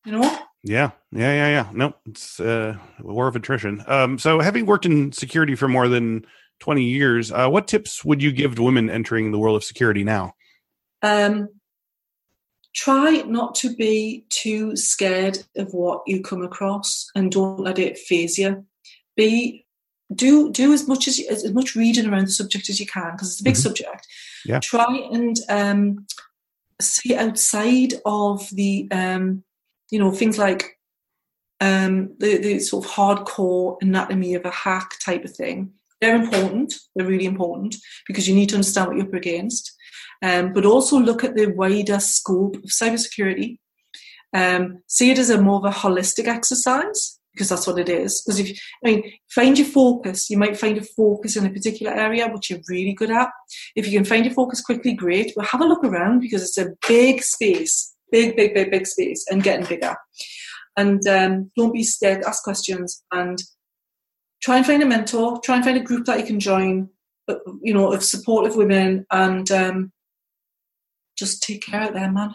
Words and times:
you 0.07 0.13
know. 0.13 0.39
Yeah, 0.63 0.93
yeah, 1.13 1.33
yeah, 1.33 1.49
yeah. 1.49 1.71
No, 1.73 1.95
it's 2.07 2.41
uh, 2.41 2.77
a 2.99 3.03
war 3.03 3.29
of 3.29 3.37
attrition. 3.37 3.85
Um, 3.87 4.19
so, 4.19 4.41
having 4.41 4.65
worked 4.65 4.87
in 4.87 5.13
security 5.13 5.55
for 5.55 5.69
more 5.69 5.89
than 5.89 6.25
twenty 6.61 6.85
years, 6.85 7.31
uh, 7.31 7.49
what 7.49 7.69
tips 7.69 8.05
would 8.05 8.23
you 8.23 8.33
give 8.33 8.55
to 8.55 8.63
women 8.63 8.89
entering 8.89 9.31
the 9.33 9.39
world 9.39 9.57
of 9.57 9.65
security 9.65 10.03
now? 10.03 10.35
Um, 11.03 11.51
try 12.75 13.23
not 13.23 13.55
to 13.55 13.75
be 13.75 14.27
too 14.31 14.77
scared 14.77 15.39
of 15.57 15.73
what 15.73 16.03
you 16.07 16.23
come 16.23 16.43
across 16.43 17.09
and 17.15 17.31
don't 17.31 17.61
let 17.61 17.79
it 17.79 17.99
phase 17.99 18.37
you. 18.37 18.65
Be 19.17 19.65
do 20.15 20.53
do 20.53 20.73
as 20.73 20.87
much 20.87 21.09
as 21.09 21.21
as, 21.31 21.51
much 21.53 21.75
reading 21.75 22.07
around 22.07 22.27
the 22.27 22.33
subject 22.33 22.69
as 22.69 22.79
you 22.79 22.87
can 22.87 23.13
because 23.13 23.31
it's 23.31 23.41
a 23.41 23.45
big 23.45 23.55
mm-hmm. 23.55 23.63
subject. 23.63 24.07
Yeah. 24.45 24.61
Try 24.61 25.09
and 25.13 25.37
um 25.49 26.07
see 26.81 27.15
outside 27.15 27.95
of 28.05 28.49
the 28.51 28.89
um 28.91 29.45
you 29.91 29.99
know 29.99 30.11
things 30.11 30.37
like 30.37 30.79
um 31.61 32.15
the, 32.19 32.39
the 32.39 32.59
sort 32.59 32.85
of 32.85 32.91
hardcore 32.91 33.77
anatomy 33.81 34.35
of 34.35 34.45
a 34.45 34.51
hack 34.51 34.95
type 35.03 35.25
of 35.25 35.35
thing. 35.35 35.73
They're 36.01 36.17
important. 36.17 36.75
They're 36.95 37.07
really 37.07 37.25
important 37.25 37.77
because 38.07 38.29
you 38.29 38.35
need 38.35 38.51
to 38.51 38.57
understand 38.57 38.89
what 38.89 38.97
you're 38.97 39.07
up 39.07 39.15
against 39.15 39.74
um, 40.25 40.55
but 40.55 40.65
also 40.65 40.99
look 40.99 41.23
at 41.23 41.37
the 41.37 41.47
wider 41.47 42.01
scope 42.01 42.57
of 42.57 42.63
cybersecurity. 42.63 43.59
Um, 44.33 44.83
see 44.87 45.11
it 45.11 45.19
as 45.19 45.29
a 45.29 45.41
more 45.41 45.59
of 45.59 45.65
a 45.67 45.77
holistic 45.77 46.27
exercise 46.27 47.21
because 47.33 47.51
that's 47.51 47.67
what 47.67 47.79
it 47.79 47.91
is. 47.91 48.23
Because 48.23 48.41
if 48.41 48.59
I 48.83 48.89
mean, 48.89 49.13
find 49.29 49.59
your 49.59 49.67
focus. 49.67 50.31
You 50.31 50.39
might 50.39 50.57
find 50.57 50.79
a 50.79 50.83
focus 50.83 51.37
in 51.37 51.45
a 51.45 51.51
particular 51.51 51.93
area 51.93 52.29
which 52.29 52.49
you're 52.49 52.61
really 52.71 52.95
good 52.95 53.11
at. 53.11 53.29
If 53.77 53.87
you 53.87 53.99
can 53.99 54.07
find 54.07 54.25
your 54.25 54.33
focus 54.33 54.63
quickly, 54.63 54.95
great. 54.95 55.33
But 55.37 55.47
have 55.47 55.61
a 55.61 55.67
look 55.67 55.85
around 55.85 56.21
because 56.21 56.43
it's 56.43 56.59
a 56.59 56.73
big 56.89 57.23
space, 57.23 57.95
big, 58.11 58.35
big, 58.35 58.55
big, 58.55 58.71
big 58.71 58.87
space, 58.87 59.27
and 59.31 59.43
getting 59.43 59.67
bigger. 59.67 59.95
And 60.77 61.07
um, 61.07 61.51
don't 61.55 61.75
be 61.75 61.85
scared. 61.85 62.25
Ask 62.25 62.43
questions 62.45 63.05
and 63.13 63.39
try 64.43 64.57
and 64.57 64.67
find 64.67 64.83
a 64.83 64.87
mentor. 64.87 65.39
Try 65.45 65.57
and 65.57 65.65
find 65.65 65.77
a 65.77 65.81
group 65.81 66.07
that 66.07 66.19
you 66.19 66.25
can 66.25 66.41
join. 66.41 66.89
You 67.63 67.73
know, 67.73 67.93
of 67.93 68.03
supportive 68.03 68.57
women 68.57 69.07
and 69.11 69.51
um, 69.51 69.93
just 71.17 71.43
take 71.43 71.65
care 71.65 71.89
of 71.89 71.95
them, 71.95 72.15
man. 72.15 72.35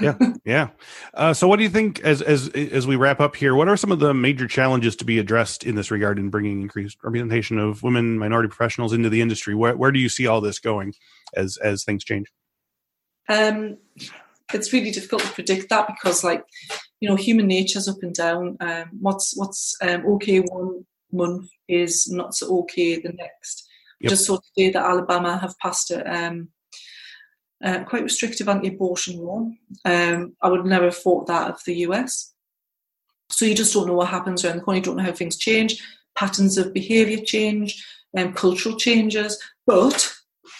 yeah, 0.00 0.16
yeah. 0.44 0.68
Uh, 1.14 1.34
so, 1.34 1.48
what 1.48 1.56
do 1.56 1.64
you 1.64 1.68
think 1.68 2.00
as 2.00 2.22
as 2.22 2.48
as 2.50 2.86
we 2.86 2.94
wrap 2.94 3.20
up 3.20 3.34
here? 3.34 3.54
What 3.54 3.68
are 3.68 3.76
some 3.76 3.90
of 3.90 3.98
the 3.98 4.14
major 4.14 4.46
challenges 4.46 4.94
to 4.96 5.04
be 5.04 5.18
addressed 5.18 5.64
in 5.64 5.74
this 5.74 5.90
regard 5.90 6.18
in 6.18 6.30
bringing 6.30 6.62
increased 6.62 6.98
representation 7.02 7.58
of 7.58 7.82
women, 7.82 8.18
minority 8.18 8.48
professionals 8.48 8.92
into 8.92 9.08
the 9.08 9.20
industry? 9.20 9.54
Where 9.54 9.76
where 9.76 9.90
do 9.90 9.98
you 9.98 10.08
see 10.08 10.26
all 10.26 10.40
this 10.40 10.60
going 10.60 10.94
as 11.34 11.56
as 11.56 11.84
things 11.84 12.04
change? 12.04 12.32
Um, 13.28 13.78
it's 14.54 14.72
really 14.72 14.92
difficult 14.92 15.22
to 15.22 15.32
predict 15.32 15.68
that 15.70 15.88
because, 15.88 16.22
like, 16.22 16.44
you 17.00 17.08
know, 17.08 17.16
human 17.16 17.48
nature's 17.48 17.88
up 17.88 18.02
and 18.02 18.14
down. 18.14 18.56
Um, 18.60 18.90
what's 19.00 19.36
what's 19.36 19.74
um, 19.82 20.06
okay 20.06 20.38
one 20.38 20.86
month 21.12 21.48
is 21.68 22.08
not 22.08 22.34
so 22.34 22.60
okay 22.60 23.00
the 23.00 23.12
next. 23.12 23.68
Yep. 24.00 24.10
Just 24.10 24.26
so 24.26 24.40
today 24.54 24.70
that 24.72 24.84
Alabama 24.84 25.38
have 25.38 25.58
passed 25.58 25.90
a 25.90 26.04
um, 26.08 26.48
uh, 27.64 27.84
quite 27.84 28.02
restrictive 28.02 28.48
anti-abortion 28.48 29.18
law. 29.18 29.48
Um, 29.84 30.36
I 30.42 30.48
would 30.48 30.64
never 30.66 30.86
have 30.86 30.96
thought 30.96 31.26
that 31.26 31.50
of 31.50 31.60
the 31.64 31.76
US. 31.86 32.32
So 33.30 33.44
you 33.44 33.54
just 33.54 33.72
don't 33.74 33.86
know 33.86 33.94
what 33.94 34.08
happens 34.08 34.44
around 34.44 34.58
the 34.58 34.62
corner. 34.62 34.78
You 34.78 34.84
don't 34.84 34.96
know 34.96 35.04
how 35.04 35.12
things 35.12 35.36
change, 35.36 35.82
patterns 36.14 36.58
of 36.58 36.72
behaviour 36.72 37.24
change, 37.24 37.84
um, 38.16 38.32
cultural 38.32 38.76
changes. 38.76 39.42
But 39.66 40.12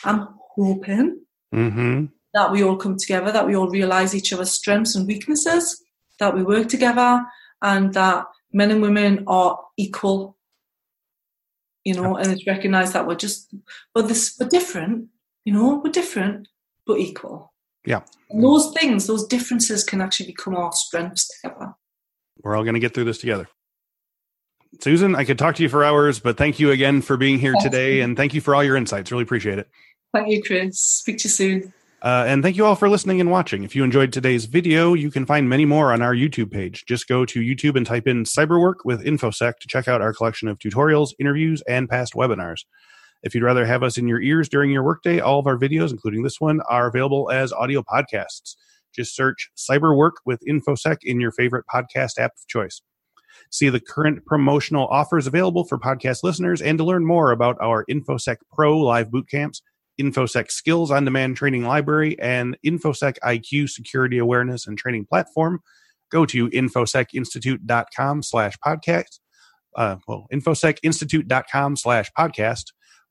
I'm 0.05 0.29
hoping 0.55 1.21
mm-hmm. 1.55 2.07
that 2.35 2.53
we 2.53 2.63
all 2.63 2.77
come 2.77 2.97
together, 2.97 3.31
that 3.31 3.47
we 3.47 3.57
all 3.57 3.69
realise 3.69 4.15
each 4.15 4.33
other's 4.33 4.53
strengths 4.53 4.95
and 4.95 5.07
weaknesses, 5.07 5.83
that 6.19 6.35
we 6.35 6.43
work 6.43 6.69
together, 6.69 7.25
and 7.63 7.93
that 7.95 8.25
men 8.53 8.71
and 8.71 8.83
women 8.83 9.25
are 9.27 9.59
equal. 9.77 10.37
You 11.85 11.95
know, 11.95 12.17
and 12.17 12.33
it's 12.33 12.49
recognised 12.49 12.95
that 12.95 13.07
we're 13.07 13.15
just, 13.15 13.55
but 13.95 14.09
this, 14.09 14.37
we're 14.41 14.49
different. 14.49 15.07
You 15.45 15.53
know, 15.53 15.81
we're 15.85 15.93
different, 15.93 16.49
but 16.87 16.99
equal. 16.99 17.53
Yeah. 17.85 18.03
And 18.31 18.43
those 18.43 18.73
things, 18.73 19.07
those 19.07 19.27
differences 19.27 19.85
can 19.85 20.01
actually 20.01 20.27
become 20.27 20.57
our 20.57 20.73
strengths 20.73 21.29
together. 21.41 21.75
We're 22.43 22.57
all 22.57 22.65
going 22.65 22.75
to 22.75 22.81
get 22.81 22.95
through 22.95 23.05
this 23.05 23.19
together. 23.19 23.49
Susan, 24.81 25.15
I 25.15 25.25
could 25.25 25.39
talk 25.39 25.55
to 25.57 25.63
you 25.63 25.69
for 25.69 25.85
hours, 25.85 26.19
but 26.19 26.37
thank 26.37 26.61
you 26.61 26.71
again 26.71 27.01
for 27.01 27.17
being 27.17 27.39
here 27.39 27.55
today 27.61 28.01
and 28.01 28.17
thank 28.17 28.35
you 28.35 28.41
for 28.41 28.55
all 28.55 28.63
your 28.63 28.77
insights. 28.77 29.11
Really 29.11 29.23
appreciate 29.23 29.59
it. 29.59 29.69
Thank 30.13 30.29
you, 30.29 30.43
Chris. 30.43 30.79
Speak 30.79 31.19
to 31.19 31.25
you 31.25 31.31
soon. 31.31 31.73
Uh, 32.03 32.25
and 32.27 32.43
thank 32.43 32.57
you 32.57 32.65
all 32.65 32.75
for 32.75 32.89
listening 32.89 33.21
and 33.21 33.31
watching. 33.31 33.65
If 33.65 33.75
you 33.75 33.83
enjoyed 33.83 34.13
today's 34.13 34.45
video, 34.45 34.95
you 34.95 35.11
can 35.11 35.25
find 35.25 35.49
many 35.49 35.65
more 35.65 35.93
on 35.93 36.03
our 36.03 36.15
YouTube 36.15 36.53
page. 36.53 36.85
Just 36.87 37.09
go 37.09 37.25
to 37.25 37.41
YouTube 37.41 37.77
and 37.77 37.87
type 37.87 38.07
in 38.07 38.25
Cyberwork 38.25 38.85
with 38.85 39.05
InfoSec 39.05 39.59
to 39.61 39.69
check 39.69 39.89
out 39.89 40.03
our 40.03 40.13
collection 40.13 40.49
of 40.49 40.59
tutorials, 40.59 41.13
interviews, 41.19 41.63
and 41.67 41.89
past 41.89 42.13
webinars. 42.15 42.65
If 43.23 43.35
you'd 43.35 43.45
rather 43.45 43.67
have 43.67 43.83
us 43.83 43.99
in 43.99 44.09
your 44.09 44.21
ears 44.21 44.49
during 44.49 44.71
your 44.71 44.83
workday, 44.83 45.21
all 45.21 45.39
of 45.39 45.47
our 45.47 45.59
videos, 45.59 45.91
including 45.91 46.23
this 46.23 46.41
one, 46.41 46.61
are 46.69 46.87
available 46.87 47.31
as 47.31 47.53
audio 47.53 47.83
podcasts. 47.83 48.57
Just 48.95 49.15
search 49.15 49.51
Cyberwork 49.57 50.13
with 50.25 50.41
InfoSec 50.49 50.99
in 51.03 51.21
your 51.21 51.33
favorite 51.33 51.65
podcast 51.73 52.19
app 52.19 52.33
of 52.37 52.47
choice. 52.47 52.83
See 53.51 53.69
the 53.69 53.81
current 53.81 54.25
promotional 54.25 54.87
offers 54.87 55.27
available 55.27 55.65
for 55.65 55.79
podcast 55.79 56.23
listeners 56.23 56.63
and 56.63 56.79
to 56.79 56.85
learn 56.85 57.05
more 57.05 57.31
about 57.31 57.57
our 57.61 57.85
InfoSec 57.91 58.37
Pro 58.53 58.79
live 58.79 59.11
boot 59.11 59.29
camps 59.29 59.61
InfoSec 60.01 60.51
Skills 60.51 60.91
on 60.91 61.05
Demand 61.05 61.37
Training 61.37 61.65
Library, 61.65 62.19
and 62.21 62.57
InfoSec 62.65 63.17
IQ 63.25 63.71
Security 63.71 64.19
Awareness 64.19 64.67
and 64.67 64.77
Training 64.77 65.07
Platform, 65.07 65.61
go 66.11 66.27
to 66.27 66.49
infosecinstitute.com 66.51 68.23
slash 68.23 68.57
podcast. 68.65 69.21
Uh, 69.75 69.97
well, 70.07 70.27
infosecinstitute.com 70.33 71.77
slash 71.77 72.11
podcast, 72.19 72.65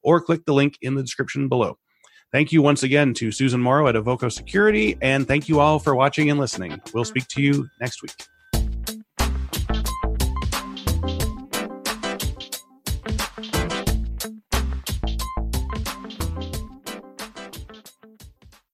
or 0.05 0.21
click 0.21 0.45
the 0.45 0.53
link 0.53 0.77
in 0.81 0.95
the 0.95 1.01
description 1.01 1.49
below. 1.49 1.77
Thank 2.31 2.51
you 2.51 2.61
once 2.61 2.83
again 2.83 3.13
to 3.15 3.31
Susan 3.31 3.61
Morrow 3.61 3.87
at 3.87 3.95
Avoco 3.95 4.31
Security, 4.31 4.97
and 5.01 5.27
thank 5.27 5.49
you 5.49 5.59
all 5.59 5.79
for 5.79 5.95
watching 5.95 6.29
and 6.29 6.39
listening. 6.39 6.81
We'll 6.93 7.05
speak 7.05 7.27
to 7.29 7.41
you 7.41 7.67
next 7.79 8.01
week. 8.01 8.13